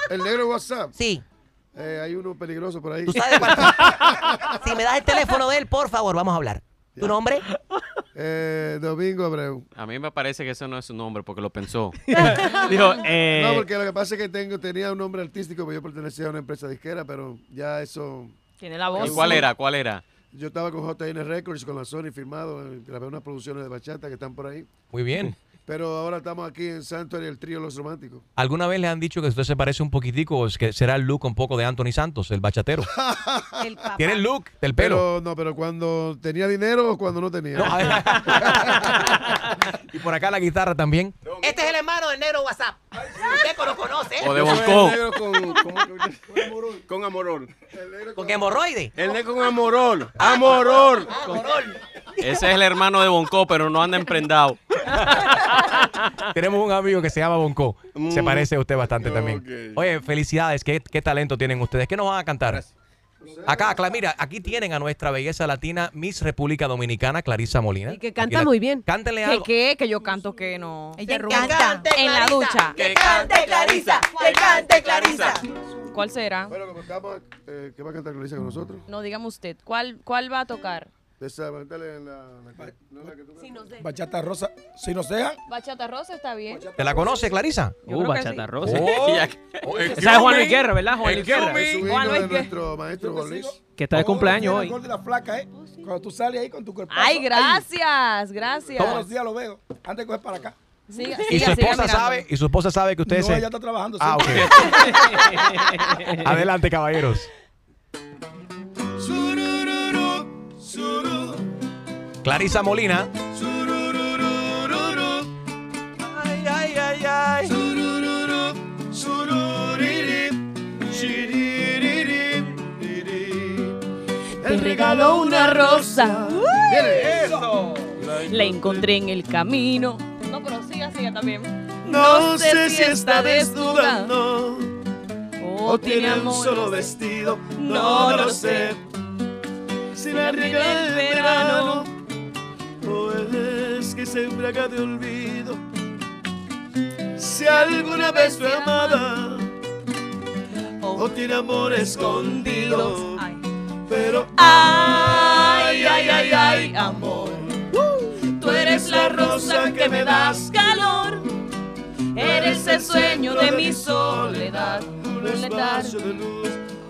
El 0.09 0.23
negro 0.23 0.45
de 0.45 0.51
WhatsApp. 0.51 0.91
Sí. 0.93 1.21
Eh, 1.75 1.99
hay 2.03 2.15
uno 2.15 2.37
peligroso 2.37 2.81
por 2.81 2.93
ahí. 2.93 3.05
¿Tú 3.05 3.13
sabes 3.13 3.39
cuál? 3.39 3.55
si 4.65 4.75
me 4.75 4.83
das 4.83 4.97
el 4.97 5.03
teléfono 5.03 5.49
de 5.49 5.57
él, 5.57 5.67
por 5.67 5.89
favor, 5.89 6.15
vamos 6.15 6.33
a 6.33 6.35
hablar. 6.35 6.61
¿Tu 6.99 7.07
nombre? 7.07 7.41
Eh, 8.13 8.77
Domingo 8.79 9.25
Abreu. 9.25 9.65
A 9.75 9.87
mí 9.87 9.97
me 9.97 10.11
parece 10.11 10.43
que 10.43 10.51
ese 10.51 10.67
no 10.67 10.77
es 10.77 10.85
su 10.85 10.93
nombre 10.93 11.23
porque 11.23 11.41
lo 11.41 11.49
pensó. 11.49 11.91
Dijo, 12.69 12.93
eh, 13.05 13.41
No, 13.43 13.55
porque 13.55 13.75
lo 13.75 13.85
que 13.85 13.93
pasa 13.93 14.13
es 14.15 14.21
que 14.21 14.29
tengo, 14.29 14.59
tenía 14.59 14.91
un 14.91 14.99
nombre 14.99 15.23
artístico, 15.23 15.65
pero 15.65 15.79
yo 15.79 15.81
pertenecía 15.81 16.27
a 16.27 16.29
una 16.29 16.39
empresa 16.39 16.67
disquera, 16.67 17.03
pero 17.05 17.39
ya 17.51 17.81
eso... 17.81 18.27
Tiene 18.59 18.77
la 18.77 18.89
voz. 18.89 19.09
¿y 19.09 19.13
cuál 19.13 19.31
era? 19.31 19.55
¿Cuál 19.55 19.75
era? 19.75 20.03
Yo 20.31 20.47
estaba 20.47 20.71
con 20.71 20.81
JN 20.81 21.25
Records, 21.25 21.65
con 21.65 21.75
la 21.75 21.85
Sony 21.85 22.11
firmado, 22.11 22.63
grabé 22.85 23.07
unas 23.07 23.21
producciones 23.21 23.63
de 23.63 23.69
bachata 23.69 24.07
que 24.07 24.13
están 24.13 24.35
por 24.35 24.47
ahí. 24.47 24.65
Muy 24.91 25.03
bien. 25.03 25.35
Pero 25.65 25.97
ahora 25.97 26.17
estamos 26.17 26.49
aquí 26.49 26.67
en 26.67 26.83
Santo 26.83 27.21
y 27.21 27.25
el 27.25 27.39
trío 27.39 27.59
Los 27.59 27.75
Románticos. 27.75 28.21
¿Alguna 28.35 28.67
vez 28.67 28.81
le 28.81 28.89
han 28.89 28.99
dicho 28.99 29.21
que 29.21 29.29
usted 29.29 29.43
se 29.43 29.55
parece 29.55 29.81
un 29.81 29.89
poquitico 29.89 30.39
o 30.39 30.47
es 30.47 30.57
que 30.57 30.73
será 30.73 30.95
el 30.95 31.03
look 31.03 31.23
un 31.23 31.35
poco 31.35 31.55
de 31.55 31.63
Anthony 31.63 31.93
Santos, 31.93 32.31
el 32.31 32.41
bachatero? 32.41 32.83
El 33.63 33.75
papá. 33.75 33.95
Tiene 33.95 34.13
el 34.13 34.23
look 34.23 34.45
del 34.59 34.75
pelo. 34.75 34.95
Pero, 34.95 35.21
no, 35.21 35.37
pero 35.37 35.55
cuando 35.55 36.17
tenía 36.21 36.49
dinero 36.49 36.91
o 36.91 36.97
cuando 36.97 37.21
no 37.21 37.31
tenía. 37.31 37.57
No, 37.57 37.65
y 39.93 39.99
por 39.99 40.13
acá 40.13 40.29
la 40.31 40.39
guitarra 40.39 40.75
también. 40.75 41.13
Este 41.41 41.61
es 41.61 41.69
el 41.69 41.75
hermano 41.75 42.09
de 42.09 42.17
WhatsApp. 42.43 42.75
Usted 42.93 43.65
lo 43.65 43.75
conoce. 43.75 44.15
O 44.27 44.33
de 44.33 44.43
negro 44.43 45.11
con, 45.13 45.53
con, 45.53 45.73
con 46.87 47.03
amorol. 47.03 47.47
¿Con 48.15 48.29
hemorroide? 48.29 48.91
El 48.95 49.13
negro 49.13 49.33
con 49.35 49.43
amorol. 49.43 50.09
Amorol. 50.17 51.07
Ese 52.17 52.31
es 52.49 52.55
el 52.55 52.61
hermano 52.61 53.01
de 53.01 53.07
Bonco, 53.07 53.47
pero 53.47 53.69
no 53.69 53.81
anda 53.81 53.97
emprendado. 53.97 54.57
Tenemos 56.33 56.63
un 56.65 56.71
amigo 56.71 57.01
que 57.01 57.09
se 57.09 57.19
llama 57.19 57.37
Bonco. 57.37 57.75
Se 58.11 58.21
Mm. 58.21 58.25
parece 58.25 58.55
a 58.55 58.59
usted 58.59 58.75
bastante 58.77 59.09
también. 59.11 59.73
Oye, 59.75 59.99
felicidades. 60.01 60.63
¿Qué, 60.63 60.81
qué 60.81 61.01
talento 61.01 61.37
tienen 61.37 61.61
ustedes? 61.61 61.87
¿Qué 61.87 61.97
nos 61.97 62.07
van 62.07 62.19
a 62.19 62.23
cantar? 62.23 62.63
Acá, 63.47 63.75
Cla- 63.75 63.91
mira, 63.91 64.15
aquí 64.17 64.39
tienen 64.39 64.73
a 64.73 64.79
nuestra 64.79 65.11
belleza 65.11 65.47
latina, 65.47 65.89
Miss 65.93 66.21
República 66.21 66.67
Dominicana, 66.67 67.21
Clarisa 67.21 67.61
Molina. 67.61 67.93
Y 67.93 67.97
que 67.97 68.13
canta 68.13 68.39
la- 68.39 68.45
muy 68.45 68.59
bien. 68.59 68.81
Cántenle 68.81 69.23
¿Qué 69.23 69.31
algo. 69.31 69.43
qué? 69.43 69.75
Que 69.77 69.87
yo 69.87 70.01
canto 70.03 70.35
que 70.35 70.59
no. 70.59 70.91
Ella 70.97 71.17
Se 71.17 71.27
canta. 71.27 71.81
En 71.97 72.13
la 72.13 72.25
ducha. 72.27 72.73
Que 72.75 72.93
cante 72.93 73.45
Clarisa. 73.45 74.01
Que 74.25 74.33
cante 74.33 74.83
Clarisa. 74.83 75.33
¿Cuál 75.93 76.09
será? 76.09 76.47
Bueno, 76.47 76.65
como 76.67 76.79
estamos, 76.81 77.17
eh, 77.47 77.71
¿qué 77.75 77.83
va 77.83 77.91
a 77.91 77.93
cantar 77.93 78.13
Clarisa 78.13 78.35
con 78.35 78.45
nosotros? 78.45 78.79
No, 78.87 79.01
dígame 79.01 79.27
usted. 79.27 79.57
¿Cuál, 79.63 79.99
cuál 80.03 80.31
va 80.31 80.41
a 80.41 80.45
tocar? 80.45 80.89
Esa, 81.23 81.51
métele 81.51 81.95
en 81.97 82.05
la, 82.05 82.17
la- 82.57 82.73
no, 82.91 83.03
la 83.03 83.15
que 83.15 83.23
tú- 83.23 83.33
Bachata 83.81 84.21
rosa. 84.21 84.51
Si 84.75 84.93
nos 84.93 85.07
dejan. 85.09 85.33
Bachata 85.49 85.87
rosa 85.87 86.15
está 86.15 86.35
bien. 86.35 86.59
¿Te 86.75 86.83
la 86.83 86.93
conoce, 86.93 87.29
Clarisa? 87.29 87.73
Yo 87.87 87.99
que 87.99 88.07
Bachata 88.07 88.45
sí. 88.45 88.51
rosa. 88.51 88.77
Oh, 88.81 89.77
Esa 89.79 90.11
es 90.13 90.17
Juan 90.17 90.35
Luis 90.35 90.49
Guerra, 90.49 90.73
¿verdad? 90.73 90.97
Juan 90.97 91.13
Luis 91.13 91.25
Guerra. 91.25 91.61
Es 91.61 91.75
un 91.75 91.89
Juan 91.89 92.03
hijo 92.03 92.11
Luis 92.11 92.21
de 92.21 92.27
Guerra. 92.27 92.39
nuestro 92.39 92.77
maestro 92.77 93.13
Juan 93.13 93.29
Luis. 93.29 93.47
Que 93.75 93.83
está 93.85 93.97
de 93.97 94.03
cumpleaños 94.05 94.53
hoy. 94.55 94.65
El 94.67 94.71
gol 94.71 94.81
de 94.83 94.87
la 94.89 94.99
flaca, 94.99 95.39
¿eh? 95.39 95.47
Cuando 95.75 96.01
tú 96.01 96.11
sales 96.11 96.41
ahí 96.41 96.49
con 96.49 96.63
tu 96.63 96.73
cuerpo. 96.73 96.93
Ay, 96.95 97.19
gracias, 97.23 98.31
gracias. 98.31 98.77
Todos 98.83 98.95
los 98.97 99.09
días 99.09 99.23
lo 99.23 99.33
veo. 99.33 99.59
Antes 99.83 99.97
de 99.97 100.05
coger 100.05 100.21
para 100.21 100.37
acá. 100.37 100.55
Siga, 100.89 101.17
Y 101.29 101.39
su 101.39 101.45
siga, 101.45 101.55
siga 101.55 101.69
esposa 101.71 101.87
sabe, 101.87 102.25
y 102.29 102.35
su 102.37 102.45
esposa 102.45 102.69
sabe 102.69 102.95
que 102.95 103.01
usted 103.03 103.19
No, 103.19 103.23
se... 103.27 103.37
ella 103.37 103.45
está 103.47 103.59
trabajando. 103.59 103.97
Ah, 104.01 104.17
sí. 104.19 104.25
ok. 104.29 106.25
Adelante, 106.25 106.69
caballeros. 106.69 107.19
Clarisa 112.23 112.63
Molina. 112.63 113.07
Ay, 116.23 116.43
ay, 116.47 116.73
ay, 116.77 117.05
ay. 117.05 117.49
Te 124.43 124.57
regaló 124.57 125.21
una 125.21 125.47
rosa. 125.47 126.27
Eso. 127.25 127.73
La 128.31 128.43
encontré 128.43 128.97
en 128.97 129.09
el 129.09 129.23
camino. 129.23 129.97
No, 130.29 130.43
pero 130.43 130.61
siga, 130.67 130.91
siga 130.91 131.13
también. 131.13 131.41
No 131.87 132.37
sé 132.37 132.69
si 132.69 132.81
está 132.83 133.21
desnudando 133.21 134.57
o 135.65 135.77
tiene 135.79 136.13
un 136.19 136.33
solo 136.33 136.69
vestido. 136.69 137.37
No, 137.59 138.09
No 138.09 138.11
no 138.11 138.17
lo 138.17 138.29
sé. 138.29 138.71
sé. 138.71 138.75
Si 139.95 140.11
la 140.11 140.31
riega 140.31 140.59
el 140.83 140.87
el 140.89 140.95
verano 140.95 141.83
que 144.03 144.07
se 144.07 144.25
embriaga 144.25 144.67
de 144.67 144.81
olvido. 144.81 145.55
Si 147.15 147.47
alguna 147.47 148.11
vez 148.11 148.37
fue 148.37 148.51
amada 148.51 149.37
o 150.81 151.09
tiene 151.09 151.35
amor 151.35 151.71
escondido. 151.71 153.17
Pero 153.87 154.27
ay, 154.35 155.85
ay, 155.85 156.09
ay, 156.09 156.31
ay, 156.33 156.75
amor. 156.75 157.29
Tú 158.41 158.49
eres 158.49 158.89
la 158.89 159.07
rosa 159.07 159.71
que 159.71 159.87
me 159.87 160.03
das 160.03 160.51
calor. 160.51 161.21
Eres 162.17 162.67
el 162.67 162.81
sueño 162.81 163.35
de 163.35 163.53
mi 163.53 163.71
soledad. 163.71 164.81
Un 165.05 165.23
letargo, 165.23 165.99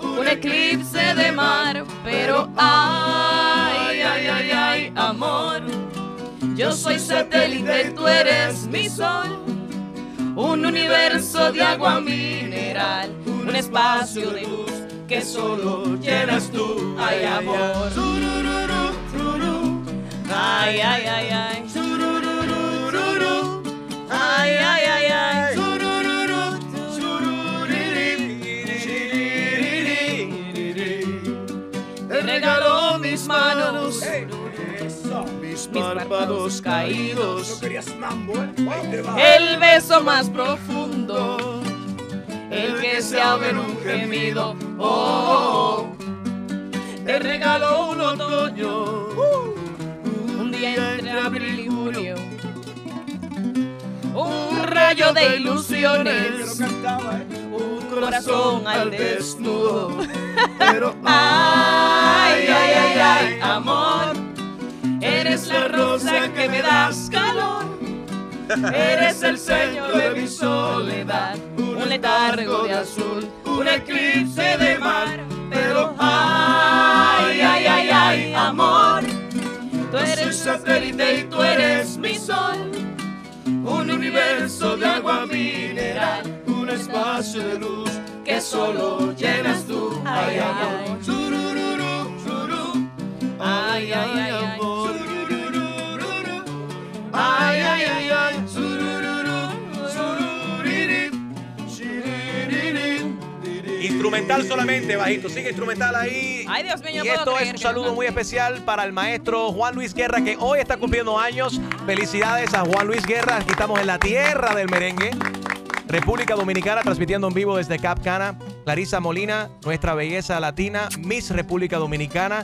un 0.02 0.28
eclipse 0.28 1.14
de 1.14 1.32
mar. 1.32 1.84
Pero 2.04 2.50
ay, 2.58 4.02
ay, 4.02 4.28
ay, 4.28 4.52
ay, 4.52 4.94
amor. 4.96 5.62
Yo 6.56 6.72
soy 6.72 7.00
satélite 7.00 7.88
y 7.88 7.94
tú 7.96 8.08
eres 8.08 8.68
mi 8.68 8.88
sol. 8.88 9.44
Un 10.36 10.66
universo 10.66 11.52
de 11.52 11.64
agua 11.64 12.00
mineral. 12.00 13.12
Un 13.26 13.56
espacio 13.56 14.32
de 14.32 14.42
luz 14.44 14.72
que 15.08 15.22
solo 15.22 15.96
llenas 15.98 16.50
tú. 16.52 16.96
Ay, 17.00 17.24
amor. 17.24 17.58
Ay, 20.32 20.80
ay, 20.80 21.06
ay, 21.06 21.30
ay. 21.32 21.64
Ay, 24.10 24.52
ay, 24.58 24.86
ay, 24.86 25.06
ay. 25.12 25.53
Mis 35.74 35.84
párpados 35.84 36.62
caídos. 36.62 37.62
El 39.18 39.60
beso 39.60 40.04
más 40.04 40.30
profundo. 40.30 41.62
El 42.52 42.80
que 42.80 43.02
se 43.02 43.20
abre 43.20 43.50
en 43.50 43.58
un 43.58 43.78
gemido. 43.82 44.56
Oh, 44.78 44.86
oh, 44.86 45.88
oh. 45.90 46.04
Te 47.04 47.18
regaló 47.18 47.90
un 47.90 48.02
otoño. 48.02 49.08
Un 50.40 50.52
día 50.52 50.94
entre 50.94 51.12
abril 51.12 51.60
y 51.60 51.68
junio. 51.68 52.16
Un 54.14 54.64
rayo 54.64 55.12
de 55.12 55.38
ilusiones. 55.38 56.60
Un 57.52 57.82
corazón 57.90 58.68
al 58.68 58.92
desnudo. 58.92 59.98
Pero 60.60 60.96
ay, 61.04 62.46
ay, 62.48 62.72
ay, 62.74 63.00
ay, 63.00 63.40
amor. 63.42 64.23
Eres 65.04 65.48
la 65.48 65.68
rosa 65.68 66.32
que 66.34 66.48
me 66.48 66.62
das 66.62 67.10
calor. 67.12 67.66
Eres 68.74 69.22
el 69.24 69.38
sueño 69.38 69.88
de 69.90 70.12
mi 70.12 70.28
soledad. 70.28 71.36
Un 71.58 71.90
letargo 71.90 72.64
de 72.64 72.74
azul. 72.74 73.28
Un 73.46 73.68
eclipse 73.68 74.58
de 74.58 74.78
mar. 74.80 75.20
Pero 75.50 75.94
ay, 76.00 77.42
ay, 77.42 77.66
ay, 77.66 77.90
ay, 77.92 78.34
amor. 78.34 79.04
Tú 79.92 79.98
eres 79.98 80.38
satélite 80.38 81.20
y 81.20 81.24
tú 81.26 81.42
eres 81.44 81.98
mi 81.98 82.16
sol. 82.16 82.72
Un 83.46 83.92
universo 83.92 84.78
de 84.78 84.86
agua 84.86 85.26
mineral. 85.26 86.42
Un 86.48 86.70
espacio 86.70 87.46
de 87.46 87.60
luz 87.60 87.90
que 88.24 88.40
solo 88.40 89.14
llenas 89.14 89.66
tú. 89.66 90.02
Ay, 90.06 90.40
amor. 90.40 90.98
Ay, 93.46 93.92
ay, 93.92 94.12
ay, 94.16 94.32
ay. 94.32 94.60
Ay, 94.62 94.73
Instrumental 104.04 104.46
solamente, 104.46 104.98
bajito. 104.98 105.30
Sigue 105.30 105.48
instrumental 105.48 105.96
ahí. 105.96 106.46
Ay, 106.50 106.64
Dios 106.64 106.82
mío, 106.84 107.04
Y 107.06 107.08
puedo 107.08 107.20
esto 107.20 107.32
es 107.32 107.38
creer 107.38 107.54
un 107.54 107.58
que 107.58 107.64
saludo 107.64 107.86
no- 107.88 107.94
muy 107.94 108.06
especial 108.06 108.62
para 108.66 108.84
el 108.84 108.92
maestro 108.92 109.54
Juan 109.54 109.76
Luis 109.76 109.94
Guerra, 109.94 110.22
que 110.22 110.36
hoy 110.38 110.60
está 110.60 110.76
cumpliendo 110.76 111.18
años. 111.18 111.62
Felicidades 111.86 112.54
a 112.54 112.66
Juan 112.66 112.86
Luis 112.88 113.06
Guerra. 113.06 113.38
Aquí 113.38 113.52
estamos 113.52 113.80
en 113.80 113.88
la 113.88 113.98
tierra 114.00 114.54
del 114.56 114.68
merengue. 114.70 115.12
República 115.88 116.36
Dominicana, 116.36 116.82
transmitiendo 116.82 117.28
en 117.30 117.34
vivo 117.34 117.56
desde 117.56 117.80
Cap 117.80 118.04
Cana. 118.04 118.38
Clarisa 118.66 119.00
Molina, 119.00 119.50
nuestra 119.64 119.94
belleza 119.94 120.38
latina, 120.42 120.90
Miss 121.00 121.30
República 121.30 121.78
Dominicana. 121.78 122.44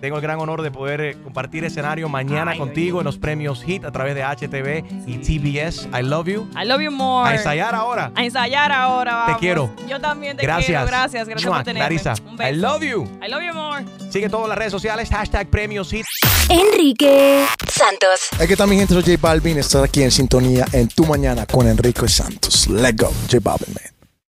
Tengo 0.00 0.16
el 0.16 0.22
gran 0.22 0.38
honor 0.40 0.62
de 0.62 0.70
poder 0.70 1.00
eh, 1.00 1.16
compartir 1.22 1.64
escenario 1.64 2.08
mañana 2.08 2.52
Ay, 2.52 2.58
contigo 2.58 3.00
en 3.00 3.04
los 3.04 3.18
premios 3.18 3.62
HIT 3.64 3.84
a 3.84 3.92
través 3.92 4.14
de 4.14 4.22
HTV 4.22 4.84
y 5.06 5.18
TBS. 5.18 5.88
I 5.98 6.02
love 6.02 6.26
you. 6.28 6.48
I 6.60 6.66
love 6.66 6.80
you 6.82 6.90
more. 6.90 7.28
A 7.28 7.34
ensayar 7.34 7.74
ahora. 7.74 8.12
A 8.14 8.24
ensayar 8.24 8.72
ahora, 8.72 9.26
Te 9.28 9.36
quiero. 9.38 9.70
Yo 9.88 10.00
también 10.00 10.36
te 10.36 10.42
Gracias. 10.42 10.66
quiero. 10.66 10.86
Gracias, 10.86 11.28
gracias 11.28 11.46
Mua, 11.48 11.56
por 11.58 11.64
tenerme. 11.64 11.98
Clarisa, 11.98 12.14
Un 12.28 12.36
beso. 12.36 12.50
I 12.50 12.56
love 12.56 12.82
you. 12.82 13.04
I 13.24 13.28
love 13.30 13.42
you 13.42 13.54
more. 13.54 13.84
Sigue 14.10 14.28
todas 14.28 14.48
las 14.48 14.58
redes 14.58 14.72
sociales, 14.72 15.08
hashtag 15.10 15.48
premios 15.48 15.92
HIT. 15.92 16.04
Enrique 16.50 17.44
Santos. 17.72 18.20
Aquí 18.40 18.52
está 18.52 18.66
mi 18.66 18.76
gente, 18.76 18.94
soy 18.94 19.02
J 19.02 19.16
Balvin. 19.20 19.58
Estás 19.58 19.82
aquí 19.82 20.02
en 20.02 20.10
sintonía 20.10 20.64
en 20.72 20.88
Tu 20.88 21.04
Mañana 21.06 21.46
con 21.46 21.66
Enrique 21.66 22.06
Santos. 22.08 22.68
Let's 22.68 22.96
go, 22.96 23.10
J 23.30 23.38
Balvin, 23.42 23.74
man. 23.74 23.95